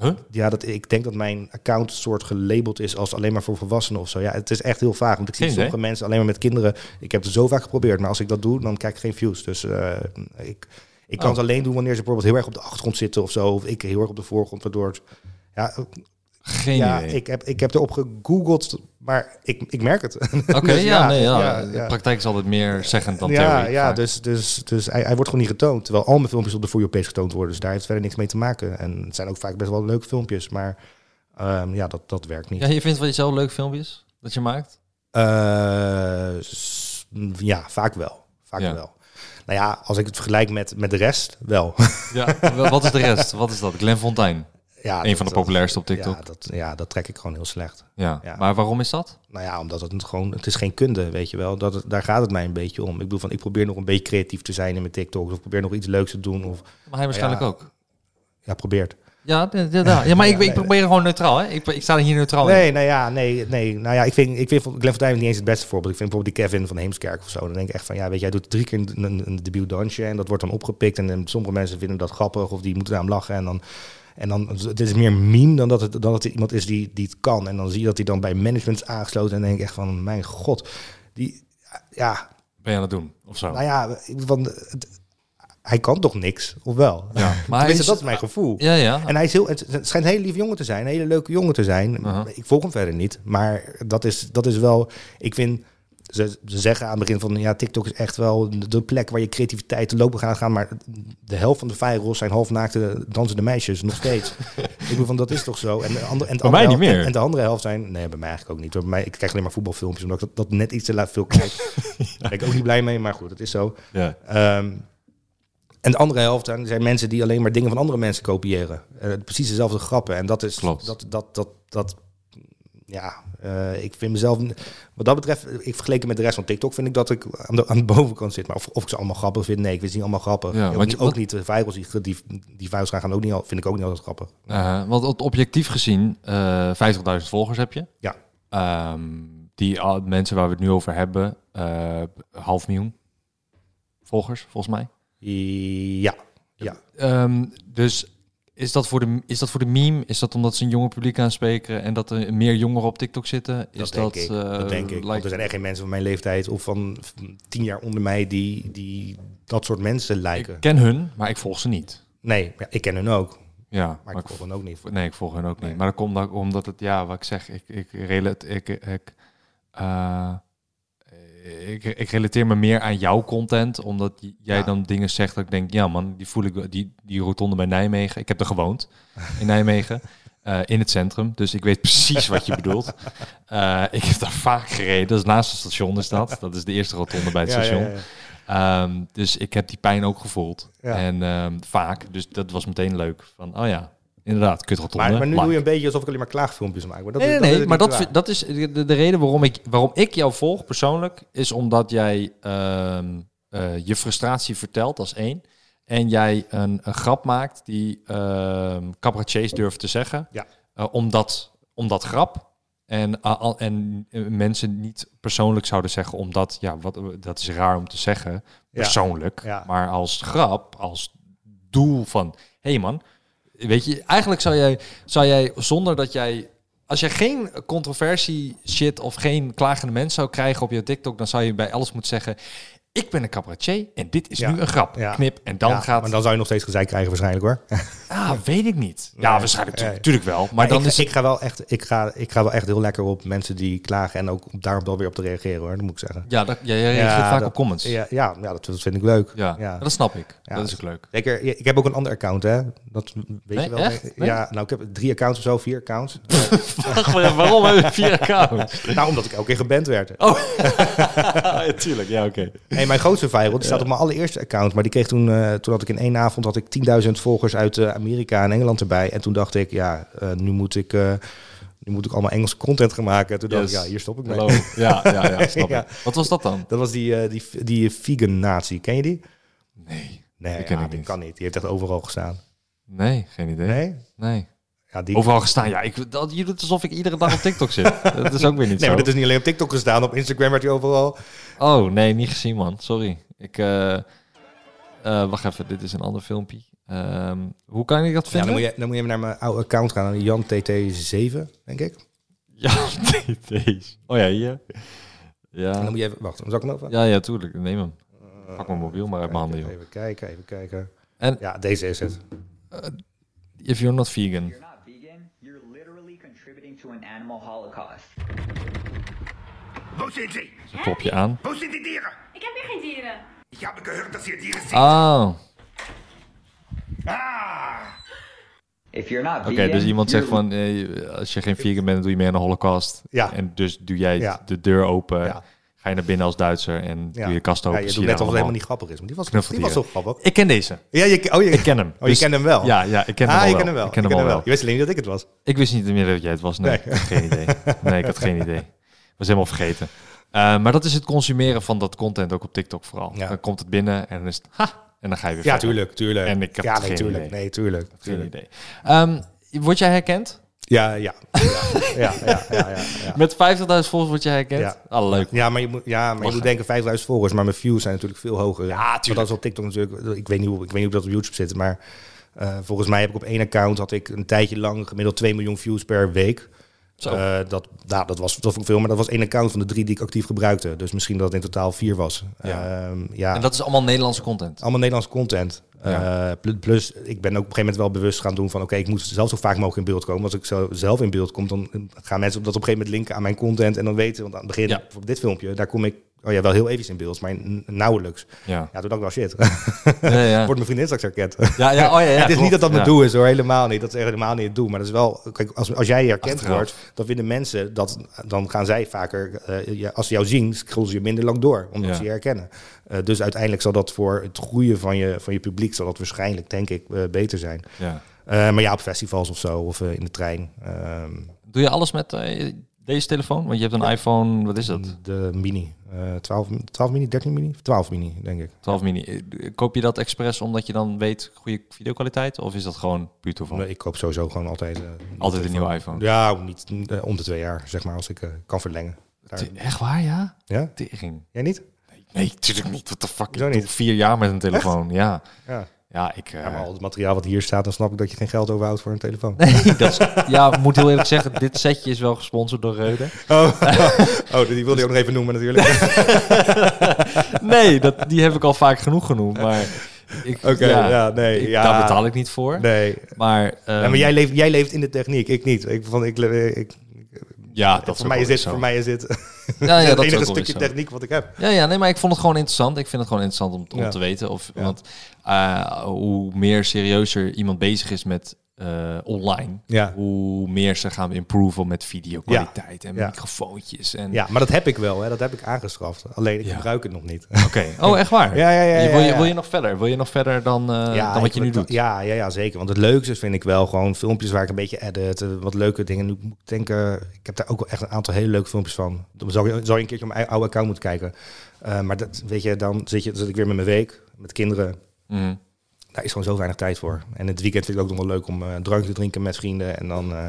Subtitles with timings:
[0.02, 0.12] Huh?
[0.32, 4.02] Ja, dat, ik denk dat mijn account soort gelabeld is als alleen maar voor volwassenen
[4.02, 4.20] of zo.
[4.20, 5.16] Ja, het is echt heel vaag.
[5.18, 6.74] Want ik zie Geen sommige mensen alleen maar met kinderen.
[7.00, 9.14] Ik heb het zo vaak geprobeerd, maar als ik dat doe, dan krijg ik geen
[9.14, 9.44] views.
[9.44, 10.00] Dus eh,
[10.38, 10.68] ik,
[11.08, 11.36] ik kan Oh.
[11.36, 13.48] het alleen doen wanneer ze bijvoorbeeld heel erg op de achtergrond zitten of zo.
[13.48, 15.02] Of ik heel erg op de voorgrond, waardoor het...
[15.56, 15.74] Ja,
[16.41, 17.15] Geen ja, idee.
[17.15, 20.15] ik heb, ik heb erop gegoogeld, maar ik, ik merk het.
[20.56, 21.39] Oké, Dus ja, nee, ja.
[21.39, 21.88] ja, De ja.
[21.88, 23.71] praktijk is altijd meer zeggend dan ja, theorie.
[23.73, 23.95] ja vaak.
[23.95, 25.86] dus, dus, dus hij, hij wordt gewoon niet getoond.
[25.86, 27.49] Terwijl al mijn filmpjes op de For You page getoond worden.
[27.51, 28.80] Dus daar heeft verder niks mee te maken.
[28.80, 30.49] En het zijn ook vaak best wel leuke filmpjes.
[30.49, 30.77] Maar
[31.36, 32.62] ehm, ja, dat, dat werkt niet.
[32.62, 34.80] Ja, je vindt van jezelf leuke filmpjes dat je maakt?
[35.12, 35.21] Eh,
[37.38, 38.23] ja, vaak wel.
[38.43, 38.73] Vaak Ja.
[38.73, 38.91] wel.
[39.45, 41.75] Nou ja, als ik het vergelijk met, met de rest, wel.
[42.13, 42.36] Ja.
[42.69, 43.32] Wat is de rest?
[43.32, 43.73] Wat is dat?
[43.77, 44.45] Glenn Fontijn.
[44.82, 46.15] Ja, Een van de populairste op TikTok.
[46.15, 47.84] Ja dat, ja, dat trek ik gewoon heel slecht.
[47.96, 48.20] Ja.
[48.24, 48.36] Ja.
[48.36, 49.17] Maar waarom is dat?
[49.30, 51.58] Nou ja, omdat het gewoon, het is geen kunde, weet je wel.
[51.58, 52.91] Dat, daar gaat het mij een beetje om.
[52.94, 55.32] Ik bedoel van, ik probeer nog een beetje creatief te zijn in mijn TikTok.
[55.32, 56.44] Of probeer nog iets leuks te doen.
[56.46, 57.48] Of Maar hij waarschijnlijk Ja.
[57.48, 57.72] ook.
[58.41, 58.96] ja, probeert.
[59.24, 61.38] Ja, ja, ja, ja maar ik, ik probeer gewoon neutraal.
[61.38, 61.48] Hè?
[61.48, 62.56] Ik, ik sta er hier neutraal in.
[62.56, 63.78] Nee, nou ja, nee, nee.
[63.80, 65.91] Nou ja, ik vind, ik vind Glenn Fontijn niet eens het beste voorbeeld.
[65.91, 67.39] Ik vind bijvoorbeeld die Kevin van Heemskerk of zo.
[67.39, 69.39] Dan denk ik echt van, ja, weet je, hij doet drie keer een, een, een
[69.44, 70.98] debuutdansje en dat wordt dan opgepikt.
[70.98, 73.36] En, dan sommige mensen vinden dat grappig of die moeten naar hem lachen.
[73.36, 73.62] En dan,
[74.15, 76.91] en dan, het is meer meme dan dat het, dan dat het iemand is die,
[76.93, 77.47] die het kan.
[77.47, 79.74] En dan zie je dat hij dan bij management is aangesloten en denk ik echt
[79.74, 80.69] van, mijn god.
[81.13, 81.43] Die,
[81.91, 83.12] ja, Ben je aan het doen?
[83.26, 83.52] Of zo?
[83.52, 85.00] nou ja, van, het-
[85.62, 87.06] hij kan toch niks, of wel?
[87.13, 87.34] Ja.
[87.47, 88.56] Maar is- dat is mijn gevoel.
[88.58, 89.02] Ja, ja.
[89.06, 91.32] En hij is heel, het, schijnt een hele lieve jongen te zijn, een hele leuke
[91.32, 92.06] jongen te zijn.
[92.36, 95.62] Ik volg hem verder niet, maar dat is, dat is wel, ik vind,
[96.12, 99.19] ze, ze zeggen aan het begin van ja, TikTok is echt wel de- plek waar
[99.19, 100.52] je creativiteit te lopen gaat gaan.
[100.52, 100.67] Maar
[101.26, 104.34] de helft van de virals zijn halfnaakte dansende meisjes, nog steeds.
[104.80, 105.82] ik bedoel van dat is toch zo.
[105.82, 107.06] En de andere, en de andere niet hel- meer.
[107.06, 108.73] En de andere helft zijn, nee, bij mij eigenlijk ook niet.
[108.73, 111.12] Bij mij, ik krijg alleen maar voetbalfilmpjes, omdat ik dat, dat net iets te laat
[111.12, 111.73] veel kijk.
[112.19, 113.75] Daar ben ik ook niet blij mee, maar goed, dat is zo.
[113.92, 114.17] Ja.
[114.25, 114.71] Ehm,
[115.81, 118.81] en de andere helft zijn, zijn mensen die alleen maar dingen van andere mensen kopiëren.
[119.00, 120.15] Eh, precies dezelfde grappen.
[120.15, 120.86] En dat is Klopt.
[120.86, 121.96] dat dat dat dat
[122.92, 123.13] ja.
[123.39, 124.37] eh, ik vind mezelf
[124.94, 127.56] wat dat betreft, ik vergeleken met de rest van TikTok vind ik dat ik aan
[127.56, 128.48] de, aan de bovenkant zit.
[128.48, 130.54] Maar of, of ik ze allemaal grappig vind, nee, ik vind ze niet allemaal grappig.
[130.54, 132.17] Ja, want niet, je- ook niet de virals die die,
[132.58, 134.29] die virals gaan, gaan ook niet al, vind ik ook niet altijd grappig.
[134.48, 136.71] Uh, want op- objectief gezien, eh
[137.19, 137.85] 50.000 volgers heb je.
[138.00, 138.15] Ja.
[138.50, 139.00] Ehm,
[139.56, 142.96] die al- mensen waar we het nu over hebben, eh, half miljoen
[144.04, 144.87] volgers, volgens mij.
[146.02, 146.15] Ja,
[146.56, 146.75] ja.
[146.96, 148.06] Ehm, dus
[148.54, 150.04] is dat, voor de, is dat voor de meme?
[150.06, 153.25] Is dat omdat ze een jonger publiek aanspreken en dat er meer jongeren op TikTok
[153.25, 153.67] zitten?
[153.71, 154.29] Is Dat denk ik.
[154.29, 154.93] eh, dat denk ik.
[154.93, 156.97] Want lijkt- er zijn echt geen mensen van mijn leeftijd of van
[157.49, 160.54] tien jaar onder mij die, die dat soort mensen lijken.
[160.54, 162.04] Ik ken hun, maar ik volg ze niet.
[162.21, 163.39] Nee, ja, ik ken hun ook.
[163.69, 164.79] Ja, Maar ik volg hen ook niet.
[164.91, 165.77] Nee, ik volg hen ook niet.
[165.77, 169.13] Maar dat komt ook omdat het, ja, wat ik zeg, ik, ik, relate, ik, ik,
[169.71, 170.33] eh,
[171.67, 174.63] ik, ik relateer me meer aan jouw content, omdat jij Ja.
[174.63, 177.65] dan dingen zegt dat ik denk, ja man, die voel ik, die, die rotonde bij
[177.65, 178.21] Nijmegen.
[178.21, 178.87] Ik heb er gewoond
[179.39, 180.02] in Nijmegen,
[180.44, 182.94] eh, in het centrum, dus ik weet precies wat je bedoelt.
[183.46, 186.37] Eh, ik heb daar vaak gereden, dat is naast het station is dat.
[186.39, 187.83] Dat is de eerste rotonde bij het Ja, station.
[187.92, 188.83] ja.
[188.83, 190.69] Ehm, dus ik heb die pijn ook gevoeld.
[190.81, 193.23] En ehm, vaak, dus dat was meteen leuk.
[193.35, 193.92] Van, oh ja,
[194.24, 195.10] inderdaad, kutrotonde.
[195.10, 195.42] Maar, maar nu like.
[195.44, 197.04] doe je een beetje alsof ik alleen maar klaagfilmpjes maak.
[197.04, 199.58] Maar dat Nee, nee, dat nee, maar dat, dat is de, de reden waarom ik,
[199.69, 203.19] waarom ik jou volg persoonlijk, is omdat jij ehm,
[203.50, 205.42] eh, je frustratie vertelt als één.
[205.86, 210.28] En jij een, een grap maakt die ehm cabaretiers durven te zeggen.
[210.32, 210.46] Ja.
[210.74, 212.50] Eh, omdat, omdat grap.
[212.86, 217.50] En, a- al- en eh, mensen niet persoonlijk zouden zeggen, omdat, ja, wat, dat is
[217.50, 219.42] raar om te zeggen, persoonlijk.
[219.44, 219.63] Ja.
[219.67, 221.13] Maar als grap, als
[221.69, 223.02] doel van, hé hey man,
[223.52, 226.49] weet je, eigenlijk zou jij, zou jij zonder dat jij,
[226.85, 231.27] als jij geen controversie shit of geen klagende mens zou krijgen op je TikTok, dan
[231.27, 232.35] zou je bij alles moeten zeggen,
[232.94, 234.52] ik ben een cabaretier en dit is Ja.
[234.52, 234.96] nu een grap.
[234.96, 235.13] Ja.
[235.13, 235.39] Knip.
[235.44, 237.62] En dan Ja, gaat, Maar dan zou je nog steeds gezeik krijgen waarschijnlijk hoor.
[238.08, 239.12] ah, weet ik niet.
[239.17, 239.39] Ja, Nee.
[239.39, 239.89] waarschijnlijk, Nee.
[239.92, 240.39] natuurlijk wel.
[240.39, 242.65] Maar, Maar dan ik, is ik ga wel echt, ik ga, ik ga wel echt
[242.65, 245.69] heel lekker op mensen die klagen en ook daarop wel weer op te reageren hoor.
[245.71, 246.25] Dat moet ik zeggen.
[246.27, 247.83] ja, dat, ja, jij reageert vaak dat- op comments.
[247.83, 249.31] Ja, Ja, dat, dat vind ik leuk.
[249.35, 249.77] Ja.
[249.79, 250.39] dat snap ik.
[250.44, 251.08] Ja, dat is ook leuk.
[251.12, 252.62] Zeker, ik heb ook een ander account, hè?
[252.92, 253.13] Dat
[253.46, 253.79] weet Nee, je wel.
[253.79, 254.12] echt?
[254.15, 256.19] Ja, nou, ik heb drie accounts of zo, vier accounts.
[257.35, 258.85] Waarom heb je vier accounts?
[258.85, 260.12] nou, omdat ik elke keer geband werd.
[260.17, 260.39] Oh,
[261.65, 262.10] ja, tuurlijk.
[262.10, 262.52] Ja, oké.
[262.82, 264.73] Nee, mijn grootste viral, die staat op mijn allereerste account.
[264.73, 267.56] Maar die kreeg toen, eh, toen had ik in één avond had ik 10.000 volgers
[267.56, 269.10] uit eh, Amerika en Engeland erbij.
[269.12, 270.94] En toen dacht ik, ja, eh, nu moet ik...
[271.79, 273.40] nu moet ik allemaal Engelse content gaan maken.
[273.40, 274.38] Toen dacht ik, ja, hier stop ik mee.
[274.75, 275.82] Ja, ja, ja, snap Ja.
[275.82, 275.88] ik.
[276.04, 276.65] Wat was dat dan?
[276.67, 278.79] Dat was die, eh, die, die vegan nazi.
[278.79, 279.19] Ken je die?
[279.73, 280.23] Nee.
[280.38, 281.08] Nee, Die ken ja, ik die niet.
[281.08, 281.34] kan niet.
[281.36, 282.40] Die heeft echt overal gestaan.
[282.86, 283.67] Nee, geen idee.
[283.67, 283.96] Nee?
[284.15, 284.48] Nee.
[284.92, 285.15] Ja, die...
[285.15, 285.69] Overal gestaan.
[285.69, 287.94] Ja, ik, dat, je doet alsof ik iedere dag op TikTok zit.
[288.23, 288.87] dat is ook weer niet Nee, zo.
[288.87, 290.04] maar dit is niet alleen op TikTok gestaan.
[290.04, 291.17] Op Instagram werd hij overal.
[291.58, 292.75] Oh, nee, niet gezien, man.
[292.79, 293.17] Sorry.
[293.37, 294.02] Ik, eh, eh,
[295.04, 296.62] wacht even, dit is een ander filmpje.
[296.85, 298.50] Ehm, hoe kan ik dat Ja, vinden?
[298.52, 300.21] dan, moet je, dan moet je even naar mijn oude account gaan.
[300.21, 301.96] Jan TT7, denk ik.
[302.54, 302.73] Ja,
[303.04, 303.98] TT's.
[304.06, 304.50] Oh ja, hier.
[304.50, 304.60] En
[305.52, 305.71] Ja.
[305.71, 306.17] dan moet je even...
[306.19, 306.92] Wacht, zal ik hem over?
[306.92, 307.54] ja, ja, tuurlijk.
[307.54, 307.94] Neem hem.
[308.58, 309.69] Pak mijn mobiel maar uit mijn handen, joh.
[309.71, 310.89] Even kijken, even kijken.
[311.17, 312.17] En- Ja, deze is het.
[313.58, 314.31] If you're not vegan.
[314.48, 314.71] you're not vegan,
[316.92, 318.06] an animal holocaust.
[319.98, 320.50] Wo sind sie?
[320.81, 321.39] Klop je aan.
[321.42, 322.12] Wo sind die Tiere?
[322.33, 323.19] Ik heb hier geen dieren.
[323.50, 324.73] Ich habe gehört, dass ihr Tiere sind.
[324.73, 325.29] Oh,
[327.00, 327.12] oké.
[327.12, 327.79] Ah!
[328.92, 332.27] Vegan, dus iemand zegt van, eh, als je geen vegan bent, dan doe je mee
[332.27, 333.02] aan de holocaust.
[333.10, 333.31] Ja.
[333.33, 334.42] En dus doe jij Ja.
[334.46, 335.44] de deur open, Ja.
[335.82, 337.25] Ga je naar binnen als Duitser en Ja.
[337.25, 337.79] doe je kast open.
[337.82, 338.98] Ja, je doet net alsof het helemaal niet grappig is.
[338.98, 340.17] Maar die was, die was zo grappig.
[340.21, 340.77] Ik ken deze.
[340.92, 341.88] Ja, je, oh, je, Ik ken hem.
[341.88, 342.65] Oh, je Dus- kent hem wel?
[342.65, 343.65] Ja, ja, ik ken hem ah, je wel.
[343.65, 343.86] hem wel.
[343.86, 344.42] Ik ken hem wel.
[344.44, 345.25] Je wist alleen niet dat ik het was.
[345.44, 346.60] Ik wist niet meer dat jij het was.
[346.60, 346.79] Nee, Nee.
[346.86, 347.46] ik had geen idee.
[347.82, 348.62] Nee, ik had geen idee.
[349.17, 349.88] Was helemaal vergeten.
[350.32, 353.12] Eh, maar dat is het consumeren van dat content ook op TikTok vooral.
[353.15, 353.27] Ja.
[353.27, 355.52] Dan komt het binnen en dan is het ha, en dan ga je weer Ja,
[355.52, 355.69] verder.
[355.69, 356.27] tuurlijk, tuurlijk.
[356.27, 357.25] En ik heb ja, geen nee, tuurlijk.
[357.25, 357.40] idee.
[357.40, 357.88] Nee, tuurlijk.
[357.90, 358.27] Geen tuurlijk.
[358.27, 358.48] idee.
[358.84, 359.21] Ehm,
[359.52, 360.40] word jij herkend?
[360.72, 361.13] Ja, ja.
[361.96, 363.13] Ja, ja, ja.
[363.15, 364.60] Met 50.000 volgers word jij herkend?
[364.62, 364.76] Ja.
[364.90, 365.28] Ah, leuk.
[365.32, 367.94] Ja, maar je moet, ja, maar je moet denken 5000 volgers, maar mijn views zijn
[367.94, 368.65] natuurlijk veel hoger.
[368.65, 369.15] Ja, Want tuurlijk.
[369.15, 370.17] dat is op TikTok natuurlijk.
[370.17, 371.80] Ik weet niet hoe, ik weet niet hoe dat op YouTube zit, maar
[372.34, 375.36] eh, volgens mij heb ik op één account had ik een tijdje lang gemiddeld 2
[375.36, 376.50] miljoen views per week.
[377.06, 379.60] Eh, dat, nou, dat was dat vond ik veel, maar dat was één account van
[379.60, 380.75] de drie die ik actief gebruikte.
[380.75, 382.23] Dus misschien dat het in totaal vier was.
[382.43, 382.87] Ja.
[382.87, 383.35] Ehm, ja.
[383.35, 384.62] En dat is allemaal Nederlandse content.
[384.62, 385.62] Allemaal Nederlandse content.
[385.81, 388.62] Eh, pl- plus, ik ben ook op een gegeven moment wel bewust gaan doen van...
[388.62, 390.23] oké, ik moet zelf zo vaak mogelijk in beeld komen.
[390.23, 391.69] Als ik zo zelf in beeld kom, dan
[392.02, 393.77] gaan mensen dat op een gegeven moment linken aan mijn content...
[393.77, 394.81] en dan weten, want aan het begin, Ja.
[395.06, 395.54] dit filmpje...
[395.54, 398.26] daar kom ik oh ja, wel heel even in beeld, maar nauwelijks.
[398.46, 398.69] Ja.
[398.74, 399.36] Ja, toen dacht ik wel shit.
[400.02, 400.38] Ja, ja.
[400.46, 401.36] Wordt mijn vriendin straks herkend.
[401.58, 402.42] Ja, ja, oh ja, ja, het is klopt.
[402.42, 403.82] niet dat dat mijn doel is hoor, helemaal niet.
[403.82, 404.67] Dat is helemaal niet het doel.
[404.67, 406.56] Maar dat is wel, kijk, als, als jij herkend Achteraf.
[406.56, 410.90] wordt, dan vinden mensen dat, dan gaan zij vaker, ja, als ze jou zien, scrollen
[410.90, 412.50] ze je minder lang door, omdat ze je herkennen.
[412.88, 415.98] Eh, dus uiteindelijk zal dat voor het groeien van je, van je publiek, zal dat
[415.98, 417.62] waarschijnlijk, denk ik, eh, beter zijn.
[417.78, 418.02] Ja.
[418.26, 420.50] Maar ja, op festivals of zo, of in de trein.
[420.63, 421.12] Ehm,
[421.44, 422.13] Doe je alles met
[422.86, 423.46] deze telefoon?
[423.46, 424.98] Want je hebt een iPhone, wat is dat?
[425.02, 425.73] de mini.
[425.92, 427.52] eh 12, 12 mini, 13 mini?
[427.62, 428.50] 12 mini, denk ik.
[428.60, 429.02] 12 mini.
[429.04, 429.21] Eh,
[429.56, 432.40] Koop je dat expres omdat je dan weet goede videokwaliteit?
[432.40, 433.58] Of is dat gewoon puur toeval?
[433.58, 434.77] Nee, ik koop sowieso gewoon altijd...
[434.82, 436.04] eh, Altijd een nieuwe iPhone.
[436.04, 438.98] Ja, niet eh, om de twee jaar, zeg maar, als ik kan verlengen.
[439.27, 440.36] Daar- Echt waar, ja?
[440.46, 440.71] ja?
[440.75, 441.21] Tering.
[441.32, 441.62] Jij niet?
[442.13, 442.84] Nee, natuurlijk niet.
[442.86, 443.27] What the fuck?
[443.27, 443.69] Ik doe niet?
[443.69, 444.90] vier jaar met een telefoon.
[444.90, 445.21] Ja.
[445.48, 445.67] Ja.
[445.94, 446.27] Ja, ik...
[446.33, 448.27] eh, Ja, maar al het materiaal wat hier staat, dan snap ik dat je geen
[448.27, 449.33] geld overhoudt voor een telefoon.
[449.37, 452.75] Nee, dat is, ja, ik moet heel eerlijk zeggen, dit setje is wel gesponsord door
[452.75, 453.06] Reude.
[453.27, 453.48] Oh,
[454.35, 455.67] oh die wilde je ook nog even noemen natuurlijk.
[457.42, 459.62] Nee, dat, die heb ik al vaak genoeg genoemd, maar...
[460.23, 461.63] ik- Oké, ja, nee, ik- ja.
[461.63, 462.60] Daar betaal ik niet voor.
[462.62, 462.96] Nee.
[463.15, 465.69] Maar, ehm, Ja, maar jij leeft, jij leeft in de techniek, ik niet.
[465.69, 466.71] Ik, van, ik, ik,
[467.54, 469.06] ja, dat voor, mij is dit, voor mij is dit
[469.60, 471.27] Ja, ja, het dat is enige stukje techniek wat ik heb.
[471.37, 472.77] Ja, ja, nee, maar ik vond het gewoon interessant.
[472.77, 473.89] Ik vind het gewoon interessant om, om Ja.
[473.89, 474.29] te weten.
[474.29, 474.62] Of, Ja.
[474.63, 474.81] Want
[475.23, 479.94] eh, hoe meer serieuzer iemand bezig is met eh, online, Ja.
[479.96, 483.06] hoe meer ze gaan improven met videokwaliteit en Ja.
[483.06, 483.96] microfoontjes.
[483.96, 485.10] En, Ja, maar dat heb ik wel, hè.
[485.10, 486.06] dat heb ik aangeschaft.
[486.14, 487.28] Alleen ik gebruik het nog niet.
[487.46, 487.66] Oké.
[487.80, 488.38] Oh, echt waar?
[488.38, 489.78] Ja, ja, ja, wil, je, wil je nog verder?
[489.78, 491.72] Wil je nog verder dan, eh, dan wat ik je nu doet?
[491.72, 492.58] Ja, ja, ja, zeker.
[492.58, 495.22] Want het leukste vind ik wel gewoon filmpjes waar ik een beetje edit.
[495.22, 496.06] eh, Wat leuke dingen.
[496.06, 498.76] Nu moet ik denken, ik heb daar ook wel echt een aantal hele leuke filmpjes
[498.76, 499.06] van.
[499.14, 501.14] Dan zou je, zou je een keertje op mijn oude account moeten kijken.
[501.86, 504.76] Maar dat, weet je, dan zit, je, zit ik weer met mijn week, met kinderen.
[505.08, 505.34] Mhm.
[505.92, 507.04] Daar is gewoon zo weinig tijd voor.
[507.13, 509.21] En het weekend vind ik ook nog wel leuk om eh, een drankje te drinken
[509.21, 509.77] met vrienden.
[509.79, 510.27] En dan, eh,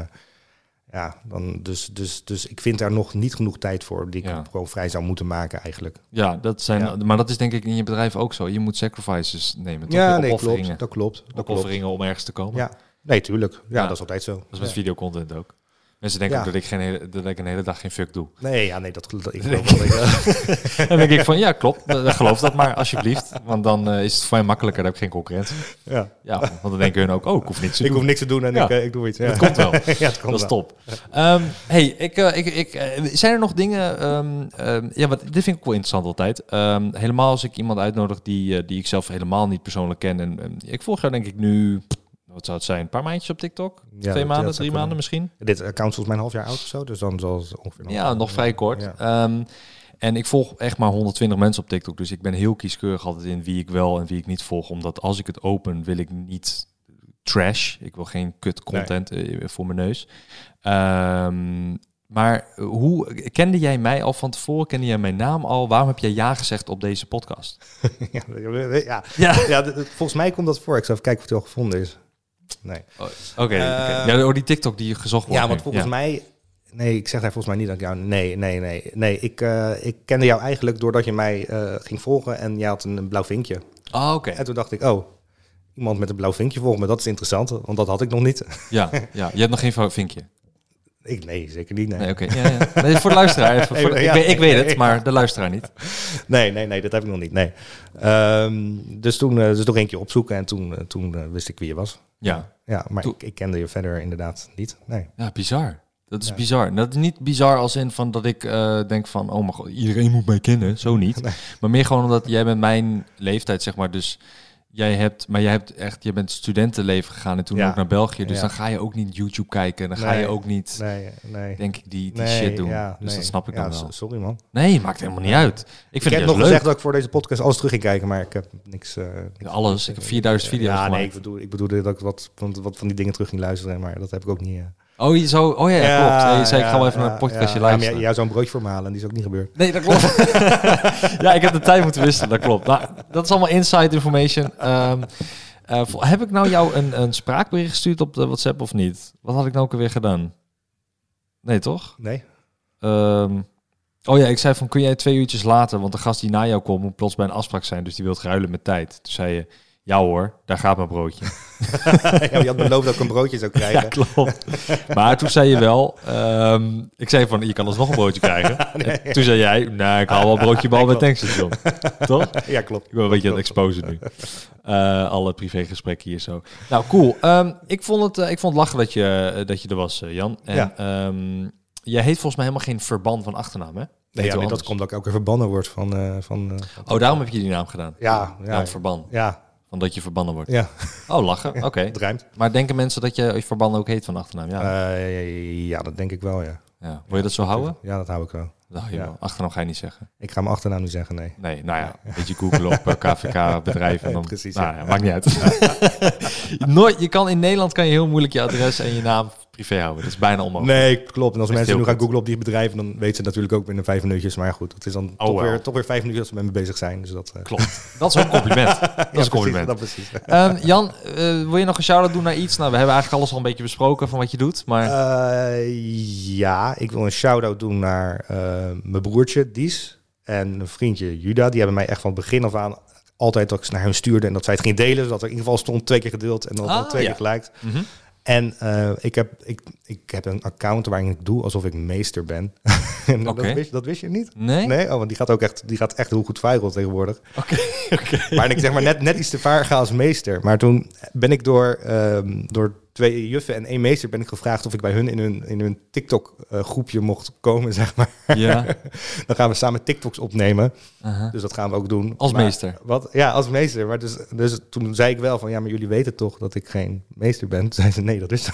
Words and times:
ja, 0.91 1.15
dan 1.23 1.59
dus, 1.61 1.85
dus, 1.87 2.23
dus 2.23 2.45
ik 2.45 2.61
vind 2.61 2.79
daar 2.79 2.91
nog 2.91 3.13
niet 3.13 3.35
genoeg 3.35 3.57
tijd 3.57 3.83
voor 3.83 4.09
die 4.09 4.21
ik 4.21 4.27
Ja. 4.27 4.43
gewoon 4.51 4.67
vrij 4.67 4.89
zou 4.89 5.03
moeten 5.03 5.27
maken 5.27 5.59
eigenlijk. 5.61 5.97
Ja, 6.09 6.35
dat 6.37 6.61
zijn, 6.61 6.79
Ja. 6.81 6.95
maar 6.95 7.17
dat 7.17 7.29
is 7.29 7.37
denk 7.37 7.53
ik 7.53 7.65
in 7.65 7.75
je 7.75 7.83
bedrijf 7.83 8.15
ook 8.15 8.33
zo. 8.33 8.47
Je 8.49 8.59
moet 8.59 8.77
sacrifices 8.77 9.55
nemen. 9.57 9.87
Toch? 9.87 9.99
Ja, 9.99 10.17
nee, 10.17 10.35
klopt. 10.35 10.79
Dat 10.79 10.89
klopt. 10.89 11.23
Dat 11.35 11.45
klopt. 11.45 11.83
om 11.83 12.01
ergens 12.01 12.23
te 12.23 12.31
komen. 12.31 12.55
Ja, 12.55 12.71
nee, 13.01 13.21
tuurlijk. 13.21 13.53
Ja, 13.53 13.59
Ja. 13.69 13.81
dat 13.83 13.91
is 13.91 13.99
altijd 13.99 14.23
zo. 14.23 14.35
Dat 14.35 14.45
is 14.51 14.59
met 14.59 14.71
videocontent 14.71 15.33
ook. 15.33 15.53
Mensen 16.03 16.19
denken 16.21 16.37
Ja. 16.37 16.45
ook 16.45 16.51
dat 16.53 16.61
ik, 16.61 16.67
geen 16.69 16.79
hele, 16.79 17.09
dat 17.09 17.25
ik 17.25 17.39
een 17.39 17.45
hele 17.45 17.61
dag 17.61 17.79
geen 17.79 17.91
fuck 17.91 18.13
doe. 18.13 18.27
Nee, 18.39 18.65
ja, 18.65 18.79
nee, 18.79 18.91
dat, 18.91 19.13
dat 19.23 19.33
ik 19.33 19.41
geloof 19.43 19.69
wel. 19.71 19.77
dat 19.77 19.87
ik, 19.87 19.93
eh, 19.93 20.79
En 20.79 20.87
dan 20.97 20.97
denk 20.97 21.11
ik 21.11 21.23
van, 21.23 21.37
ja, 21.37 21.51
klopt. 21.51 21.81
Geloof 21.87 22.39
dat 22.39 22.53
maar, 22.53 22.73
alsjeblieft. 22.73 23.31
Want 23.43 23.63
dan 23.63 23.89
eh, 23.89 24.03
is 24.03 24.13
het 24.15 24.23
voor 24.23 24.37
mij 24.37 24.47
makkelijker. 24.47 24.83
Dan 24.83 24.91
heb 24.91 25.01
ik 25.01 25.07
geen 25.07 25.21
concurrentie. 25.21 25.55
ja. 25.83 26.09
Ja, 26.23 26.39
want 26.39 26.61
dan 26.61 26.77
denken 26.77 27.01
hun 27.01 27.09
ook, 27.11 27.25
oh, 27.25 27.41
ik 27.41 27.47
hoef 27.47 27.61
niks 27.61 27.77
te 27.77 27.83
Ik 27.83 27.87
doen. 27.89 27.97
hoef 27.97 28.05
niks 28.07 28.19
te 28.19 28.25
doen 28.25 28.45
en 28.45 28.53
Ja. 28.53 28.63
ik, 28.63 28.69
eh, 28.69 28.83
ik 28.83 28.93
doe 28.93 29.07
iets. 29.07 29.17
Ja. 29.17 29.27
Dat 29.27 29.37
komt 29.37 29.57
wel. 29.57 29.73
ja, 29.73 29.79
het 29.85 30.19
komt 30.19 30.31
Dat 30.31 30.41
is 30.41 30.47
top. 30.47 30.77
Ehm, 31.11 31.41
hey, 31.67 31.85
ik, 31.85 32.17
ik, 32.17 32.45
ik, 32.45 32.79
zijn 33.13 33.33
er 33.33 33.39
nog 33.39 33.53
dingen... 33.53 33.99
ehm, 33.99 34.43
ehm, 34.55 34.89
ja, 34.93 35.07
wat, 35.07 35.21
dit 35.31 35.43
vind 35.43 35.57
ik 35.57 35.63
wel 35.63 35.73
interessant 35.73 36.05
altijd. 36.05 36.43
Helemaal 36.99 37.29
als 37.29 37.43
ik 37.43 37.57
iemand 37.57 37.79
uitnodig 37.79 38.21
die, 38.21 38.65
die 38.65 38.79
ik 38.79 38.87
zelf 38.87 39.07
helemaal 39.07 39.47
niet 39.47 39.61
persoonlijk 39.63 39.99
ken. 39.99 40.19
En, 40.19 40.57
ik 40.65 40.81
volg 40.81 41.01
jou 41.01 41.13
denk 41.13 41.25
ik 41.25 41.35
nu... 41.35 41.81
Wat 42.33 42.45
zou 42.45 42.57
het 42.57 42.65
zijn? 42.65 42.79
Een 42.79 42.89
paar 42.89 43.03
maandjes 43.03 43.29
op 43.29 43.39
TikTok? 43.39 43.83
Ja, 43.99 44.11
Twee 44.11 44.25
maanden, 44.25 44.35
zou 44.35 44.43
drie 44.45 44.57
kunnen. 44.57 44.79
maanden 44.79 44.95
misschien? 44.95 45.31
Dit 45.37 45.61
account 45.61 45.89
is 45.89 45.95
volgens 45.95 46.05
mij 46.05 46.15
een 46.15 46.21
half 46.21 46.33
jaar 46.33 46.45
oud 46.45 46.53
of 46.53 46.67
zo, 46.67 46.83
dus 46.83 46.99
dan 46.99 47.19
zal 47.19 47.39
het 47.39 47.57
ongeveer... 47.57 47.89
Ja, 47.89 48.13
nog 48.13 48.31
vrij 48.31 48.53
kort. 48.53 48.81
Ja. 48.81 48.93
Ehm, 48.97 49.43
en 49.97 50.15
ik 50.15 50.25
volg 50.25 50.53
echt 50.57 50.77
maar 50.77 50.89
120 50.89 51.37
mensen 51.37 51.63
op 51.63 51.69
TikTok. 51.69 51.97
Dus 51.97 52.11
ik 52.11 52.21
ben 52.21 52.33
heel 52.33 52.55
kieskeurig 52.55 53.05
altijd 53.05 53.25
in 53.25 53.43
wie 53.43 53.59
ik 53.59 53.69
wel 53.69 53.99
en 53.99 54.05
wie 54.05 54.17
ik 54.17 54.25
niet 54.25 54.43
volg. 54.43 54.69
Omdat 54.69 55.01
als 55.01 55.19
ik 55.19 55.27
het 55.27 55.41
open, 55.41 55.83
wil 55.83 55.97
ik 55.97 56.09
niet 56.09 56.67
trash. 57.23 57.77
Ik 57.79 57.95
wil 57.95 58.05
geen 58.05 58.33
kut 58.39 58.63
content 58.63 59.11
eh, 59.11 59.47
voor 59.47 59.65
mijn 59.65 59.77
neus. 59.77 60.07
Ehm, 60.61 61.75
maar 62.07 62.47
hoe 62.55 63.13
kende 63.31 63.59
jij 63.59 63.77
mij 63.77 64.03
al 64.03 64.13
van 64.13 64.29
tevoren? 64.29 64.67
Kende 64.67 64.85
jij 64.85 64.97
mijn 64.97 65.15
naam 65.15 65.45
al? 65.45 65.67
Waarom 65.67 65.87
heb 65.87 65.99
jij 65.99 66.11
ja 66.11 66.33
gezegd 66.33 66.69
op 66.69 66.81
deze 66.81 67.07
podcast? 67.07 67.65
ja, 68.11 68.21
ja. 68.71 69.03
Ja. 69.15 69.35
ja 69.47 69.63
volgens 69.73 70.13
mij 70.13 70.31
komt 70.31 70.47
dat 70.47 70.59
voor. 70.59 70.77
Ik 70.77 70.85
zal 70.85 70.95
even 70.95 71.05
kijken 71.05 71.23
of 71.23 71.29
het 71.29 71.39
al 71.39 71.45
gevonden 71.45 71.79
is. 71.79 71.97
Nee. 72.61 72.81
Oké. 72.97 73.11
oké. 73.37 73.53
Eh, 73.53 73.59
ja, 74.07 74.25
oh, 74.27 74.33
die 74.33 74.43
TikTok 74.43 74.77
die 74.77 74.95
gezocht 74.95 75.27
wordt. 75.27 75.41
Ja, 75.41 75.47
want 75.47 75.61
volgens 75.61 75.85
mij... 75.85 76.23
Nee, 76.71 76.95
ik 76.97 77.07
zeg 77.07 77.21
daar 77.21 77.31
volgens 77.31 77.55
mij 77.55 77.63
niet 77.63 77.67
dat 77.67 77.81
ik 77.81 77.81
jou... 77.81 77.95
Nee, 77.97 78.37
nee, 78.37 78.59
nee. 78.59 78.91
Nee, 78.93 79.19
ik, 79.19 79.41
eh, 79.41 79.71
ik 79.81 79.95
kende 80.05 80.25
jou 80.25 80.41
eigenlijk 80.41 80.79
doordat 80.79 81.05
je 81.05 81.13
mij 81.13 81.45
eh, 81.45 81.73
ging 81.77 82.01
volgen 82.01 82.37
en 82.37 82.57
jij 82.57 82.67
had 82.67 82.83
een, 82.83 82.97
een 82.97 83.07
blauw 83.07 83.23
vinkje. 83.23 83.61
Ah, 83.91 84.13
oké. 84.13 84.29
En 84.29 84.45
toen 84.45 84.53
dacht 84.55 84.71
ik, 84.71 84.81
oh, 84.83 85.05
iemand 85.75 85.99
met 85.99 86.09
een 86.09 86.15
blauw 86.15 86.33
vinkje 86.33 86.59
volgt 86.59 86.79
me, 86.79 86.87
dat 86.87 86.99
is 86.99 87.07
interessant, 87.07 87.49
want 87.49 87.77
dat 87.77 87.87
had 87.87 88.01
ik 88.01 88.09
nog 88.09 88.21
niet. 88.21 88.43
Ja, 88.69 88.89
ja, 89.11 89.29
je 89.33 89.39
hebt 89.39 89.49
nog 89.51 89.59
geen 89.59 89.91
vinkje. 89.91 90.19
ik, 91.03 91.25
nee, 91.25 91.49
zeker 91.49 91.75
niet. 91.75 91.87
Nee. 91.89 91.99
Nee, 91.99 92.09
oké. 92.09 92.23
Ja, 92.23 92.49
ja. 92.49 92.81
Nee, 92.81 92.95
voor 92.95 93.09
de 93.09 93.15
luisteraar. 93.15 93.55
Even, 93.57 93.77
voor 93.81 93.89
de- 93.89 94.03
ik, 94.03 94.11
weet, 94.11 94.27
ik 94.29 94.39
weet 94.39 94.65
het, 94.65 94.77
maar 94.77 95.03
de 95.03 95.11
luisteraar 95.11 95.49
niet. 95.49 95.71
Nee, 96.27 96.51
nee, 96.51 96.67
nee, 96.67 96.81
dat 96.81 96.91
heb 96.91 97.03
ik 97.03 97.09
nog 97.09 97.19
niet. 97.19 97.31
Nee. 97.31 97.51
Ehm, 97.99 98.61
dus 98.85 99.17
toen, 99.17 99.35
dus 99.35 99.65
nog 99.65 99.77
een 99.77 99.87
keer 99.87 99.99
opzoeken 99.99 100.35
en 100.35 100.45
toen, 100.45 100.75
toen 100.87 101.31
wist 101.31 101.49
ik 101.49 101.59
wie 101.59 101.67
je 101.67 101.75
was. 101.75 101.99
Ja. 102.23 102.51
Ja, 102.65 102.85
maar 102.89 103.03
Toen- 103.03 103.13
ik, 103.17 103.23
ik 103.23 103.35
kende 103.35 103.57
je 103.57 103.67
verder 103.67 104.01
inderdaad 104.01 104.49
niet. 104.55 104.77
Nee. 104.85 105.09
Ja, 105.15 105.29
bizar. 105.33 105.79
Dat 106.07 106.21
is 106.21 106.27
Ja. 106.27 106.35
bizar. 106.35 106.75
Dat 106.75 106.89
is 106.89 106.95
niet 106.95 107.19
bizar 107.19 107.57
als 107.57 107.75
in 107.75 107.91
van 107.91 108.11
dat 108.11 108.25
ik 108.25 108.43
eh, 108.43 108.81
denk 108.87 109.07
van, 109.07 109.29
oh 109.29 109.39
mijn 109.39 109.53
god, 109.53 109.67
iedereen 109.69 110.11
moet 110.11 110.25
mij 110.25 110.39
kennen. 110.39 110.77
Zo 110.77 110.95
niet. 110.95 111.21
Nee. 111.23 111.33
Maar 111.59 111.69
meer 111.69 111.85
gewoon 111.85 112.03
omdat 112.03 112.27
jij 112.27 112.45
met 112.45 112.57
mijn 112.57 113.05
leeftijd, 113.17 113.63
zeg 113.63 113.75
maar, 113.75 113.91
dus 113.91 114.19
jij 114.75 114.93
hebt, 114.95 115.27
maar 115.27 115.41
jij 115.41 115.51
hebt 115.51 115.73
echt, 115.75 116.03
je 116.03 116.13
bent 116.13 116.31
studentenleven 116.31 117.13
gegaan 117.13 117.37
en 117.37 117.43
toen 117.43 117.57
Ja. 117.57 117.69
ook 117.69 117.75
naar 117.75 117.87
België. 117.87 118.25
Dus 118.25 118.35
Ja. 118.35 118.41
dan 118.41 118.49
ga 118.51 118.67
je 118.67 118.79
ook 118.79 118.95
niet 118.95 119.15
YouTube 119.15 119.49
kijken. 119.49 119.87
Dan 119.89 119.97
ga 119.97 120.13
je 120.13 120.27
ook 120.27 120.45
niet, 120.45 120.77
Nee, 120.81 121.09
nee. 121.21 121.55
denk 121.55 121.77
ik, 121.77 121.83
die, 121.91 122.11
die 122.11 122.27
shit 122.27 122.57
doen. 122.57 122.69
ja, 122.69 122.97
dus 122.99 123.15
dat 123.15 123.23
snap 123.23 123.47
ik 123.47 123.55
dan 123.55 123.69
wel. 123.69 123.87
Sorry 123.91 124.17
man. 124.19 124.39
Nee, 124.51 124.81
maakt 124.81 124.99
helemaal 124.99 125.21
niet 125.21 125.33
uit. 125.33 125.59
Ik 125.59 125.65
Ik, 125.91 126.01
vind 126.01 126.03
heb 126.03 126.13
het 126.13 126.21
nog 126.21 126.25
juist 126.25 126.39
gezegd 126.39 126.51
leuk. 126.53 126.63
dat 126.63 126.73
ik 126.73 126.79
voor 126.79 126.91
deze 126.91 127.09
podcast 127.09 127.41
alles 127.41 127.55
terug 127.55 127.71
ging 127.71 127.83
kijken, 127.83 128.07
maar 128.07 128.21
ik 128.21 128.33
heb 128.33 128.45
niks... 128.63 128.97
eh, 128.97 129.05
niks 129.37 129.51
Alles. 129.51 129.87
Ik 129.89 129.95
heb 129.95 130.03
4000 130.03 130.51
video's 130.51 130.69
Ja, 130.69 130.75
gemaakt. 130.83 130.97
nee, 130.97 131.05
ik 131.07 131.13
bedoel, 131.13 131.39
ik 131.39 131.49
bedoel 131.49 131.67
dat 131.67 131.85
ik 131.85 131.99
wat, 131.99 132.31
van- 132.35 132.55
wat 132.61 132.77
van 132.77 132.87
die 132.87 132.95
dingen 132.95 133.13
terug 133.13 133.29
ging 133.29 133.41
luisteren, 133.41 133.79
maar 133.79 133.99
dat 133.99 134.11
heb 134.11 134.21
ik 134.23 134.29
ook 134.29 134.41
niet... 134.41 134.59
eh. 134.59 134.65
Oh, 134.97 135.17
zo, 135.25 135.49
oh 135.49 135.69
ja, 135.69 135.75
ja, 135.75 135.97
klopt. 135.97 136.21
Ja, 136.21 136.39
je 136.39 136.45
zei, 136.45 136.61
ik 136.61 136.67
ga 136.67 136.77
wel 136.77 136.87
even 136.87 136.99
naar 136.99 137.11
een 137.11 137.17
podcastje 137.17 137.59
ja, 137.59 137.65
ja, 137.65 137.77
luisteren. 137.77 138.15
zou 138.15 138.27
een 138.27 138.33
broodje 138.33 138.49
voor 138.49 138.61
me 138.61 138.67
halen 138.67 138.85
en 138.85 138.91
die 138.91 139.01
is 139.01 139.07
ook 139.07 139.13
niet 139.13 139.23
gebeurd. 139.23 139.57
Nee, 139.57 139.71
dat 139.71 139.81
klopt. 139.81 140.01
ja, 141.25 141.33
ik 141.33 141.41
heb 141.41 141.53
de 141.53 141.59
tijd 141.59 141.83
moeten 141.83 142.03
wisselen, 142.03 142.29
dat 142.29 142.39
klopt. 142.39 142.67
Nou, 142.67 142.81
dat 143.11 143.23
is 143.23 143.31
allemaal 143.31 143.49
inside 143.49 143.95
information. 143.95 144.57
Ehm, 144.57 145.01
eh, 145.65 145.83
heb 145.99 146.21
ik 146.21 146.31
nou 146.31 146.49
jou 146.49 146.73
een, 146.73 147.01
een 147.01 147.13
spraakbericht 147.13 147.69
gestuurd 147.69 148.01
op 148.01 148.13
de 148.13 148.25
WhatsApp 148.25 148.61
of 148.61 148.73
niet? 148.73 149.13
Wat 149.21 149.35
had 149.35 149.45
ik 149.45 149.53
nou 149.53 149.65
ook 149.65 149.71
alweer 149.71 149.89
gedaan? 149.89 150.33
Nee, 151.41 151.59
toch? 151.59 151.95
Nee? 151.97 152.23
Ehm, 152.79 153.41
oh 154.03 154.17
ja, 154.17 154.25
ik 154.27 154.37
zei 154.37 154.55
van, 154.55 154.67
kun 154.67 154.81
jij 154.81 154.95
twee 154.95 155.15
uurtjes 155.15 155.43
later, 155.43 155.79
want 155.79 155.91
de 155.91 155.97
gast 155.97 156.21
die 156.21 156.29
na 156.29 156.47
jou 156.47 156.61
komt 156.61 156.81
moet 156.81 156.95
plots 156.95 157.15
bij 157.15 157.25
een 157.25 157.31
afspraak 157.31 157.63
zijn, 157.63 157.83
dus 157.83 157.95
die 157.95 158.05
wil 158.05 158.15
ruilen 158.21 158.49
met 158.49 158.63
tijd. 158.63 158.89
Toen 159.03 159.13
zei 159.13 159.33
je, 159.33 159.47
Ja 159.85 159.97
hoor, 159.97 160.33
daar 160.45 160.57
gaat 160.57 160.77
mijn 160.77 160.87
broodje. 160.89 161.25
ja, 162.31 162.39
je 162.39 162.47
had 162.47 162.55
beloofd 162.55 162.85
dat 162.85 162.93
ik 162.93 162.99
een 162.99 163.07
broodje 163.07 163.37
zou 163.37 163.51
krijgen. 163.59 163.81
Ja, 163.81 163.87
klopt. 163.87 164.45
Maar 164.95 165.17
toen 165.17 165.29
zei 165.29 165.49
je 165.49 165.57
wel, 165.59 165.97
ehm, 166.05 166.79
ik 166.97 167.09
zei 167.09 167.27
van, 167.27 167.41
je 167.47 167.53
kan 167.53 167.65
alsnog 167.65 167.89
een 167.89 167.95
broodje 167.95 168.19
krijgen. 168.19 168.57
En 169.03 169.13
toen 169.13 169.23
zei 169.23 169.37
jij, 169.37 169.63
nou, 169.63 170.01
ik 170.01 170.09
haal 170.09 170.23
wel 170.23 170.33
een 170.33 170.39
broodje 170.39 170.69
bal 170.69 170.85
bij 170.85 170.95
tankstation. 170.95 171.51
Toch? 172.05 172.29
Ja, 172.45 172.61
klopt. 172.61 172.85
Ik 172.87 172.91
ben 172.93 173.03
een 173.03 173.09
beetje 173.09 173.29
aan 173.29 173.35
het 173.35 173.43
exposen 173.43 173.85
nu. 173.87 173.99
Eh, 174.63 175.09
alle 175.09 175.33
privégesprekken 175.33 176.09
hier 176.09 176.19
zo. 176.19 176.41
Nou, 176.69 176.83
cool. 176.89 177.17
Ehm, 177.21 177.51
ik, 177.67 177.83
vond 177.83 178.03
het, 178.03 178.17
eh, 178.25 178.31
ik 178.31 178.39
vond 178.39 178.53
het 178.53 178.63
lachen 178.63 178.77
dat 178.77 178.93
je, 178.93 179.33
eh, 179.35 179.45
dat 179.45 179.61
je 179.61 179.67
er 179.67 179.75
was, 179.75 180.03
Jan. 180.05 180.39
En 180.43 180.55
Ja. 180.55 180.73
ehm, 180.77 181.41
jij 181.83 182.01
heet 182.03 182.13
volgens 182.19 182.35
mij 182.35 182.45
helemaal 182.45 182.67
geen 182.67 182.79
verban 182.79 183.23
van 183.23 183.33
achternaam, 183.33 183.75
hè? 183.77 183.83
Nee, 184.11 184.25
ja, 184.25 184.35
nee, 184.35 184.47
dat 184.47 184.63
komt 184.63 184.77
dat 184.77 184.87
ik 184.87 184.93
elke 184.93 185.03
keer 185.03 185.13
verbannen 185.13 185.47
word 185.47 185.67
van... 185.67 186.17
van 186.23 186.59
Oh, 186.87 186.99
daarom 186.99 187.19
heb 187.19 187.29
je 187.29 187.39
die 187.39 187.49
naam 187.49 187.65
gedaan. 187.65 187.95
ja, 187.99 188.35
ja, 188.45 188.65
Verban. 188.67 189.05
ja, 189.09 189.42
Van 189.73 189.81
dat 189.81 189.93
je 189.93 190.01
verbannen 190.01 190.33
wordt. 190.33 190.51
ja, 190.51 190.69
Oh, 191.07 191.25
lachen. 191.25 191.63
Oké. 191.63 191.79
het 191.79 191.97
rijmt. 191.97 192.25
Maar 192.35 192.51
denken 192.51 192.75
mensen 192.75 193.01
dat 193.01 193.15
je 193.15 193.41
verban 193.45 193.75
ook 193.75 193.87
heet 193.87 194.05
van 194.05 194.15
achternaam? 194.15 194.49
Ja. 194.49 194.93
Eh, 194.93 195.67
ja, 195.67 195.79
dat 195.79 195.97
denk 195.97 196.11
ik 196.11 196.21
wel, 196.21 196.41
ja. 196.41 196.59
ja. 196.79 197.03
Wil 197.07 197.17
je 197.17 197.23
dat 197.23 197.31
zo 197.31 197.43
houden? 197.43 197.77
Ja, 197.81 197.97
dat 197.97 198.07
hou 198.07 198.23
ik 198.23 198.31
wel. 198.31 198.51
Nou, 198.67 198.85
Ja. 198.91 199.15
Achternaam 199.19 199.51
ga 199.51 199.59
je 199.59 199.65
niet 199.65 199.77
zeggen. 199.77 200.09
Ik 200.17 200.31
ga 200.31 200.41
mijn 200.41 200.53
achternaam 200.55 200.81
niet 200.81 200.91
zeggen, 200.91 201.15
nee. 201.15 201.33
Nee, 201.37 201.63
nou 201.63 201.79
ja, 201.79 201.95
een 202.05 202.13
beetje 202.15 202.33
googlen 202.33 202.65
op 202.71 202.87
eh, 202.87 203.13
KVK 203.13 203.63
bedrijf 203.73 204.03
en 204.03 204.11
dan... 204.11 204.21
Precies, 204.21 204.55
nou, 204.55 204.73
ja. 204.73 204.79
ja, 204.79 204.85
maakt 204.85 205.01
niet 205.01 205.11
uit. 205.11 205.37
Nooit, 206.75 206.99
je 206.99 207.07
kan 207.07 207.29
in 207.29 207.39
Nederland 207.39 207.73
kan 207.73 207.85
je 207.85 207.91
heel 207.91 208.07
moeilijk 208.07 208.33
je 208.33 208.41
adres 208.41 208.79
en 208.79 208.93
je 208.93 209.01
naam 209.01 209.29
privé 209.55 209.79
houden. 209.79 210.03
Dat 210.03 210.11
is 210.13 210.19
bijna 210.19 210.43
onmogelijk. 210.43 210.77
Nee, 210.79 211.03
klopt. 211.03 211.35
En 211.35 211.41
als 211.41 211.49
mensen 211.51 211.77
nu 211.77 211.83
gaan 211.83 211.99
googlen 211.99 212.17
op 212.17 212.25
die 212.25 212.37
bedrijven, 212.37 212.77
dan 212.77 212.99
weten 212.99 213.15
ze 213.15 213.21
natuurlijk 213.21 213.53
ook 213.53 213.65
binnen 213.65 213.83
vijf 213.83 214.03
minuutjes. 214.03 214.35
Maar 214.35 214.45
ja, 214.45 214.51
goed, 214.51 214.73
het 214.73 214.85
is 214.85 214.93
dan 214.93 215.13
Oh, 215.17 215.27
toch, 215.27 215.41
weer, 215.41 215.61
toch 215.61 215.73
weer 215.73 215.85
vijf 215.85 216.01
minuutjes 216.01 216.27
dat 216.29 216.37
ze 216.37 216.43
met 216.43 216.53
me 216.53 216.59
bezig 216.59 216.77
zijn. 216.77 217.01
Dus 217.01 217.11
dat, 217.11 217.31
eh, 217.35 217.43
Klopt. 217.43 217.81
Dat 217.99 218.15
is 218.15 218.21
een 218.23 218.29
compliment. 218.29 218.79
Dat 218.79 219.07
is 219.11 219.25
een 219.25 219.29
compliment. 219.31 219.65
Precies, 219.75 220.09
dat 220.11 220.21
precies. 220.23 220.57
Ehm, 220.61 220.67
Jan, 220.67 220.91
eh, 221.05 221.13
wil 221.15 221.57
je 221.57 221.65
nog 221.65 221.77
een 221.77 221.83
shout-out 221.83 222.13
doen 222.13 222.23
naar 222.23 222.35
iets? 222.35 222.57
Nou, 222.57 222.71
we 222.71 222.77
hebben 222.77 222.93
eigenlijk 222.93 223.21
alles 223.23 223.31
al 223.31 223.37
een 223.37 223.49
beetje 223.49 223.63
besproken 223.63 224.09
van 224.09 224.19
wat 224.19 224.31
je 224.31 224.37
doet. 224.37 224.63
Maar 224.65 224.89
Eh, 224.89 226.37
ja, 226.37 226.75
ik 226.77 226.91
wil 226.91 227.05
een 227.05 227.11
shout-out 227.11 227.59
doen 227.59 227.79
naar 227.79 228.25
mijn 228.83 229.01
broertje 229.01 229.51
Dies 229.51 229.99
en 230.23 230.59
een 230.59 230.67
vriendje 230.67 231.19
Juda. 231.19 231.49
Die 231.49 231.57
hebben 231.57 231.75
mij 231.77 231.87
echt 231.87 232.01
van 232.01 232.11
het 232.11 232.19
begin 232.19 232.43
af 232.43 232.55
aan 232.55 232.75
altijd 233.17 233.49
dat 233.49 233.59
ik 233.59 233.65
ze 233.65 233.71
naar 233.71 233.83
hun 233.83 233.93
stuurde 233.95 234.27
en 234.27 234.33
dat 234.33 234.45
zij 234.45 234.53
het 234.53 234.63
ging 234.63 234.77
delen. 234.77 235.03
Zodat 235.03 235.21
er 235.21 235.27
in 235.27 235.29
ieder 235.33 235.43
geval 235.45 235.57
stond 235.57 235.85
twee 235.85 235.99
keer 235.99 236.09
gedeeld 236.09 236.45
en 236.45 236.55
dan 236.55 236.67
Ah, 236.67 236.89
twee 236.89 237.01
ja. 237.01 237.07
keer 237.07 237.17
geliked. 237.17 237.51
Mhm. 237.59 237.81
En 238.23 238.53
eh, 238.59 238.91
ik, 238.99 239.15
heb, 239.15 239.33
ik, 239.43 239.61
ik 239.85 239.99
heb 240.05 240.25
een 240.25 240.43
account 240.43 240.85
waarin 240.85 241.09
ik 241.09 241.25
doe 241.25 241.43
alsof 241.43 241.65
ik 241.65 241.73
meester 241.73 242.25
ben. 242.25 242.53
En 243.05 243.23
dat, 243.23 243.41
wist, 243.41 243.71
dat 243.71 243.85
wist 243.85 244.01
je 244.01 244.09
niet? 244.09 244.31
nee? 244.35 244.67
Nee, 244.67 244.85
oh, 244.85 244.95
want 244.95 245.07
die 245.07 245.17
gaat 245.17 245.29
ook 245.29 245.41
echt, 245.41 245.63
die 245.65 245.77
gaat 245.77 245.93
echt 245.93 246.09
heel 246.09 246.23
goed 246.23 246.39
viral 246.39 246.71
tegenwoordig. 246.71 247.21
Oké. 247.37 247.55
Maar 248.35 248.51
ik 248.51 248.59
zeg 248.59 248.73
maar 248.73 248.81
net, 248.81 249.01
net 249.01 249.17
iets 249.17 249.29
te 249.29 249.39
vaar 249.39 249.73
als 249.73 249.91
meester. 249.91 250.39
Maar 250.41 250.57
toen 250.57 250.91
ben 251.11 251.31
ik 251.31 251.43
door, 251.43 251.79
ehm, 251.83 252.43
door 252.45 252.73
twee 252.93 253.29
juffen 253.29 253.55
en 253.55 253.65
één 253.65 253.81
meester 253.81 254.09
ben 254.09 254.21
ik 254.21 254.27
gevraagd 254.27 254.65
of 254.65 254.73
ik 254.73 254.81
bij 254.81 254.91
hun 254.91 255.07
in 255.07 255.19
hun, 255.19 255.43
in 255.47 255.59
hun 255.59 255.79
TikTok 255.91 256.35
eh, 256.49 256.63
groepje 256.63 256.99
mocht 256.99 257.31
komen, 257.39 257.73
zeg 257.83 257.95
maar. 257.95 258.09
Ja. 258.35 258.65
Dan 259.27 259.35
gaan 259.35 259.49
we 259.49 259.55
samen 259.55 259.83
TikToks 259.83 260.19
opnemen. 260.19 260.73
Dus 261.31 261.41
dat 261.41 261.53
gaan 261.53 261.69
we 261.69 261.75
ook 261.75 261.89
doen. 261.89 262.13
Als 262.17 262.31
Maar- 262.31 262.43
meester? 262.43 262.77
Wat? 262.83 263.09
Ja, 263.11 263.31
als 263.31 263.49
meester. 263.49 263.87
Maar 263.87 263.99
dus, 263.99 264.17
dus 264.35 264.59
toen 264.69 264.95
zei 264.95 265.13
ik 265.13 265.19
wel 265.19 265.39
van, 265.39 265.49
ja, 265.51 265.59
maar 265.59 265.69
jullie 265.69 265.87
weten 265.87 266.15
toch 266.15 266.37
dat 266.37 266.55
ik 266.55 266.69
geen 266.69 267.03
meester 267.07 267.47
ben? 267.47 267.59
Toen 267.61 267.73
zeiden 267.73 267.95
ze, 267.95 268.01
nee, 268.01 268.19
dat 268.19 268.31
is 268.31 268.49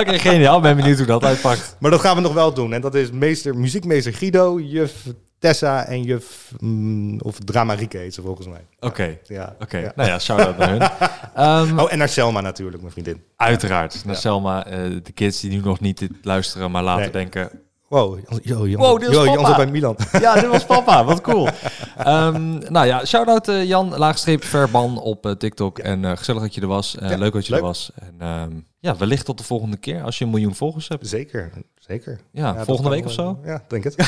Oké, 0.00 0.18
geniaal. 0.18 0.60
Ben 0.60 0.76
benieuwd 0.76 0.96
hoe 0.98 1.06
dat 1.06 1.24
uitpakt. 1.24 1.76
Maar 1.80 1.90
dat 1.90 2.00
gaan 2.00 2.16
we 2.16 2.22
nog 2.22 2.34
wel 2.34 2.54
doen. 2.54 2.72
En 2.72 2.80
dat 2.80 2.94
is 2.94 3.10
meester, 3.10 3.56
muziekmeester 3.56 4.14
Guido, 4.14 4.60
juf 4.60 5.06
Tessa 5.44 5.86
en 5.86 6.02
juf, 6.02 6.52
mm, 6.58 7.20
of 7.20 7.38
Drama 7.38 7.72
Rieke 7.74 7.98
heet 7.98 8.14
ze 8.14 8.22
volgens 8.22 8.46
mij. 8.46 8.60
Oké. 8.80 9.18
Ja. 9.24 9.56
Oké, 9.60 9.78
ja. 9.78 9.92
nou 9.96 10.08
ja, 10.08 10.18
shout-out 10.18 10.58
naar 10.58 10.70
hun. 10.70 10.80
Ehm, 11.34 11.78
Oh, 11.78 11.92
en 11.92 11.98
naar 11.98 12.08
Selma 12.08 12.40
natuurlijk, 12.40 12.80
mijn 12.80 12.92
vriendin. 12.92 13.22
Uiteraard. 13.36 14.04
Naar 14.04 14.16
Selma, 14.16 14.66
eh, 14.66 14.78
de 15.02 15.12
kids 15.14 15.40
die 15.40 15.50
nu 15.50 15.60
nog 15.60 15.80
niet 15.80 15.98
dit 15.98 16.10
luisteren, 16.22 16.70
maar 16.70 16.82
later 16.82 17.02
Nee. 17.02 17.10
denken... 17.10 17.50
Wow, 17.88 18.18
yo, 18.42 18.66
Jan, 18.68 18.80
Wow, 18.80 19.00
dit 19.00 19.10
yo, 19.12 19.24
Jan 19.24 19.36
papa. 19.36 19.56
bij 19.56 19.66
Milan. 19.66 19.96
Ja, 20.20 20.34
dit 20.34 20.46
was 20.46 20.64
papa. 20.64 21.04
Wat 21.04 21.20
cool. 21.20 21.48
Ehm, 21.96 22.58
nou 22.72 22.86
ja, 22.86 23.04
shout-out 23.04 23.48
eh, 23.48 23.64
Jan, 23.64 23.96
laagstreep 23.98 24.44
Verban 24.44 24.98
op 25.00 25.26
eh, 25.26 25.32
TikTok. 25.32 25.78
En 25.78 26.18
gezellig 26.18 26.42
dat 26.42 26.54
je 26.54 26.60
er 26.60 26.66
was. 26.66 26.96
Leuk 27.00 27.32
dat 27.32 27.46
je 27.46 27.52
leuk. 27.52 27.60
er 27.60 27.66
was. 27.66 27.90
En 27.94 28.14
ehm, 28.18 28.50
ja, 28.84 28.96
wellicht 28.96 29.24
tot 29.24 29.38
de 29.38 29.44
volgende 29.44 29.76
keer 29.76 30.02
als 30.02 30.18
je 30.18 30.24
een 30.24 30.30
miljoen 30.30 30.54
volgers 30.54 30.88
hebt. 30.88 31.08
Zeker, 31.08 31.50
zeker. 31.78 32.20
Ja, 32.30 32.64
volgende 32.64 32.90
week 32.90 33.04
of 33.04 33.12
zo. 33.12 33.40
Ja, 33.44 33.64
denk 33.68 33.84
het. 33.84 33.94